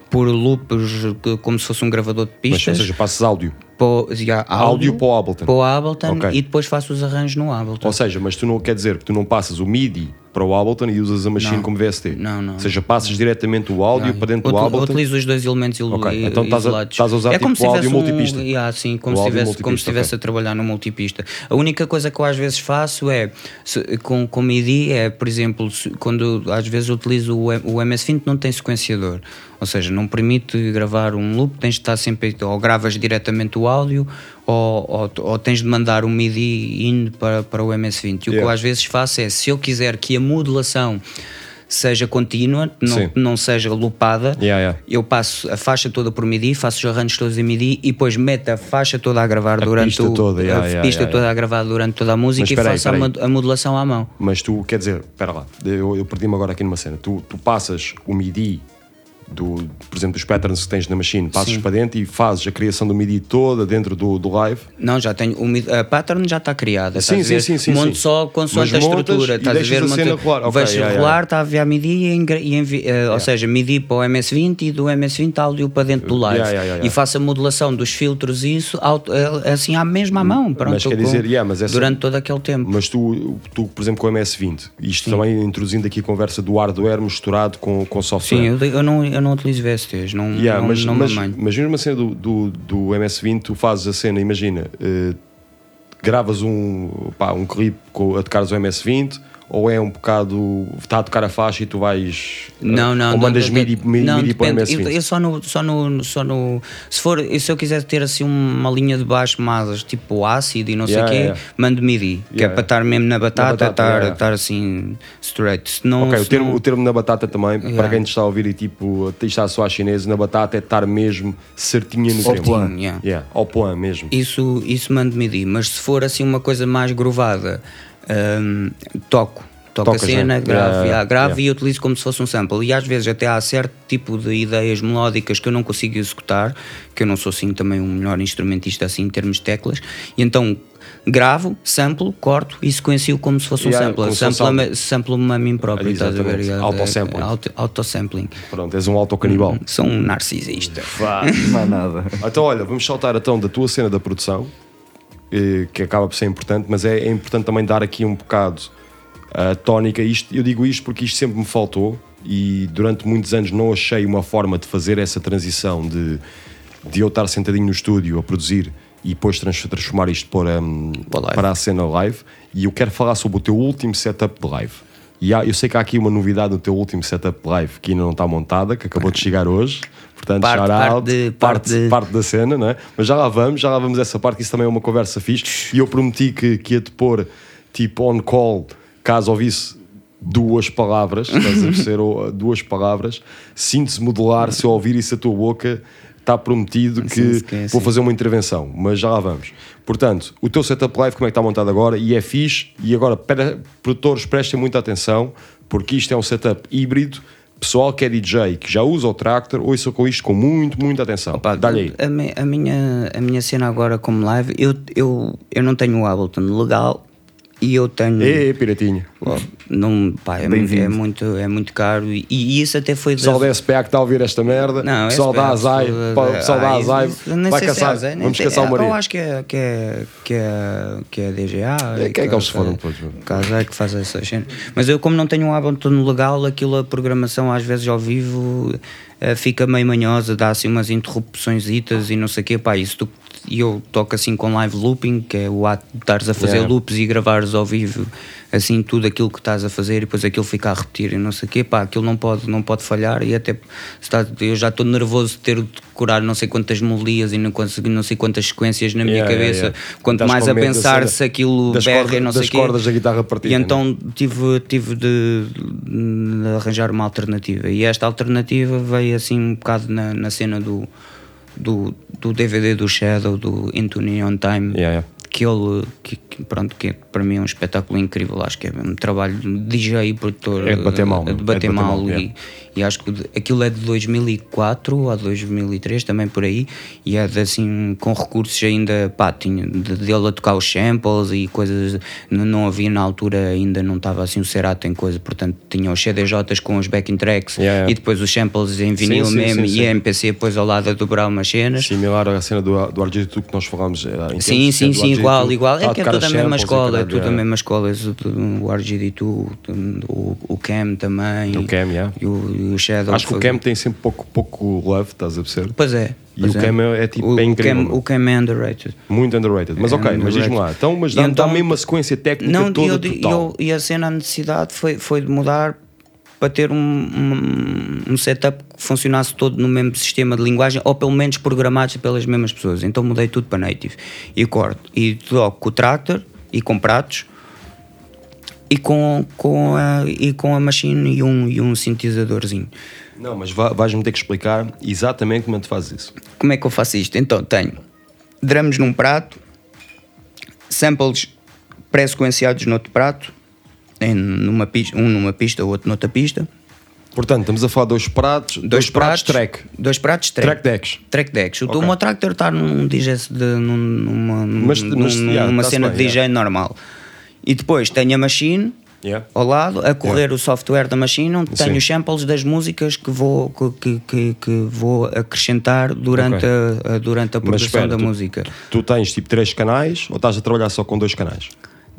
[0.10, 1.06] por loops
[1.42, 2.78] como se fosse um gravador de Mas, ou pistas.
[2.78, 3.54] seja, passas áudio.
[3.80, 5.46] Para já, Áudio para o Ableton.
[5.46, 6.30] para o Ableton Ok.
[6.34, 7.88] e depois faço os arranjos no Ableton.
[7.88, 10.54] Ou seja, mas tu não quer dizer que tu não passas o MIDI para o
[10.56, 11.64] Ableton e usas a machine Não.
[11.64, 12.16] como VST.
[12.18, 12.54] Não, não.
[12.54, 14.84] Ou seja, passas diretamente o áudio para dentro do Util- Ableton.
[14.94, 16.94] Utilizo os dois elementos il- Ok, i- então estás a- isolados.
[16.94, 18.42] estás a usar é como tipo se áudio tivesse um, multipista.
[18.44, 20.18] yeah, sim, como O se áudio estivesse como se multipista, estivesse ok.
[20.18, 21.26] a trabalhar no multipista.
[21.50, 23.32] A única coisa que eu às vezes faço é
[23.66, 28.22] se- com, com MIDI é, por exemplo, se- quando às vezes utilizo o, o MS-20
[28.26, 29.20] não tem sequenciador.
[29.62, 33.68] Ou seja, não permite gravar um loop, tens de estar sempre ou gravas diretamente o
[33.68, 34.08] áudio
[34.50, 38.26] ou, ou, ou tens de mandar um MIDI in para, para o MS-20.
[38.26, 41.00] E o que eu às vezes faço é, se eu quiser que a modulação
[41.68, 43.12] seja contínua, não, Sim.
[43.14, 44.80] não seja loopada, Yeah, yeah.
[44.88, 48.18] eu passo a faixa toda por MIDI, faço os arranjos todos em MIDI e depois
[48.18, 51.30] meto a faixa toda a gravar A durante pista o, toda, yeah, a pista toda
[51.30, 54.10] a gravar durante toda a música Mas e faço a modulação à mão.
[54.18, 56.98] Mas tu, quer dizer, espera lá, eu, eu perdi-me agora aqui numa cena.
[57.00, 58.60] Tu, tu passas o MIDI,
[59.32, 61.62] do, por exemplo, dos patterns que tens na machine, passas Sim.
[61.62, 64.60] para dentro e fazes a criação do MIDI toda dentro do, do live.
[64.78, 65.36] Não, já tenho.
[65.40, 65.48] o
[65.80, 67.02] a pattern já está criada.
[67.02, 68.02] Sim, sim, sim, sim, Monto sim.
[68.02, 69.36] só consoante a estrutura.
[69.36, 69.84] Estás a ver?
[69.84, 70.44] a Monto- rolar.
[70.48, 71.24] Ok, Vejo yeah, rolar, yeah.
[71.24, 74.00] está a ver a MIDI e, engra- e envi- eh, ou seja, MIDI para o
[74.04, 76.38] MS20 e do MS20 áudio para dentro do live.
[76.38, 76.88] Yeah, yeah, yeah, yeah.
[76.88, 80.54] E faço a modulação dos filtros e isso auto- eh, assim à mesma mão.
[80.54, 82.70] Pronto, Mas quer com- dizer, yeah, essa- durante todo aquele tempo.
[82.72, 86.56] Mas tu, tu, por exemplo, com o MS-20, isto também introduzindo aqui a conversa do
[86.58, 88.38] hardware misturado com, com software.
[88.38, 91.36] Sim, eu, eu não, eu não utilizo VSTs, não, Yeah, não, mas, não mas, me
[91.38, 95.14] mas mesmo a cena do, do, do MS-20, tu fazes a cena, imagina, eh,
[96.02, 99.20] gravas um, pá, um clipe com, a tocares o MS-20
[99.50, 103.14] ou é um bocado, está a tocar a faixa e tu vais, Não, não.
[103.14, 104.72] ou mandas não, MIDI, MIDI, não, MIDI para o depende.
[104.76, 104.86] MS-20?
[104.86, 106.62] Eu, eu só no, só no, só no.
[106.90, 110.76] Se for, se eu quiser ter assim uma linha de baixo mais tipo ácido e
[110.76, 111.42] não Yeah, sei o quê, yeah.
[111.58, 112.54] mando MIDI, que é Yeah.
[112.56, 114.14] para estar mesmo na batata, batata, estar, yeah, yeah.
[114.14, 115.70] estar assim straight.
[115.70, 117.90] Se não, Ok, o termo, não- o termo na batata também, para Yeah.
[117.90, 120.60] quem te está a ouvir e tipo, isto está a soar chinês, na batata é
[120.60, 122.44] estar mesmo certinha no tempo.
[122.44, 122.70] plan.
[122.78, 123.00] Yeah.
[123.04, 124.10] Yeah, ao plan mesmo.
[124.12, 127.62] Isso, isso mando MIDI, mas se for assim uma coisa mais grovada,
[128.10, 128.72] hum,
[129.10, 129.44] toco.
[129.72, 130.42] Toco Tocas, a cena, né?
[130.42, 131.42] gravo, Yeah, yeah, gravo yeah.
[131.44, 132.66] e utilizo como se fosse um sample.
[132.66, 136.54] E às vezes até há certo tipo de ideias melódicas que eu não consigo executar,
[136.94, 139.80] que eu não sou assim também um melhor instrumentista assim em termos de teclas,
[140.18, 140.58] e então
[141.08, 144.04] gravo, sample, corto e sequencio como se fosse um Yeah, sample.
[144.04, 144.76] como se fosse Sample-me algo.
[144.76, 146.52] sample a mim próprio, estás a ver?
[146.60, 147.20] Autosampling.
[147.20, 148.30] é- auto- Autosampling.
[148.50, 149.56] Pronto, és um autocanibal.
[149.66, 150.82] Sou um narcisista.
[151.52, 152.06] Não há nada.
[152.26, 154.48] Então, olha, vamos saltar então da tua cena da produção,
[155.74, 158.62] que acaba por ser importante, mas é, é importante também dar aqui um bocado
[159.34, 160.02] a tónica.
[160.02, 164.06] Isto, eu digo isto porque isto sempre me faltou e durante muitos anos não achei
[164.06, 166.20] uma forma de fazer essa transição de,
[166.90, 168.72] de eu estar sentadinho no estúdio a produzir
[169.04, 171.36] e depois trans- transformar isto para, live.
[171.36, 172.18] para a cena live.
[172.54, 174.74] E eu quero falar sobre o teu último setup de live.
[175.22, 177.74] E há- eu sei que há aqui uma novidade no teu último setup de live
[177.82, 179.82] que ainda não está montada, que acabou de chegar hoje.
[180.20, 182.76] Portanto, Parte- shout parte out, de- parte, parte de- parte da cena, não é?
[182.98, 185.20] Mas já lá vamos, já lá vamos essa parte, que isso também é uma conversa
[185.20, 185.76] fixe.
[185.76, 187.26] E eu prometi que, que ia te pôr
[187.74, 188.68] tipo on call,
[189.04, 189.78] caso ouvisse
[190.22, 192.00] duas palavras, estás a perceber?
[192.02, 193.22] Ou, duas palavras,
[193.56, 195.82] síntese modular, se eu ouvir isso a tua boca,
[196.20, 197.10] está prometido que
[197.40, 199.52] sim, vou fazer uma intervenção, mas já lá vamos.
[199.86, 201.98] Portanto, o teu setup live, como é que está montado agora?
[201.98, 205.32] E é fixe, e agora, pera, produtores, prestem muita atenção,
[205.70, 207.20] porque isto é um setup híbrido.
[207.60, 211.04] Pessoal que é DJ, que já usa o Tractor, ouça com isto com muito, muita
[211.04, 211.40] atenção.
[211.60, 211.94] Dá-lhe aí.
[211.98, 216.06] A, a minha, a minha cena agora como live, eu, eu, eu não tenho o
[216.06, 217.06] Ableton legal
[217.62, 218.22] e eu tenho.
[218.22, 219.06] Ê, piratinho.
[219.22, 219.36] Oh,
[219.70, 220.48] não, pá, é, é,
[220.88, 223.16] muito, é muito caro e, e isso até foi.
[223.16, 225.88] Pessoal da- da SPA que está a ouvir esta merda, Não, pessoal da SPA, Azai,
[226.16, 228.94] foda- pessoal da Azai, vai é caçar, Azai, nem vamos caçar o Eu marido.
[228.94, 231.78] acho que é, que é, que é, que é DGA.
[232.00, 233.12] É, que é que eles foram todos, meu.
[233.26, 234.48] Casai que faz essas cenas.
[234.74, 238.74] Mas eu, como não tenho um Ableton legal, aquilo, a programação às vezes ao vivo
[239.20, 241.84] eh, fica meio manhosa, dá assim umas interrupções e
[242.16, 242.58] não sei o quê.
[242.58, 243.10] Pá, isso tu,
[243.48, 246.58] e eu toco assim com live looping, que é o ato de estares a fazer
[246.58, 246.74] Yeah.
[246.74, 248.06] loops e gravares ao vivo
[248.52, 251.32] assim tudo aquilo que estás a fazer e depois aquilo fica a repetir e não
[251.32, 253.56] sei o quê, pá, aquilo não pode, não pode falhar e até
[254.02, 257.52] está, eu já estou nervoso de ter de decorar não sei quantas melodias e não,
[257.52, 259.80] consegui, não sei quantas sequências na minha Yeah, cabeça, yeah.
[260.02, 262.58] quanto Estás mais a pensar se aquilo berra e não sei o quê.
[262.58, 265.46] cordas da guitarra partida, E então tive, tive de,
[265.84, 270.88] de arranjar uma alternativa e esta alternativa veio assim um bocado na, na cena do,
[271.56, 275.04] do, do DVD do Shadow, do Into Neon Time, Yeah, yeah.
[275.30, 278.72] que ele, que, que, pronto, que para mim é um espetáculo incrível, acho que é
[278.72, 281.70] um trabalho de DJ e produtor É de bater mal, é é de de bater
[281.70, 282.34] bater mal, mal, e, yeah.
[282.76, 286.68] e acho que aquilo é de 2004 ou 2003, também por aí,
[287.06, 291.32] e é de, assim com recursos ainda, pá, tinha de, dele a tocar os samples
[291.32, 292.00] e coisas,
[292.30, 295.92] não, não havia na altura ainda, não estava assim o Serato em coisa, portanto tinha
[295.92, 299.68] os CDJs com os backing tracks Yeah, e depois os samples em vinil sim, mesmo
[299.68, 299.88] sim, e sim.
[299.88, 301.86] a MPC depois ao lado a dobrar umas cenas.
[301.86, 304.06] Similar à cena do, do RG2 que nós falámos.
[304.06, 305.16] eh, Sim, sim, é sim, RG2.
[305.16, 305.80] com igual, igual.
[305.80, 307.38] É a que é tudo a mesma e escola, é tudo a yeah.
[307.38, 307.92] mesma escola.
[307.94, 311.58] Tudo, O RGD2, o, o Cam também.
[311.58, 312.14] O Cam, yeah.
[312.20, 313.14] E o, e o Shadow.
[313.14, 315.72] Acho que o Cam tem sempre pouco, pouco love, estás a perceber?
[315.76, 316.16] Pois é.
[316.38, 318.40] E pois o Cam é- é tipo, o, é o incrível, Cam, o Cam é
[318.40, 318.96] underrated.
[319.10, 319.80] Muito underrated.
[319.80, 320.72] Mas É ok, mas diz-me lá.
[320.72, 323.32] Então, mas dá-me então- dá-me uma sequência técnica Não, toda eu, total.
[323.32, 325.78] eu, e a cena, a necessidade foi, foi de mudar
[326.40, 330.96] para ter um, um, um setup que funcionasse todo no mesmo sistema de linguagem, ou
[330.96, 332.82] pelo menos programados pelas mesmas pessoas.
[332.82, 333.96] Então mudei tudo para native.
[334.36, 334.90] E corto.
[334.96, 336.22] E toco com o tractor
[336.52, 337.26] e com pratos
[338.70, 342.68] e com, com, a, e com a machine e um, e um sintetizadorzinho.
[343.18, 346.14] Não, mas va- vais-me ter que explicar exatamente como é que tu fazes isso.
[346.38, 347.18] Como é que eu faço isto?
[347.18, 347.74] Então tenho
[348.42, 349.40] drums num prato,
[350.70, 351.36] samples
[351.92, 353.34] pré-sequenciados noutro prato,
[354.00, 356.48] em, numa pista, um numa pista, o outro noutra pista.
[357.16, 359.60] Portanto, estamos a falar de dois pratos, dois, pratos, track.
[359.78, 360.48] Dois pratos track.
[360.48, 361.00] Track decks.
[361.10, 361.62] Track decks.
[361.64, 361.80] O Ok.
[361.82, 365.88] o meu tractor está num DJ de, num- numa, Mas- num- mas, numa yeah, cena
[365.90, 366.76] bem, de DJ normal.
[367.46, 368.74] E depois tenho a machine
[369.04, 369.26] Yeah.
[369.34, 371.64] ao lado, a correr o software da machine, onde Sim.
[371.64, 376.50] tenho os samples das músicas que vou, que, que, que vou acrescentar durante, Ok.
[376.86, 378.44] a, a- durante a produção espera, da tu, música.
[378.70, 381.48] tu tens tipo três canais ou estás a trabalhar só com dois canais?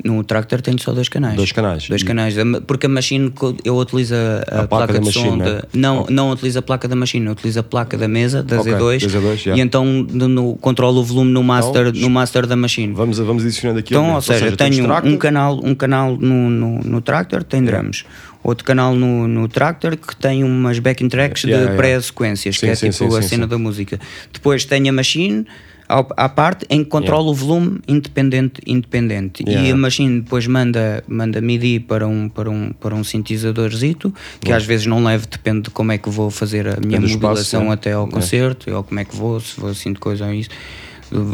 [0.03, 1.35] No tractor tenho só dois canais.
[1.35, 1.87] Dois canais.
[1.87, 2.35] Dois canais.
[2.65, 3.31] Porque a machine,
[3.63, 5.35] eu utilizo a, a placa placa, da de som.
[5.35, 5.45] né?
[5.45, 8.59] da- não, não utilizo a placa da machine, eu utilizo a placa da mesa, da
[8.59, 8.77] Ok, Z2.
[9.01, 9.57] da Z2, yeah.
[9.57, 12.93] E então no, no- controlo o volume no master, Então, no master da machine.
[12.93, 16.49] Vamos, vamos adicionando aqui Então, ou seja, temos tenho tractor, um canal, um canal no,
[16.49, 18.03] no, no tractor, tem drums.
[18.43, 21.77] Outro canal no, no tractor que tem umas backing tracks Yeah, de yeah.
[21.79, 23.99] pré-sequências, que é sim, tipo sim, a sim, cena da música.
[24.33, 25.45] Depois tenho a machine
[26.17, 29.43] à parte em que controlo o volume independente, independente.
[29.43, 29.67] Yeah.
[29.67, 34.51] E a machine depois manda, manda MIDI para um, para um, para um sintetizadorzito, que
[34.51, 37.21] às vezes não levo, depende de como é que vou fazer a minha Depende espaço,
[37.21, 37.73] modulação né?
[37.73, 38.13] até ao Yeah.
[38.21, 40.49] concerto, ou como é que vou, se vou assim de coisa ou isso.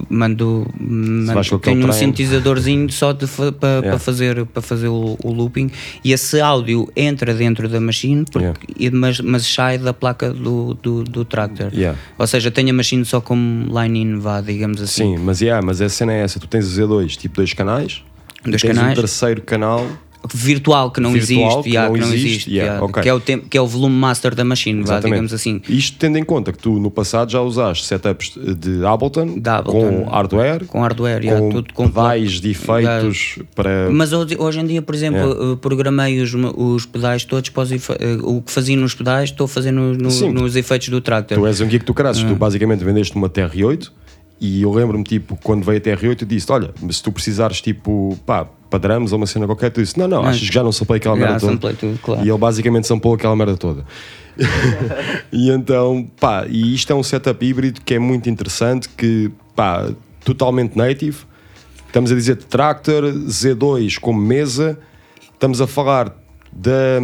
[0.09, 3.99] Mando, mando tenho um sintetizadorzinho só para Yeah.
[3.99, 5.69] fazer, para fazer o, o looping
[6.03, 8.59] e esse áudio entra dentro da machine porque- Yeah.
[8.79, 11.71] e- mas, mas sai da placa do, do, do tractor.
[11.73, 11.97] Yeah.
[12.17, 15.15] Ou seja, tenho a machine só como line-in, vá, digamos assim.
[15.15, 18.01] Sim, mas, yeah, mas a cena é essa: tu tens o Z2, tipo dois canais,
[18.43, 18.97] Dois tens canais.
[18.97, 19.85] um terceiro canal
[20.33, 23.03] Virtual que não Virtual, existe, que yeah, não que não existe, existe, yeah, yeah, ok.
[23.03, 25.61] que, é o tempo, que é o volume master da machine, vá, digamos assim.
[25.69, 30.03] Isto tendo em conta que tu no passado já usaste setups de Ableton, De Ableton.
[30.03, 33.89] com hardware, Com hardware, com tudo com pedais de efeitos para.
[33.89, 37.93] Mas hoje, hoje em dia, por exemplo, programei os, os pedais todos para os efe-
[37.99, 41.37] eh, o que fazia nos pedais, estou a fazer no- no- nos efeitos do tractor.
[41.37, 42.27] Tu és um geek do caras, Ah.
[42.27, 43.91] tu basicamente vendeste uma TR8
[44.39, 47.59] e eu lembro-me, tipo, quando veio a TR8, eu disse: Olha, mas se tu precisares,
[47.59, 50.71] tipo, pá, padrões ou uma cena qualquer, tu disse: Não, não, achas que já não
[50.71, 51.73] samplei aquela merda toda?
[51.73, 52.23] tudo, claro.
[52.23, 53.85] E ele basicamente samplou aquela merda toda.
[55.31, 59.89] e então, pá, e isto é um setup híbrido que é muito interessante, que, pá,
[60.23, 61.17] totalmente native.
[61.87, 64.77] Estamos a dizer de tractor, Z2 como mesa,
[65.33, 66.15] estamos a falar
[66.51, 66.99] da,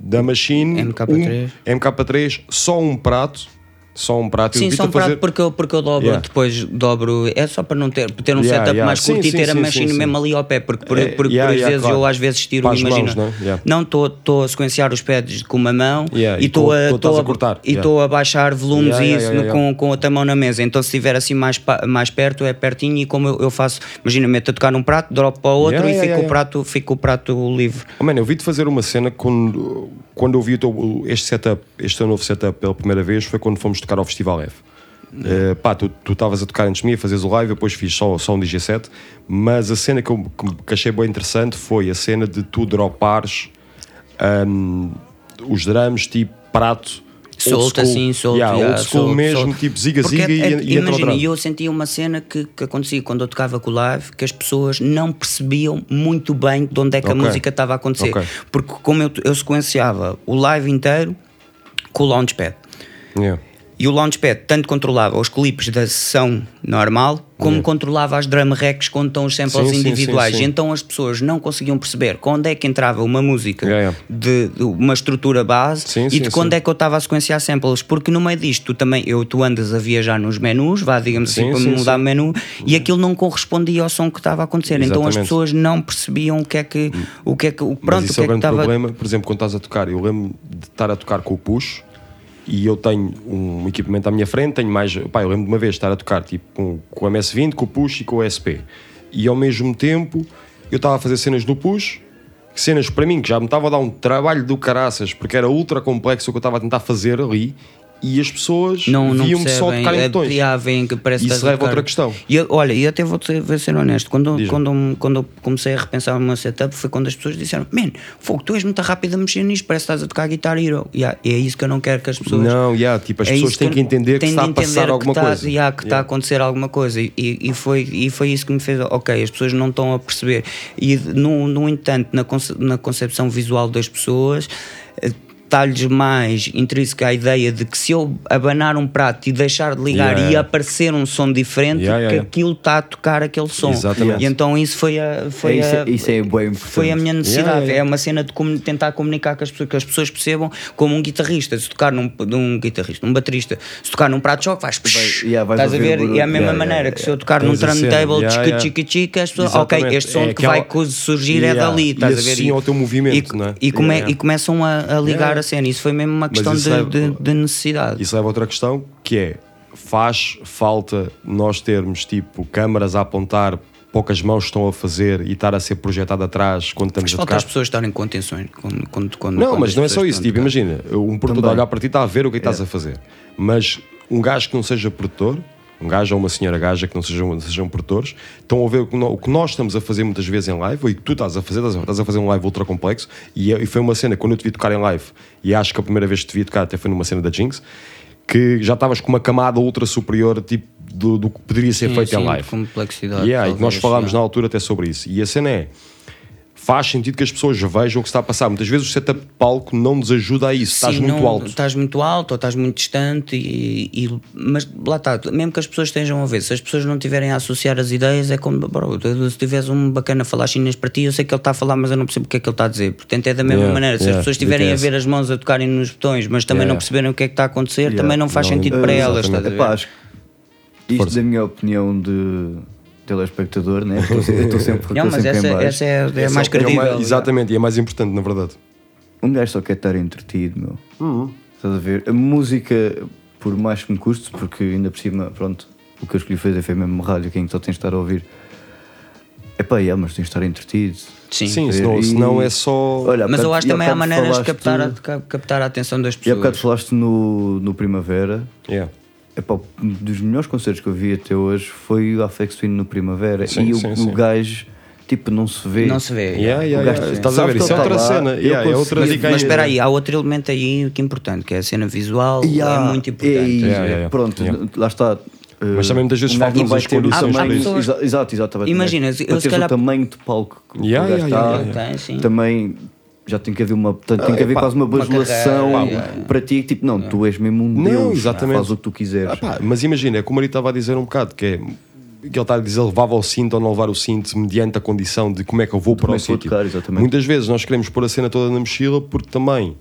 [0.00, 1.50] da machine MK3.
[1.66, 3.48] um, MK3, só um prato,
[3.96, 4.58] só um prato.
[4.58, 6.20] Sim, vi-te só um fazer- prato porque eu, porque eu dobro, Yeah.
[6.22, 8.84] depois dobro, é só para não ter, ter um Yeah, setup yeah.
[8.86, 9.98] mais Sim, curto e sim, ter a sim, machine sim, sim.
[9.98, 11.96] mesmo ali ao pé, porque por, É, por, vezes claro.
[11.96, 13.32] eu às vezes tiro, imagina, mãos, não é?
[13.40, 13.62] Yeah.
[13.64, 17.24] não estou a sequenciar os pads com uma mão e e estou a, tô a
[17.24, 18.04] cortar, e yeah.
[18.04, 19.32] a baixar volumes e isso.
[19.50, 22.98] Com, com outra mão na mesa, então se estiver assim mais, mais perto é pertinho
[22.98, 25.88] e como eu, eu faço, imagina, meto a tocar num prato, dropo para o outro
[25.88, 27.80] e fica, o prato, fica o prato livre.
[27.98, 32.02] Oh, mano, eu vi-te fazer uma cena quando, quando eu vi o este setup, este
[32.04, 34.66] novo setup pela primeira vez, foi quando fomos tocar ao Festival F.
[35.24, 37.72] Eh, pá, tu estavas a tocar antes de mim, a fazeres o live, eu depois
[37.72, 38.90] fiz só, só um DJ set,
[39.26, 40.30] mas a cena que eu
[40.66, 43.48] que, achei bem interessante foi a cena de tu dropares
[44.18, 44.90] ahm,
[45.48, 47.04] os drums tipo prato.
[47.38, 49.58] Solto assim, solto, Yeah, yeah, old school solto, mesmo, solto.
[49.58, 52.64] tipo ziga-ziga Porque e, é- é- e o Imagina, eu sentia uma cena que, que
[52.64, 56.80] acontecia quando eu tocava com o live, que as pessoas não percebiam muito bem de
[56.80, 57.20] onde é que Ok.
[57.20, 58.08] a música estava a acontecer.
[58.08, 58.22] Ok.
[58.50, 61.14] Porque como eu, eu sequenciava o live inteiro
[61.92, 62.54] com o Launchpad.
[63.18, 63.40] Yeah.
[63.78, 68.88] E o Launchpad tanto controlava os clipes da sessão normal, como controlava as drum racks
[68.88, 70.32] quando estão os samples Sim, individuais.
[70.32, 70.44] sim, sim.
[70.44, 73.98] E então as pessoas não conseguiam perceber quando é que entrava uma música Yeah, yeah.
[74.08, 77.82] De, de uma estrutura base e de quando é que eu estava a sequenciar samples.
[77.82, 81.30] Porque no meio disto, tu também, eu, tu andas a viajar nos menus, vá, digamos
[81.30, 82.32] Sim, assim, para mudar o menu,
[82.64, 84.80] e aquilo não correspondia ao som que estava a acontecer.
[84.80, 85.22] Então as Exatamente.
[85.24, 86.90] pessoas não percebiam o que é que.
[87.24, 88.46] O que é que o, pronto, Mas o isso que é é o que grande
[88.46, 88.56] estava.
[88.56, 91.38] problema, por exemplo, quando estás a tocar, eu lembro de estar a tocar com o
[91.38, 91.82] push
[92.46, 95.58] e eu tenho um equipamento à minha frente, tenho mais, pá, eu lembro de uma
[95.58, 98.30] vez estar a tocar tipo com, com o MS-20, com o push e com o
[98.30, 98.60] SP
[99.12, 100.24] e ao mesmo tempo
[100.70, 102.00] eu estava a fazer cenas no push
[102.54, 105.48] cenas para mim que já me estava a dar um trabalho do caraças porque era
[105.48, 107.54] ultra complexo o que eu estava a tentar fazer ali
[108.02, 110.62] e as pessoas não, não viam-me só percebem, tocar em é, botões.
[110.62, 112.14] veem que parece que Isso a leva a outra questão.
[112.28, 115.74] E eu- olha, e até vou ser, vou ser honesto, quando, quando, quando eu comecei
[115.74, 117.90] a repensar o meu setup foi quando as pessoas disseram: Man,
[118.20, 120.86] fogo, tu és muito rápido a mexer nisto, parece que estás a tocar Guitar Hero.
[120.94, 122.42] Yeah, e é isso que eu não quero que as pessoas.
[122.42, 125.18] Não, yeah, tipo, as é pessoas têm que entender que está a passar alguma que
[125.18, 125.48] está, coisa.
[125.48, 126.06] yeah, que está a Yeah.
[126.06, 127.00] acontecer alguma coisa.
[127.00, 129.98] E, e, foi, e foi isso que me fez, ok, as pessoas não estão a
[129.98, 130.44] perceber.
[130.80, 134.48] E no, no entanto, na, conce- na concepção visual das pessoas.
[135.46, 139.82] Está-lhes mais intrínseca a ideia de que se eu abanar um prato e deixar de
[139.82, 140.32] ligar Yeah.
[140.32, 142.28] e aparecer um som diferente, Yeah, yeah, que yeah.
[142.28, 143.70] aquilo está a tocar aquele som.
[143.70, 144.22] Exatamente.
[144.22, 145.26] E então isso foi a.
[145.30, 146.56] Foi É, isso, a é, isso é bem importante.
[146.58, 147.78] foi a minha necessidade, Yeah, yeah.
[147.80, 150.96] é uma cena de comu- tentar comunicar com as pessoas, que as pessoas percebam como
[150.96, 154.62] um guitarrista, se tocar num, um guitarrista, um baterista, se tocar num prato de choque,
[154.62, 156.00] faz psh, yeah, vais estás a ver?
[156.00, 158.58] E é a mesma Yeah, maneira yeah, que se eu tocar num turntable, yeah.
[158.58, 162.16] tchica, tchica, as pessoas, ok, este som É que aquela- vai surgir é dali, estás
[162.16, 162.32] E a ver?
[162.32, 163.54] assim ao teu movimento, e, não é?
[163.60, 165.35] e, come- e começam a, a ligar.
[165.38, 168.02] A cena, isso foi mesmo uma questão de, é- de- de necessidade.
[168.02, 169.36] Isso leva a outra questão que é
[169.74, 173.58] faz falta nós termos tipo câmaras a apontar,
[173.92, 177.16] poucas mãos estão a fazer e estar a ser projetado atrás quando estamos Mas a
[177.18, 177.36] falta tocar.
[177.36, 178.48] as pessoas estarem com atenções.
[178.60, 180.22] Quando, quando, quando, Não, quando mas as não é só isso.
[180.22, 181.50] Tipo, imagina, um produtor Também.
[181.50, 182.98] olhar para ti está a ver o que é que estás a fazer.
[183.36, 183.78] Mas
[184.10, 185.38] um gajo que não seja produtor,
[185.80, 189.16] um gajo ou uma senhora gaja que não sejam, sejam produtores, estão a ver o
[189.16, 191.42] que, nós estamos a fazer muitas vezes em live, ou o que tu estás a
[191.42, 194.32] fazer, estás a, fazer um live ultra complexo, e, é- e foi uma cena, quando
[194.32, 195.04] eu te vi tocar em live,
[195.44, 197.30] e acho que a primeira vez que te vi tocar até foi numa cena da
[197.30, 197.62] Jinx,
[198.26, 201.94] que já estavas com uma camada ultra superior, tipo, do, do que poderia ser Sim,
[201.94, 202.48] feito sim, em live.
[202.48, 205.08] complexidade, Yeah, e nós falámos na altura até sobre isso.
[205.08, 205.68] E a cena é.
[206.66, 208.48] Faz sentido que as pessoas vejam o que está a passar.
[208.48, 210.74] Muitas vezes o setup de palco não nos ajuda a isso.
[210.74, 211.46] Estás Sim, muito não- alto.
[211.46, 215.66] Estás muito alto ou estás muito distante, e, e- mas lá está, mesmo que as
[215.68, 218.66] pessoas estejam a ver, se as pessoas não tiverem a associar as ideias, é como,
[218.66, 218.98] bro,
[219.30, 221.54] se tiveres um bacana a falar chinês para ti, eu sei que ele está a
[221.54, 222.94] falar, mas eu não percebo o que é que ele está a dizer.
[222.94, 223.98] Portanto, é da mesma Yeah, maneira.
[223.98, 226.62] Se yeah, as pessoas estiverem a ver as mãos a tocarem nos botões, mas também
[226.62, 226.72] Yeah.
[226.74, 228.02] não perceberem o que é que está a acontecer, Yeah.
[228.02, 229.26] também não faz Não, sentido para elas.
[229.26, 229.54] Estás a ver?
[229.54, 229.86] Epá, acho
[230.88, 231.16] que isto Força.
[231.16, 232.56] da minha opinião de
[233.06, 234.00] telespectador, né?
[234.00, 235.66] Estou se- eu estou sempre, Não, estou mas sempre essa, em baixo.
[235.68, 236.76] essa é, é Esse mais o credível.
[236.84, 238.52] mais- exatamente, e é mais importante, na verdade.
[239.22, 240.78] Um gajo só quer estar entretido, meu.
[241.00, 241.30] Uhum.
[241.56, 242.04] Estás a ver?
[242.06, 242.74] A música,
[243.40, 245.66] por mais que me custe, porque ainda por cima, pronto,
[246.02, 248.24] o que eu escolhi fazer foi mesmo rádio, quem só tens de estar a ouvir.
[249.58, 250.96] Epá, yeah, mas tens de estar entretido.
[251.30, 251.46] Sim.
[251.48, 253.04] Sim, senão, e- senão é só.
[253.06, 256.14] Olha, Mas eu acho também há maneiras de captar a, ca- captar a atenção das
[256.14, 256.36] E há pessoas.
[256.38, 258.42] bocado falaste no, no Primavera.
[258.68, 258.92] Yeah.
[259.36, 262.84] Epá, um dos melhores concertos que eu vi até hoje foi o Afex Twin no
[262.86, 263.46] Primavera.
[263.46, 264.10] Sim, e o, sim, o sim.
[264.14, 264.66] gajo,
[265.06, 265.84] tipo, não se vê.
[265.86, 266.36] Não se vê.
[266.36, 267.12] Yeah, yeah, O gajo yeah.
[267.18, 267.52] Estás a ver?
[267.52, 268.30] que Isso é ele outra lá, cena.
[268.36, 271.44] Yeah, é outra Mas, dica mas espera aí, há outro elemento aí que é importante,
[271.44, 273.36] que é a cena visual, Yeah, é muito importante.
[273.36, 274.08] é Yeah, yeah, yeah.
[274.08, 274.68] Pronto, Yeah.
[274.76, 275.18] lá está.
[275.60, 277.76] Mas também muitas vezes não vai as ter o condições isso.
[277.78, 281.26] Exa- Exato, a Imagina, eu se calhar- o tamanho de palco que Yeah, o gajo
[281.28, 281.88] yeah, está, yeah, yeah.
[281.90, 282.18] Tem, sim.
[282.20, 282.76] também
[283.26, 285.72] já tem que haver uma tem que haver pá, quase uma bajulação
[286.28, 288.56] para ti tipo não tu és mesmo um Não, deus exatamente.
[288.56, 290.96] faz o que tu quiseres Ah, pá, mas imagina, é como ele estava a dizer
[290.96, 291.60] um bocado, que é
[292.22, 294.80] que ele está a dizer levava o cinto ou não levar o cinto mediante a
[294.80, 296.50] condição de como é que eu vou para o é sítio.
[296.90, 299.76] Muitas vezes nós queremos pôr a cena toda na mochila porque também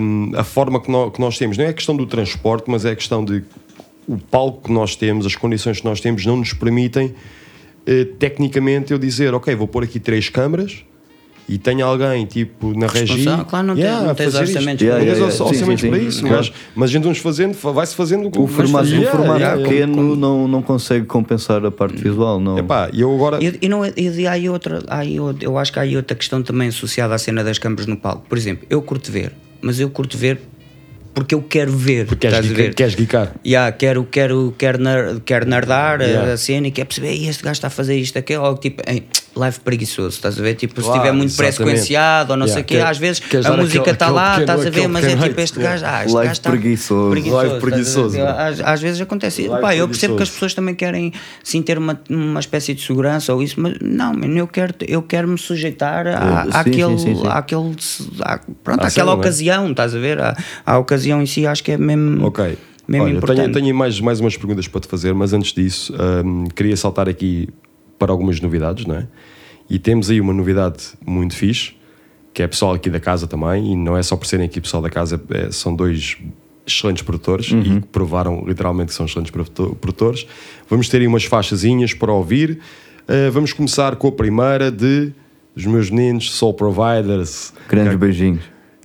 [0.00, 2.84] hum, a forma que nós, que nós temos, não é a questão do transporte, mas
[2.84, 3.44] é a questão de
[4.06, 7.14] o palco que nós temos, as condições que nós temos não nos permitem
[7.86, 10.84] eh, tecnicamente eu dizer, ok, vou pôr aqui três câmaras
[11.48, 15.04] e tenho alguém tipo na regi Responsável, claro, não tens- não a tens orçamentos Yeah,
[15.04, 16.28] yeah, orçamentos sim, para sim, isso, sim.
[16.30, 19.68] mas, mas a gente vamos fazendo, vai-se fazendo o formato, Yeah, o formato yeah, yeah.
[19.68, 23.68] pequeno não, não consegue compensar a parte visual não Epá, e eu agora E, e,
[23.68, 26.68] não, é- e há aí outra, há eu acho que há aí outra questão também
[26.68, 28.24] associada à cena das câmaras no palco.
[28.28, 30.40] Por exemplo, eu curto ver, mas eu curto ver
[31.12, 32.06] porque eu quero ver.
[32.06, 32.74] porque queres, estás ver?
[32.74, 33.34] queres geekar.
[33.46, 36.32] Yeah, quero, quero, quero, ner, quero nerdar a- Yeah.
[36.32, 38.82] a cena e quero perceber "Ei, este gajo está a fazer isto, aquilo, ou tipo,
[39.36, 40.54] live preguiçoso, estás a ver?
[40.54, 41.56] Tipo, Claro, se estiver muito exatamente.
[41.56, 44.66] pré-sequenciado ou não Yeah, sei o quê, às vezes a música está lá, pequeno- estás
[44.66, 47.10] a ver, mas é tipo, este gajo, ah, este Live gajo está preguiçoso.
[47.36, 48.20] Live a preguiçoso.
[48.22, 49.48] Às, às vezes acontece.
[49.48, 51.12] Live Pá, eu percebo que as pessoas também querem
[51.42, 55.02] sim ter uma, uma espécie de segurança ou isso, mas não, mano, eu quero, eu
[55.02, 57.74] quero me sujeitar àquele,
[58.62, 59.14] pronto, àquela é?
[59.14, 60.20] ocasião, estás a ver?
[60.20, 62.56] À, à ocasião em si, acho que é mesmo, Ok.
[62.86, 63.40] mesmo Olha, importante.
[63.52, 65.92] tenho, tenho mais, mais umas perguntas para te fazer, mas antes disso,
[66.24, 67.48] hum, queria saltar aqui
[67.98, 69.06] para algumas novidades, não é?
[69.68, 71.72] E temos aí uma novidade muito fixe,
[72.32, 74.82] que é pessoal aqui da casa também, e não é só por serem aqui pessoal
[74.82, 76.16] da casa, é- são dois
[76.66, 80.26] excelentes produtores e que provaram literalmente que são excelentes produ- produtores.
[80.68, 82.58] Vamos ter aí umas faixazinhas para ouvir.
[83.06, 85.12] Uh, vamos começar com a primeira de
[85.54, 87.52] os meus meninos Soul Providers.
[87.68, 88.42] grandes beijinhos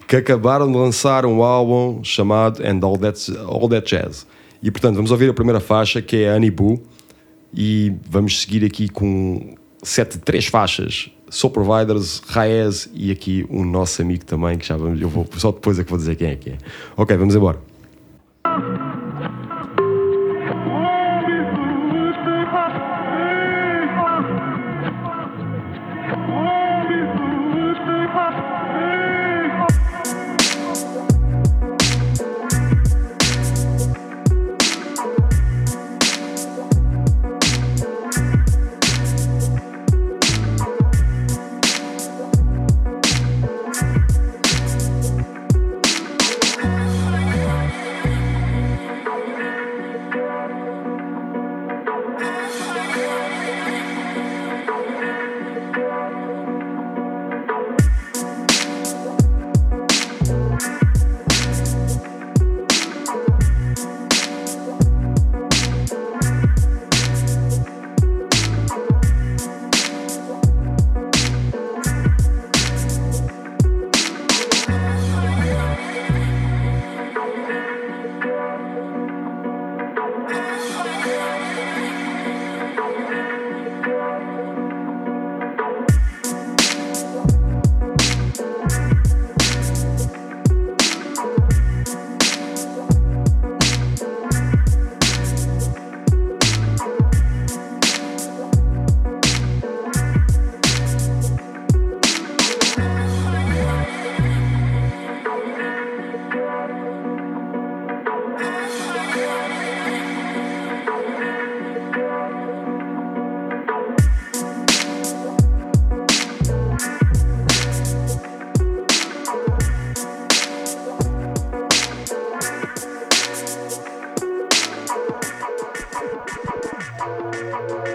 [0.08, 4.26] que acabaram de lançar um álbum chamado And All That, All That Jazz.
[4.62, 6.82] E portanto, vamos ouvir a primeira faixa que é Honey Boo
[7.54, 11.12] e vamos seguir aqui com sete, três faixas.
[11.30, 15.52] Soul Providers, Raez e aqui um nosso amigo também, que já vamos, eu vou, só
[15.52, 16.58] depois é que vou dizer quem é que é.
[16.98, 17.60] Ok, vamos embora.
[127.10, 127.89] E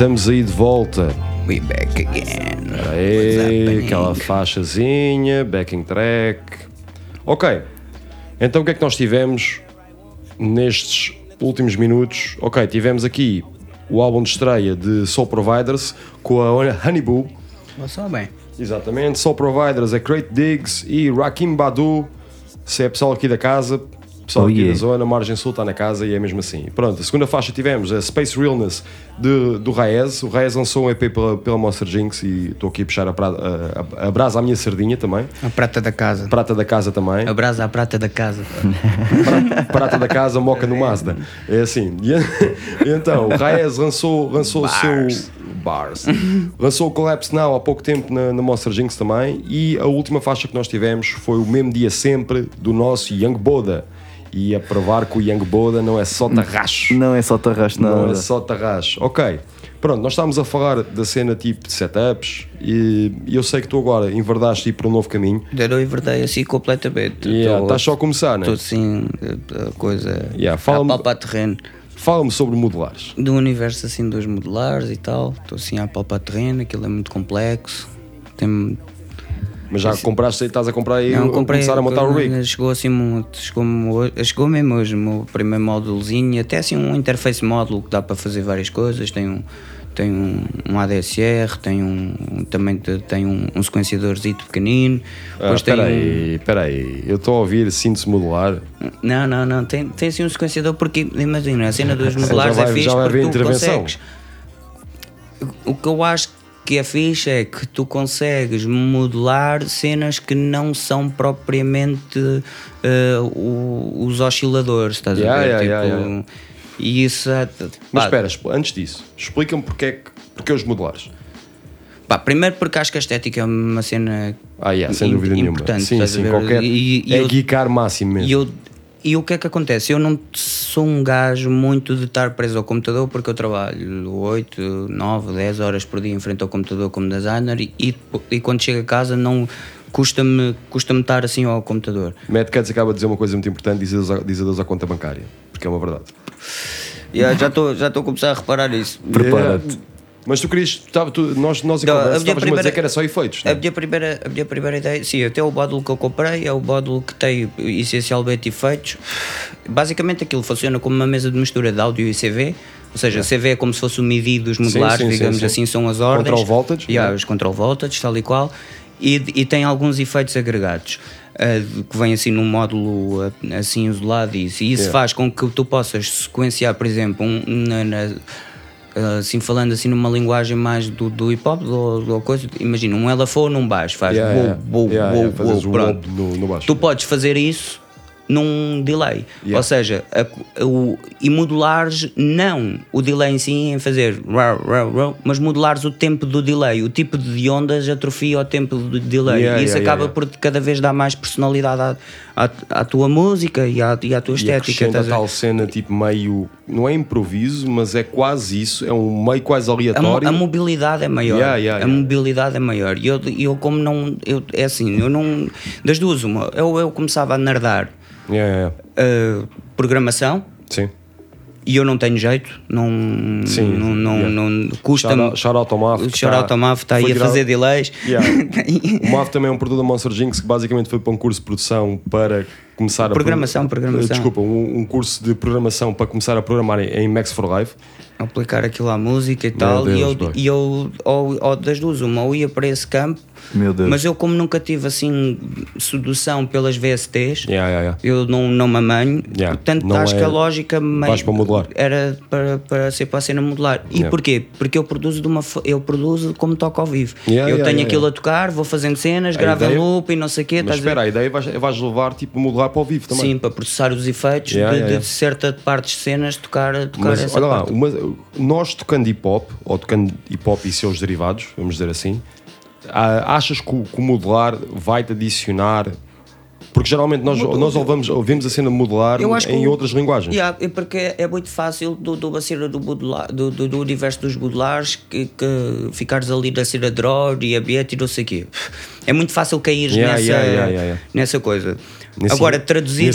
[0.00, 1.14] estamos aí de volta.
[1.46, 2.24] We back again.
[2.90, 6.40] Aí, aquela faixazinha, backing track.
[7.26, 7.60] Ok,
[8.40, 9.60] então o que é que nós tivemos
[10.38, 12.38] nestes últimos minutos?
[12.40, 13.44] Ok, tivemos aqui
[13.90, 17.28] o álbum de estreia de Soul Providers com a Honeyboo.
[17.76, 18.30] Mas só bem.
[18.58, 22.08] Exatamente, Soul Providers, a Crate Diggs e Rakim Badu.
[22.64, 23.78] Se é pessoal aqui da casa,
[24.30, 24.72] pessoal Oh, aqui yeah.
[24.72, 26.66] da zona, Margem Sul está na casa e é mesmo assim.
[26.74, 28.82] Pronto, a segunda faixa tivemos a Space Realness
[29.18, 30.22] de, do Raez.
[30.22, 33.12] O Raez lançou um EP pela, pela Monster Jinx e estou aqui a puxar a,
[33.12, 35.26] pra- a- a- a brasa à minha sardinha também.
[35.42, 36.28] A prata da casa.
[36.28, 37.26] Prata da casa também.
[37.28, 38.42] A brasa à prata da casa.
[39.72, 41.16] Prata da casa, moca no Mazda.
[41.48, 41.96] É assim.
[42.02, 45.08] E, e então, o Raez lançou, lançou o seu.
[45.62, 46.06] Bars.
[46.58, 49.44] lançou o Collapse Now há pouco tempo na, na Monster Jinx também.
[49.46, 53.34] E a última faixa que nós tivemos foi o mesmo dia sempre do nosso Young
[53.36, 53.84] Boda.
[54.32, 56.94] E a provar que o Young Boda não é só tarracho.
[56.94, 58.12] Não é só tarrasto Não nada.
[58.12, 59.02] é só tarracho.
[59.02, 59.40] Ok.
[59.80, 63.78] Pronto, nós estávamos a falar da cena tipo de setups e, eu sei que tu
[63.78, 65.42] agora enverdaste ir para um novo caminho.
[65.56, 67.26] Eu inverdei assim completamente.
[67.28, 68.42] Yeah, estás só a começar, né?
[68.42, 69.06] Estou assim,
[69.68, 70.30] a coisa.
[70.36, 71.56] Yeah, a fala-me- palpar terreno.
[71.96, 73.14] Fala-me sobre modulares.
[73.16, 75.34] Do universo assim dos modulares e tal.
[75.42, 77.88] Estou assim a palpar terreno, aquilo é muito complexo.
[78.36, 78.78] Tem
[79.70, 82.44] Mas já compraste estás a comprar e Não, a começar a montar o rig.
[82.44, 83.64] Chegou assim, chegou,
[84.24, 88.16] chegou mesmo hoje o meu primeiro módulozinho, até assim um interface módulo que dá para
[88.16, 89.10] fazer várias coisas.
[89.12, 89.42] Tem um,
[89.94, 95.00] tem um, um ADSR, tem um, também te- tem um, um sequenciadorzito pequenino.
[95.38, 97.04] Ah, Espera um, aí, espera aí.
[97.06, 98.58] Eu estou a ouvir síntese modular.
[99.02, 99.64] Não, não, não.
[99.64, 102.94] Tem, tem assim um sequenciador porque, imagina, a cena dos modulares é vai- fixe já
[102.94, 103.82] vai porque haver tu intervenção.
[103.82, 103.98] consegues.
[105.64, 106.28] O que eu acho
[106.70, 112.20] que é fixe é que tu consegues modular cenas que não são propriamente
[113.34, 115.64] o- os osciladores, estás Yeah, a ver?
[115.66, 116.24] yeah, tipo, yeah.
[116.78, 117.48] E isso é.
[117.90, 121.10] Mas espera, antes disso, explica-me porque é que porque os modulares.
[122.06, 125.50] pá, primeiro porque acho que a estética é uma cena Ah, yeah, sem dúvida nenhuma.
[125.50, 125.82] importante.
[125.82, 126.30] Sim, estás a sim, ver?
[126.30, 126.62] qualquer.
[126.62, 128.28] E- e é eu- geekar máximo mesmo.
[128.28, 128.48] E, eu,
[129.02, 129.92] e o que é que acontece?
[129.92, 134.60] Eu não sou um gajo muito de estar preso ao computador porque eu trabalho 8,
[134.88, 137.94] 9, 10 horas por dia em frente ao computador como designer e, e,
[138.30, 139.48] e quando chego a casa não
[139.92, 142.14] custa-me custa estar assim ao computador.
[142.28, 144.64] Mad Cats acaba de dizer uma coisa muito importante: diz adeus à- diz adeus à
[144.64, 145.22] conta bancária.
[145.52, 146.04] Porque é uma verdade.
[147.14, 149.00] Yeah, já estou já estou a começar a reparar isso.
[149.10, 149.78] Prepara-te.
[150.26, 150.82] Mas tu querias.
[150.92, 153.40] Tava, tu, nós, nós em conversa a a primeira- dizer que era só efeitos.
[153.44, 153.58] A não é?
[153.58, 156.60] minha, primeira, a minha primeira ideia, sim, até o módulo que eu comprei é o
[156.60, 158.96] módulo que tem essencialmente efeitos.
[159.68, 162.54] Basicamente aquilo funciona como uma mesa de mistura de áudio e CV.
[162.92, 165.46] Ou seja, CV é como se fosse o MIDI dos modulares, sim, sim, digamos sim.
[165.46, 166.28] assim, são as ordens.
[166.30, 167.16] Control voltage, Yeah, né?
[167.16, 168.52] os control voltage, tal e qual.
[169.00, 170.98] E, e tem alguns efeitos agregados.
[171.38, 174.92] ah, que vem assim num módulo ah, assim isolado e isso, e isso Yeah.
[174.92, 178.16] faz com que tu possas sequenciar, por exemplo, um, na- na- Uh,
[179.18, 183.08] assim falando assim numa linguagem mais do, do hip hop do, do coisa, imagina um
[183.08, 184.60] ela for num baixo faz Yeah, wow, yeah.
[184.70, 186.08] wow, Yeah, wow, yeah, fazes wow, pronto.
[186.08, 186.66] wow no- no baixo.
[186.66, 187.79] tu podes fazer isso
[188.30, 189.56] num delay Yeah.
[189.56, 194.92] ou seja a- o, e modulares não o delay em si em fazer rau, rau,
[194.92, 199.00] rau, mas modulares o tempo do delay o tipo de ondas atrofia o tempo do
[199.00, 201.80] delay Yeah, e isso yeah, acaba por cada vez dar mais personalidade
[202.36, 202.50] à, à,
[202.80, 205.08] à tua música e à, e à tua estética a ver?
[205.08, 206.48] tal cena tipo meio.
[206.68, 208.84] Não é improviso, mas é quase isso.
[208.86, 210.28] É um meio quase A, aleatório.
[210.28, 211.42] a mobilidade é maior.
[211.82, 212.96] A mobilidade é maior.
[212.96, 214.16] E eu, eu como não.
[214.24, 215.48] Eu, é assim, eu não.
[215.84, 216.50] Das duas, uma.
[216.54, 217.90] Eu, eu começava a nerdar
[218.30, 220.88] Yeah, yeah, uh, programação Sim.
[221.66, 222.50] e eu não tenho jeito.
[222.68, 222.86] Não.
[223.46, 224.30] Sim, Não, não, yeah.
[224.30, 225.16] não custa-me.
[225.22, 227.92] Shout- shout out ao Maf, que Shout tá- ao Maf, está aí a fazer delays.
[229.02, 231.40] O MAV também é um produto da Monster Jinx que basicamente foi para um curso
[231.40, 232.46] de produção para
[232.76, 233.10] começar a.
[233.10, 234.08] Programação, pro- programação.
[234.14, 237.74] Desculpa, um, um curso de programação para começar a programar em, em Max for Life.
[238.18, 239.88] aplicar aquilo à música e tal.
[239.88, 243.20] e eu, Deus, e eu ou, ou das duas, uma, ou ia para esse campo,
[243.54, 243.88] Meu Deus.
[243.88, 245.38] mas eu, como nunca tive assim
[245.78, 247.98] sedução pelas VSTs, Yeah, yeah, yeah.
[248.02, 251.32] eu não, não me amanho, Yeah, portanto não acho é- que a lógica meio- para
[251.32, 251.66] modular.
[251.74, 253.84] era para, para ser para a cena modular.
[253.90, 254.10] E Yeah.
[254.10, 254.44] porquê?
[254.58, 257.14] Porque eu produzo de uma eu produzo como toco ao vivo.
[257.26, 258.08] Yeah, eu yeah, tenho yeah, aquilo yeah.
[258.08, 260.62] a tocar, vou fazendo cenas, A gravo em ideia- loop e não sei o quê.
[260.62, 263.32] Mas espera, a ideia vais, vais levar tipo modular para o vivo também.
[263.32, 267.10] Sim, para processar os efeitos Yeah, de, yeah, de certa parte de cenas, tocar, tocar
[267.10, 267.72] Mas essa olha lá, parte.
[267.72, 272.20] uma- nós tocando hip hop, ou tocando hip hop e seus derivados, vamos dizer assim,
[272.92, 275.90] achas que o, que o modular vai-te adicionar?
[276.72, 280.34] Porque geralmente nós, nós ouvimos, ouvimos a cena modular em outras linguagens.
[280.34, 284.20] Yeah, é porque é muito fácil do, do, cena do, modular, do, do, do universo
[284.20, 288.24] dos modulares que, que ficares ali na cena draw e a beat e não sei
[288.24, 288.46] o quê.
[289.10, 291.76] É muito fácil cair Yeah, nessa, yeah, nessa coisa.
[292.20, 293.12] Nesse- Agora, traduzir,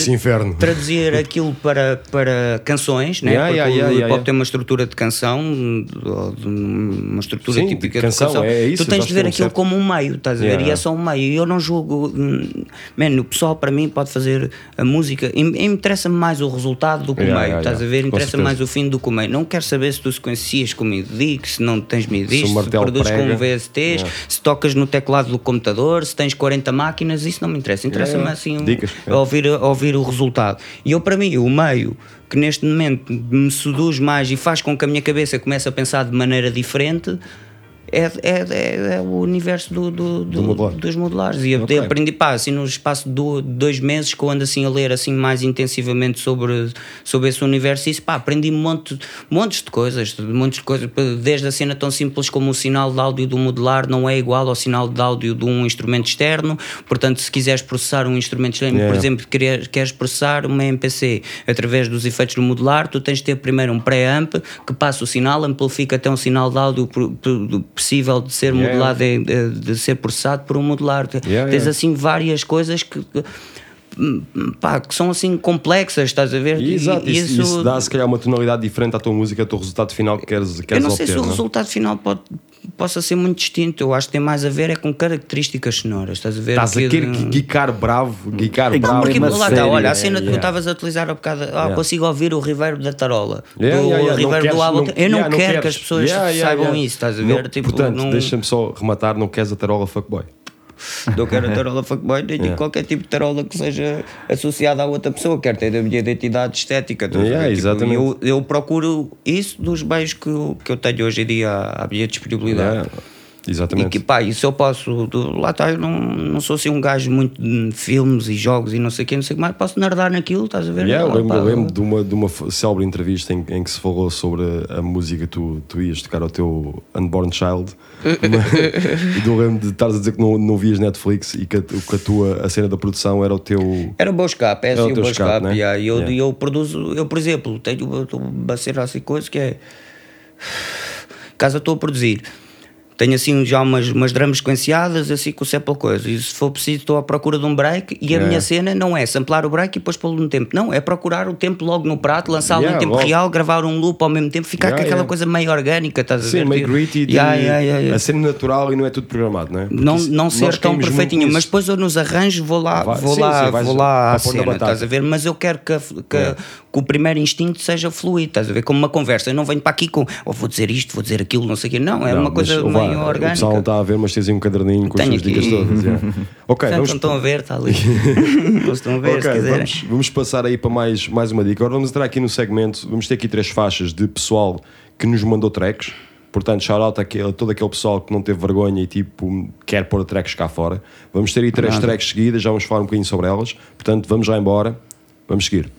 [0.58, 3.32] traduzir aquilo para, para canções, né?
[3.32, 5.42] Yeah, porque yeah, o hip hop tem uma estrutura de canção,
[6.38, 8.50] de uma estrutura Sim, típica canção, de canção.
[8.50, 9.54] é isso, tu tens de é ver um aquilo certo.
[9.54, 10.62] como um meio, estás a ver?
[10.62, 11.22] E é só um meio.
[11.22, 12.08] E eu não julgo.
[12.16, 12.48] hum,
[12.98, 15.32] Man, o pessoal para mim pode fazer a música.
[15.36, 18.02] Interessa-me mais o resultado do que o meio, estás a ver?
[18.04, 18.44] Com Interessa certeza.
[18.44, 19.30] mais o fim do que o meio.
[19.30, 23.12] Não quero saber se tu sequencias com MIDI, se não tens MIDI, Se se, produzes
[23.12, 23.36] com prega.
[23.58, 24.10] VSTs, Yeah.
[24.28, 27.88] se tocas no teclado do computador, se tens 40 máquinas, isso não me interessa.
[27.88, 30.62] Interessa-me Yeah, assim Dicas, ouvir, ouvir o resultado.
[30.84, 31.95] E eu, para mim, o meio
[32.30, 35.72] que neste momento me seduz mais e faz com que a minha cabeça comece a
[35.72, 37.18] pensar de maneira diferente.
[37.91, 38.12] É, é,
[38.49, 40.74] é, é o universo do, do, do- modular.
[40.74, 41.78] dos modulares e eu Ok.
[41.80, 44.91] aprendi pá, assim no espaço de do- dois meses que eu ando assim a ler
[44.91, 46.70] assim mais intensivamente sobre,
[47.03, 48.98] sobre esse universo e isso pá, aprendi um monte,
[49.30, 50.90] montes de coisas montes de coisas,
[51.22, 54.48] desde a cena tão simples como o sinal de áudio do modular não é igual
[54.48, 56.57] ao sinal de áudio de um instrumento externo
[56.88, 58.91] portanto se quiseres processar um instrumento externo, Yeah.
[58.94, 63.24] por exemplo queres, queres processar uma MPC através dos efeitos do modular, tu tens de
[63.26, 64.34] ter primeiro um pré-amp
[64.66, 66.90] que passa o sinal, amplifica até um sinal de áudio
[67.76, 68.68] possível de ser Yeah.
[68.74, 71.08] modulado, de, de- ser processado por um modular.
[71.26, 73.00] Yeah, tens assim várias coisas que.
[73.02, 73.24] que
[74.60, 76.60] pá, que são assim complexas, estás a ver?
[76.62, 79.46] E- Exato, e isso, isso dá se calhar uma tonalidade diferente à tua música, ao
[79.46, 81.14] teu resultado final que queres, Eu queres não sei obter.
[81.14, 81.30] se o não é?
[81.32, 82.20] resultado final pode,
[82.78, 83.84] possa ser muito distinto.
[83.84, 86.52] Eu acho que tem mais a ver é com características sonoras, estás a ver?
[86.54, 89.02] Estás a Que- querer guicar bravo, guicar É que bravo.
[89.02, 90.38] Porque Uma lá está, olha, a é, cena que tu yeah.
[90.38, 91.76] estavas a utilizar há bocado, ah, Yeah.
[91.76, 94.86] consigo ouvir o reverb da tarola, Yeah, do yeah, yeah, não reverb queres- do álbum.
[94.86, 95.76] não- eu não yeah, quero que queres.
[95.76, 96.86] as pessoas Yeah, yeah, saibam yeah.
[96.86, 97.50] isso, estás a Não, ver?
[97.50, 100.24] tipo, portanto, não, deixa-me só rematar, não queres a tarola fuckboy.
[101.18, 102.58] Não quero a tarola fuckboy, nem Yeah.
[102.58, 106.58] qualquer tipo de tarola que seja associada a outra pessoa, quero ter a minha identidade
[106.58, 107.10] estética.
[107.14, 111.26] Yeah, Tipo, eu, eu procuro isso dos meios que eu, que eu tenho hoje em
[111.26, 112.76] dia à à minha disponibilidade.
[112.78, 112.90] Yeah,
[113.48, 113.90] E Exatamente.
[113.90, 117.12] que pá, isso eu posso, do- lá está, eu não, não sou assim um gajo
[117.12, 119.56] muito de filmes e jogos e não sei o que, não sei o que mais,
[119.56, 120.88] posso nardar naquilo, estás a ver?
[120.88, 123.64] Yeah, eu Ah, lembro, pá, eu lembro de uma, de uma célebre entrevista em, em
[123.64, 127.74] que se falou sobre a música que tu, tu ias tocar ao teu Unborn Child.
[129.24, 131.62] e eu lembro de estares a dizer que não, não vias Netflix e que a,
[131.62, 133.94] que a tua a cena da produção era o teu.
[133.98, 135.46] Era o meu escape, é o assim o meu escape, escape.
[135.46, 135.54] né?
[135.54, 136.14] yeah, e eu, Yeah.
[136.14, 139.58] e eu produzo, eu por exemplo, tenho uma, uma cena assim, coisa que é.
[141.38, 142.22] Caso eu estou a produzir,
[142.98, 146.10] tenho assim já umas, umas drums sequenciadas, assim com sempre coisa.
[146.10, 147.98] E se for preciso, estou à procura de um break.
[148.02, 148.28] E a Yeah.
[148.28, 150.56] minha cena não é samplar o break e depois pô-lo no tempo.
[150.56, 153.06] Não, é procurar o tempo logo no prato, lançá-lo Yeah, em tempo logo.
[153.06, 156.26] real, gravar um loop ao mesmo tempo, ficar Yeah, com aquela coisa meio orgânica, estás
[156.26, 156.46] a Sim, ver?
[156.46, 157.06] meio Tipo, gritty,
[157.94, 159.66] a cena natural e não é tudo programado, não é?
[159.66, 163.16] Porque não, não ser tão perfeitinho, mas depois eu nos arranjos vou lá, Vai- vou
[163.16, 165.02] sim, lá, sim, vais vou lá à cena, estás a ver?
[165.02, 166.36] Mas eu quero que, a- que,
[166.72, 168.62] que o primeiro instinto seja fluido, estás a ver?
[168.64, 169.30] Como uma conversa.
[169.30, 171.68] Eu não venho para aqui com oh, vou dizer isto, vou dizer aquilo, não sei
[171.70, 171.80] o quê.
[171.80, 173.30] Não, é Não, uma coisa vá, meio O orgânica.
[173.32, 175.45] pessoal não está a ver, mas tens aí um caderninho com as Tenho tuas dicas
[175.45, 175.56] aqui.
[175.66, 175.84] todas.
[175.84, 176.07] yeah.
[176.48, 177.72] ok, Portanto, vamos, não estão a ver, está ali.
[178.74, 179.52] estão a ver, se Ok, quiserem.
[179.57, 181.64] vamos, vamos passar aí para mais, mais uma dica.
[181.64, 182.88] Agora vamos entrar aqui no segmento.
[182.90, 184.60] Vamos ter aqui três faixas de pessoal
[184.98, 185.91] que nos mandou tracks.
[186.32, 190.03] Portanto, shout out a todo aquele pessoal que não teve vergonha e tipo quer pôr
[190.03, 190.84] tracks cá fora.
[191.14, 191.88] Vamos ter aí três Nada.
[191.88, 193.53] tracks seguidas, já vamos falar um bocadinho sobre elas.
[193.78, 194.78] Portanto, vamos já embora.
[195.30, 195.72] Vamos seguir.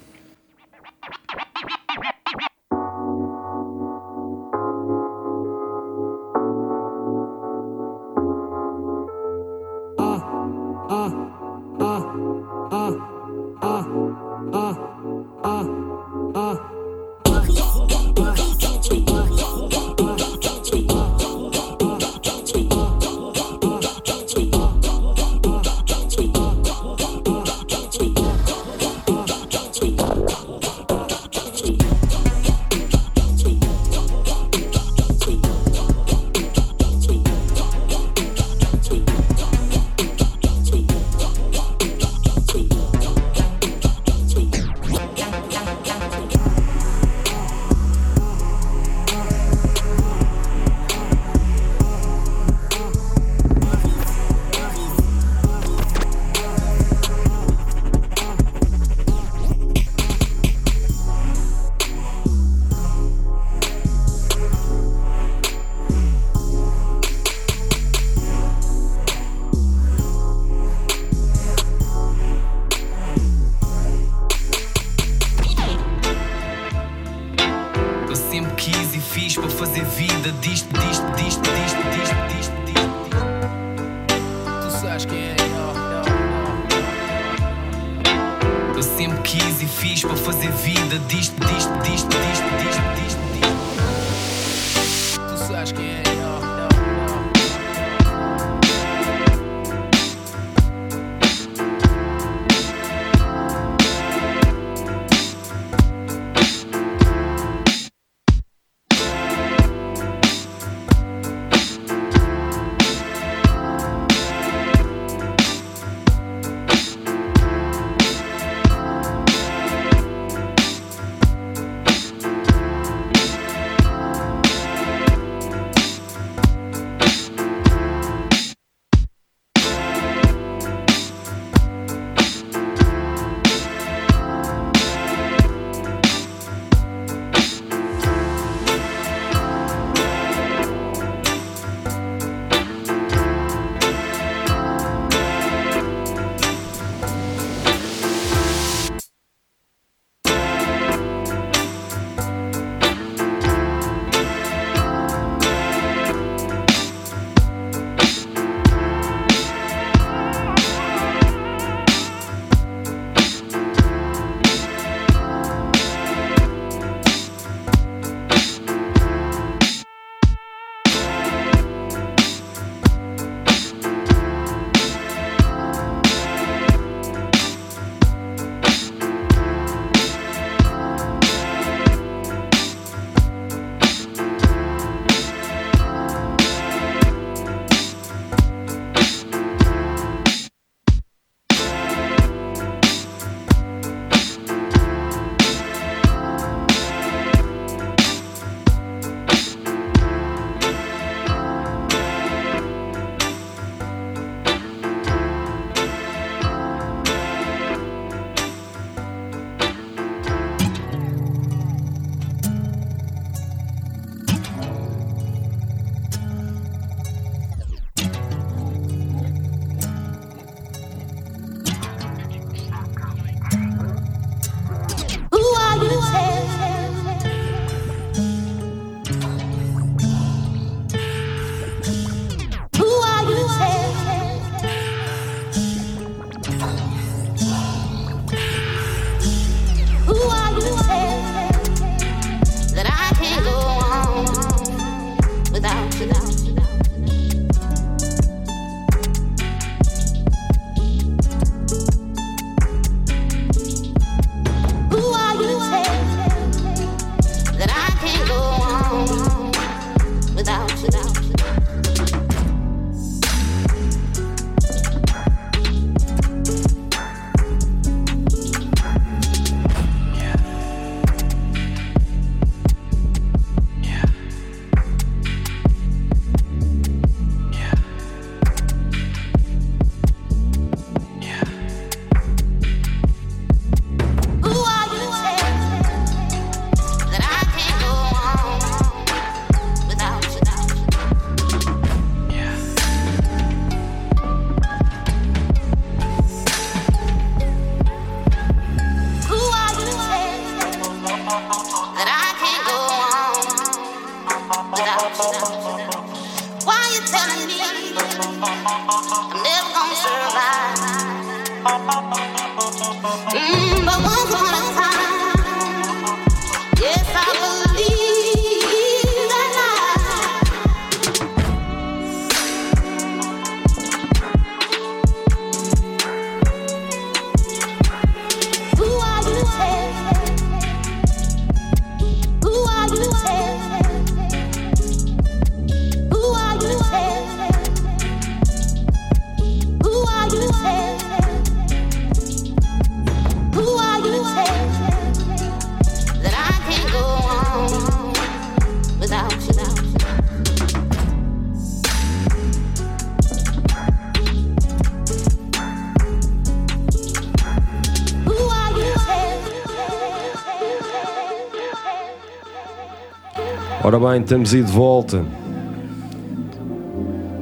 [363.96, 365.24] Ora bem, estamos aí de volta.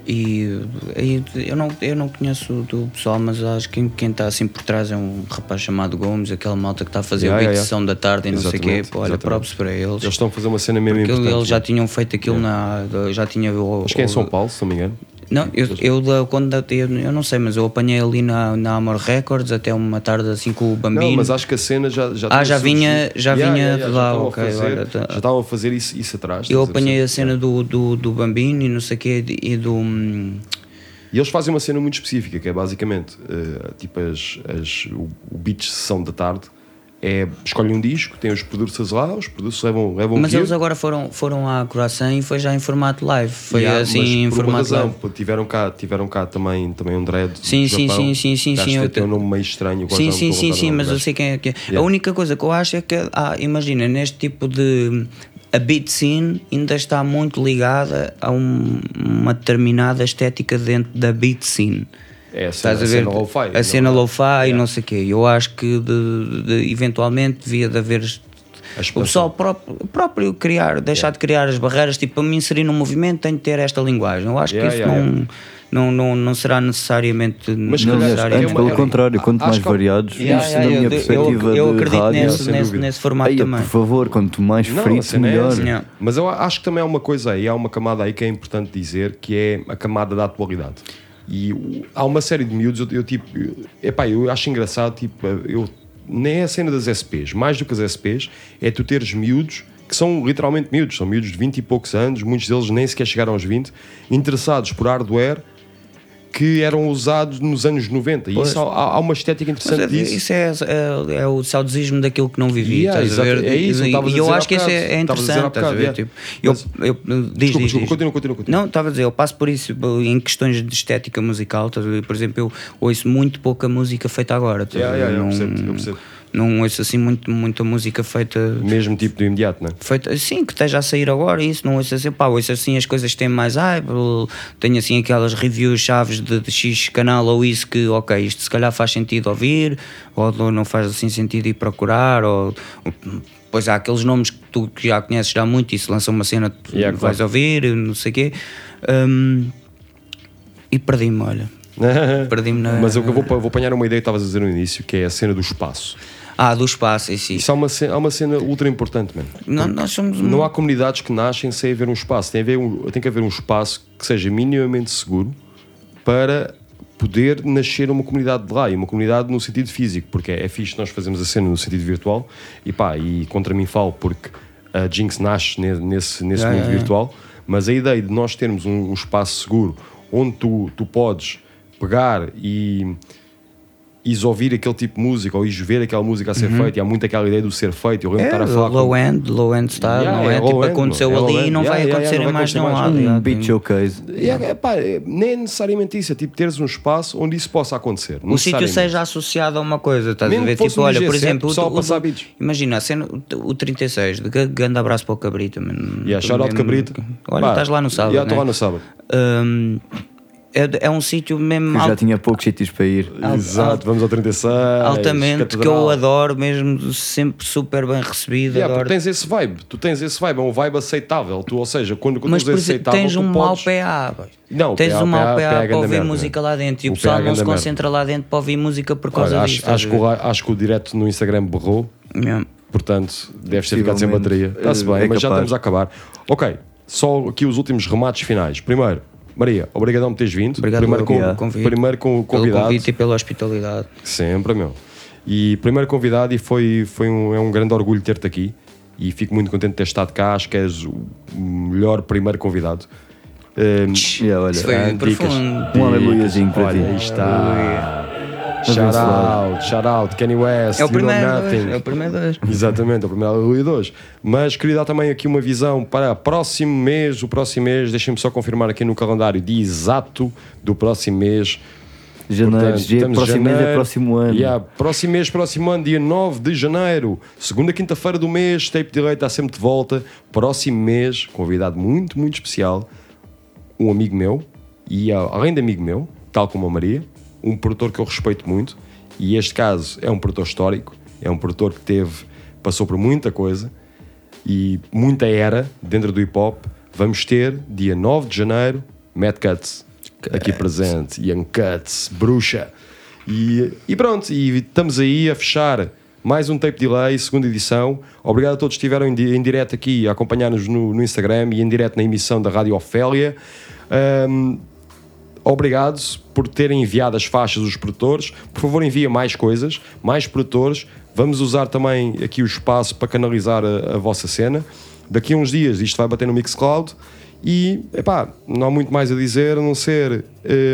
[0.10, 0.62] E
[0.96, 4.62] aí eu não, eu não conheço do pessoal, mas acho que quem- está assim por
[4.64, 7.52] trás é um rapaz chamado Gomes, aquela malta que está a fazer Yeah, o beat
[7.56, 8.58] yeah, sessão da tarde e não sei o quê.
[8.58, 9.24] Exatamente, Pô, olha, exatamente.
[9.26, 10.02] props para eles.
[10.04, 11.36] Eles estão a fazer uma cena mesmo Porque importante.
[11.36, 12.86] eles já tinham feito aquilo na.
[13.12, 13.52] Já tinha.
[13.54, 14.98] o- Acho que é em São Paulo, se não me engano.
[15.30, 19.52] Não, eu, eu, quando eu, não sei, mas eu apanhei ali na, na Amor Records
[19.52, 21.02] até uma tarde assim com o Bambino.
[21.10, 24.14] Não, mas acho que a cena já já Ah, já vinha- já vinha de lá,
[24.14, 25.06] já ok, fazer- olha, tá.
[25.10, 26.50] Já estavam a fazer isso, isso atrás.
[26.50, 29.74] eu apanhei a cena do, do, do Bambino e não sei o quê e do.
[29.74, 30.38] hum,
[31.12, 35.10] E eles fazem uma cena muito específica, que é basicamente eh, tipo as, as, o,
[35.32, 36.48] o beat de sessão da tarde.
[37.00, 40.74] É, escolhem um disco, tem os producers lá, os producers levam, levam Mas eles agora
[40.74, 43.32] foram, foram à Croissant e foi já em formato live.
[43.32, 45.14] Foi Yeah, assim em formato razão, live.
[45.14, 48.04] tiveram cá, tiveram cá também, também um dread Sim, sim, Japão.
[48.04, 49.88] sim, sim, sim, sim, que eu um nome meio estranho.
[49.92, 51.54] Sim, sim, sim, sim, mas eu sei quem é que é.
[51.68, 51.80] Yeah.
[51.80, 55.06] A única coisa que eu acho é que, ah, imagina, neste tipo de.
[55.54, 61.44] A beat scene ainda está muito ligada a um- uma determinada estética dentro da beat
[61.44, 61.88] scene.
[62.40, 63.04] É a cena, Estás a ver?
[63.04, 63.58] cena lo-fi.
[63.58, 63.92] A cena é?
[63.92, 65.06] lo-fi e não sei o quê.
[65.10, 68.04] Eu acho que de- de- eventualmente devia de haver.
[68.78, 72.64] A O pessoal próprio, próprio criar, deixar de criar as barreiras, tipo, para me inserir
[72.64, 74.28] num movimento tem de ter esta linguagem.
[74.30, 75.34] Eu acho Yeah, que isso yeah, não, yeah.
[75.70, 77.52] Não, não, não será necessariamente.
[77.56, 78.16] Mas Não, é
[78.54, 81.66] pelo é- contrário, quanto acho mais que- variados, Yeah, isso yeah, na minha perspectiva eu
[81.66, 82.24] de acredito rádio.
[82.24, 83.62] nesse, nesse, formato também.
[83.62, 85.54] por favor, quanto mais frito, é melhor.
[85.58, 85.84] Yeah.
[86.00, 88.28] Mas eu acho que também há uma coisa aí, há uma camada aí que é
[88.28, 90.76] importante dizer, que é a camada da atualidade.
[91.28, 95.28] E há uma série de miúdos, eu, eu tipo, eu, epá, eu acho engraçado, tipo,
[95.28, 95.70] eu,
[96.08, 98.30] nem é a cena das SPs, mais do que as SPs,
[98.62, 102.22] é tu teres miúdos que são literalmente miúdos, são miúdos de 20 e poucos anos,
[102.22, 103.72] muitos deles nem sequer chegaram aos 20,
[104.12, 105.42] interessados por hardware
[106.38, 108.30] que eram usados nos anos 90.
[108.30, 110.14] E isso há, há uma estética interessante é, disso.
[110.14, 112.82] isso é, é, é o saudosismo daquilo que não vivi.
[112.84, 113.38] Yeah, estás a ver?
[113.38, 113.50] exato.
[113.50, 114.84] É isso, E- E eu acho que isso bocado.
[114.86, 115.40] é, é interessante.
[115.40, 115.48] A ver?
[115.50, 116.12] bocado, Tipo,
[116.44, 116.62] yeah.
[116.80, 117.90] eu, eu, diz, Desculpa, diz, desculpa, diz.
[117.90, 118.60] continua, continua, continua.
[118.60, 121.72] Não, estava a dizer, eu passo por isso em questões de estética musical.
[121.72, 124.68] Por exemplo, eu ouço muito pouca música feita agora.
[124.76, 125.98] Yeah, yeah, eu percebo, eu percebo.
[126.38, 128.40] Não ouço assim muito, muita música feita.
[128.62, 129.74] Mesmo tipo do imediato, não é?
[129.80, 132.86] feito assim, que esteja a sair agora, isso, não ouço assim, pá, ouço assim as
[132.86, 133.88] coisas que têm mais hype,
[134.60, 138.50] tenho assim aquelas reviews chaves de, de X canal ou isso que, ok, isto se
[138.50, 139.78] calhar faz sentido ouvir,
[140.16, 142.54] ou não faz assim sentido ir procurar, ou,
[143.52, 146.24] pois há aqueles nomes que tu que já conheces já muito e se lança uma
[146.24, 147.24] cena tu Yeah, vais claro.
[147.24, 148.34] ouvir, não sei o quê.
[148.88, 149.50] Hum,
[150.72, 151.50] e perdi-me, olha.
[152.30, 152.74] Perdi-me na.
[152.82, 155.06] Mas eu vou, vou apanhar uma ideia que estavas a dizer no início, que é
[155.06, 155.96] a cena do espaço.
[156.38, 157.34] Ah, do espaço, isso.
[157.34, 159.28] Isso é uma cena, é uma cena ultra importante, mano.
[159.48, 160.20] Não, nós somos.
[160.22, 162.32] Não há comunidades que nascem sem haver um espaço.
[162.32, 165.34] Tem, haver um- tem que haver um espaço que seja minimamente seguro
[166.06, 166.54] para
[166.98, 168.70] poder nascer uma comunidade de lá.
[168.70, 171.58] E uma comunidade no sentido físico, porque é, é fixe nós fazemos a cena no
[171.58, 172.28] sentido virtual.
[172.66, 174.30] E pá, e contra mim falo porque
[174.74, 176.78] a Jinx nasce ne- nesse, nesse Yeah, mundo yeah.
[176.78, 177.14] virtual.
[177.48, 179.76] Mas a ideia de nós termos um, um espaço seguro
[180.12, 181.40] onde tu, tu podes
[181.80, 182.96] pegar e
[184.10, 186.82] ires ouvir aquele tipo de música ou ires ver aquela música a ser feita e
[186.82, 188.06] há muito aquela ideia do ser feito.
[188.08, 188.32] Eu lembro Uhum.
[188.32, 190.36] É, estar a falar com- low end, low end style, Yeah, não é?
[190.36, 191.68] é tipo, low end, aconteceu é ali e não end.
[191.70, 192.98] vai Yeah, yeah, acontecer yeah, não vai mais nenhum lado.
[192.98, 194.04] yeah, Um beat showcase.
[194.16, 197.50] E é, pá, é- nem é necessariamente isso, é tipo teres um espaço onde isso
[197.50, 198.20] possa acontecer.
[198.24, 200.56] o sítio seja associado a uma coisa, estás Mesmo a ver?
[200.58, 204.30] Tipo, um olha, por exemplo, o, o- o- imagina a cena, o, o 36, de
[204.48, 205.62] grande abraço para o Cabrito.
[205.62, 206.04] mano.
[206.06, 206.94] Yeah, shout out Cabrito.
[207.30, 208.14] Olha, estás lá no sábado.
[208.14, 208.40] yeah, estou né?
[208.40, 208.82] lá no sábado.
[210.54, 213.12] É, é um sítio mesmo Eu já tinha poucos sítios para ir.
[213.36, 214.54] Exato, vamos ao 36.
[214.86, 215.90] altamente, que eu catedral.
[215.90, 218.54] adoro, mesmo sempre super bem recebido.
[218.56, 218.88] Yeah, adoro.
[218.88, 221.44] porque tens esse vibe, tu tens esse vibe, é um vibe aceitável.
[221.44, 223.64] Tu, ou seja, quando, quando Mas tu aceitável, tens tu um mau podes...
[223.66, 224.14] PA.
[224.18, 224.28] boy.
[224.50, 226.06] Não, tens PA, um mau PA, PA, PA é para ouvir merda.
[226.06, 227.60] música lá dentro e o, O pessoal PA é não se grande merda.
[227.60, 229.64] concentra lá dentro para ouvir música por causa Olha, disso.
[229.66, 231.48] acho, acho, que o, acho que o direto no Instagram?
[232.16, 232.46] Yeah.
[232.72, 234.54] portanto, deves ter ficado sem bateria.
[234.58, 235.44] Está-se eh, bem, é mas já capaz.
[235.44, 235.90] estamos a acabar.
[236.30, 236.58] Ok,
[236.88, 238.60] só aqui os últimos remates finais.
[238.62, 239.02] Primeiro,
[239.38, 240.58] Maria, obrigadão por teres vindo.
[240.58, 241.64] Obrigado primeiro, pelo com, convite.
[241.64, 242.64] primeiro com o Pelo convidado.
[242.66, 243.88] convite e pela hospitalidade.
[244.04, 244.74] Sempre, meu.
[245.26, 248.54] E primeiro convidado e foi, foi um, é um grande orgulho ter-te aqui.
[248.98, 250.34] E fico muito contente de ter estado cá.
[250.34, 250.94] Acho que és o
[251.36, 252.86] melhor primeiro convidado.
[253.56, 255.16] Um, Yeah, olha, Isso foi ah, dicas.
[255.18, 255.68] profundo.
[255.80, 256.90] Um aleluiazinho para Olha, ti.
[256.90, 258.17] aí está.
[258.66, 260.80] Shout out, shout out, Kenny West.
[260.80, 261.72] É o you know primeiro, nothing.
[261.72, 262.40] é o primeiro dois.
[262.50, 263.94] Exatamente, é o primeiro de hoje.
[264.22, 267.22] Mas queria dar também aqui uma visão para o próximo mês.
[267.24, 270.32] O próximo mês, deixem-me só confirmar aqui no calendário de exato
[270.64, 271.60] do próximo mês.
[272.30, 273.74] Janeiro, Portanto, dia- próximo mês é janeiro.
[273.76, 274.34] próximo ano.
[274.36, 277.18] Yeah, próximo mês, próximo ano, dia 9 de janeiro.
[277.40, 280.04] Segunda quinta-feira do mês, Tape Delay está sempre de volta.
[280.30, 282.90] Próximo mês, convidado muito, muito especial.
[283.80, 284.44] Um amigo meu,
[284.90, 287.02] e ah, além de amigo meu, tal como a Maria,
[287.44, 288.78] um produtor que eu respeito muito.
[289.20, 292.26] E este caso é um produtor histórico, é um produtor que teve,
[292.62, 293.72] passou por muita coisa
[294.46, 296.66] e muita era dentro do hip hop.
[296.94, 298.84] Vamos ter, dia 9 de janeiro,
[299.14, 299.88] Mad Cuts
[300.32, 302.70] aqui presente, Young Cuts, Bruxa.
[303.28, 305.90] E, e pronto, e estamos aí a fechar
[306.24, 308.00] mais um Tape Delay, segunda edição.
[308.24, 311.62] Obrigado a todos que estiveram em, em direto aqui a acompanhar-nos no, no Instagram e
[311.62, 313.36] em direto na emissão da Rádio Ofélia.
[313.90, 314.58] Ahm,
[315.52, 316.00] obrigado
[316.34, 318.32] por terem enviado as faixas dos produtores.
[318.54, 320.86] Por favor, enviem mais coisas, mais produtores.
[321.16, 324.64] Vamos usar também aqui o espaço para canalizar a, a vossa cena.
[325.10, 326.94] Daqui a uns dias isto vai bater no Mixcloud.
[327.44, 330.26] E, epá, não há muito mais a dizer, a não ser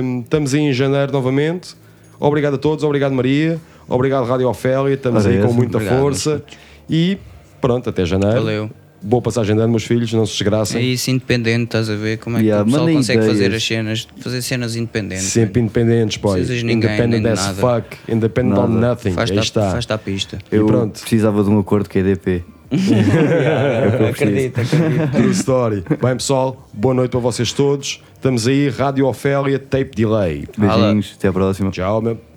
[0.02, 1.76] hum, estamos aí em janeiro novamente.
[2.20, 6.44] Obrigado a todos, obrigado Maria, obrigado Rádio Ofélia, estamos Ora, aí com muita Obrigado, força.
[6.90, 7.18] E
[7.60, 8.36] pronto, até janeiro.
[8.36, 8.83] Valeu.
[9.06, 10.92] Boa passagem de ano, meus filhos, não se É desgracem.
[10.94, 13.54] isso, independente, estás a ver como é que Yeah, o pessoal consegue fazer ideias.
[13.56, 15.26] as cenas, fazer cenas independentes.
[15.26, 16.18] Sempre independentes,
[16.64, 17.54] ninguém, Independent as nada.
[17.82, 17.98] fuck.
[18.08, 18.88] Independent on Nada.
[18.96, 19.12] nothing.
[19.12, 19.72] Faz-te está.
[19.72, 20.40] faz-te à pista.
[20.50, 21.00] Eu E pronto.
[21.02, 22.44] precisava de um acordo com a EDP.
[22.74, 25.12] É que acredito, acredito.
[25.12, 25.84] True story.
[26.02, 28.02] Bem, pessoal, boa noite para vocês todos.
[28.16, 30.46] Estamos aí, Rádio Ofélia, Tape Delay.
[30.58, 31.70] Beijinhos, até à próxima.
[31.70, 32.33] Tchau, meu.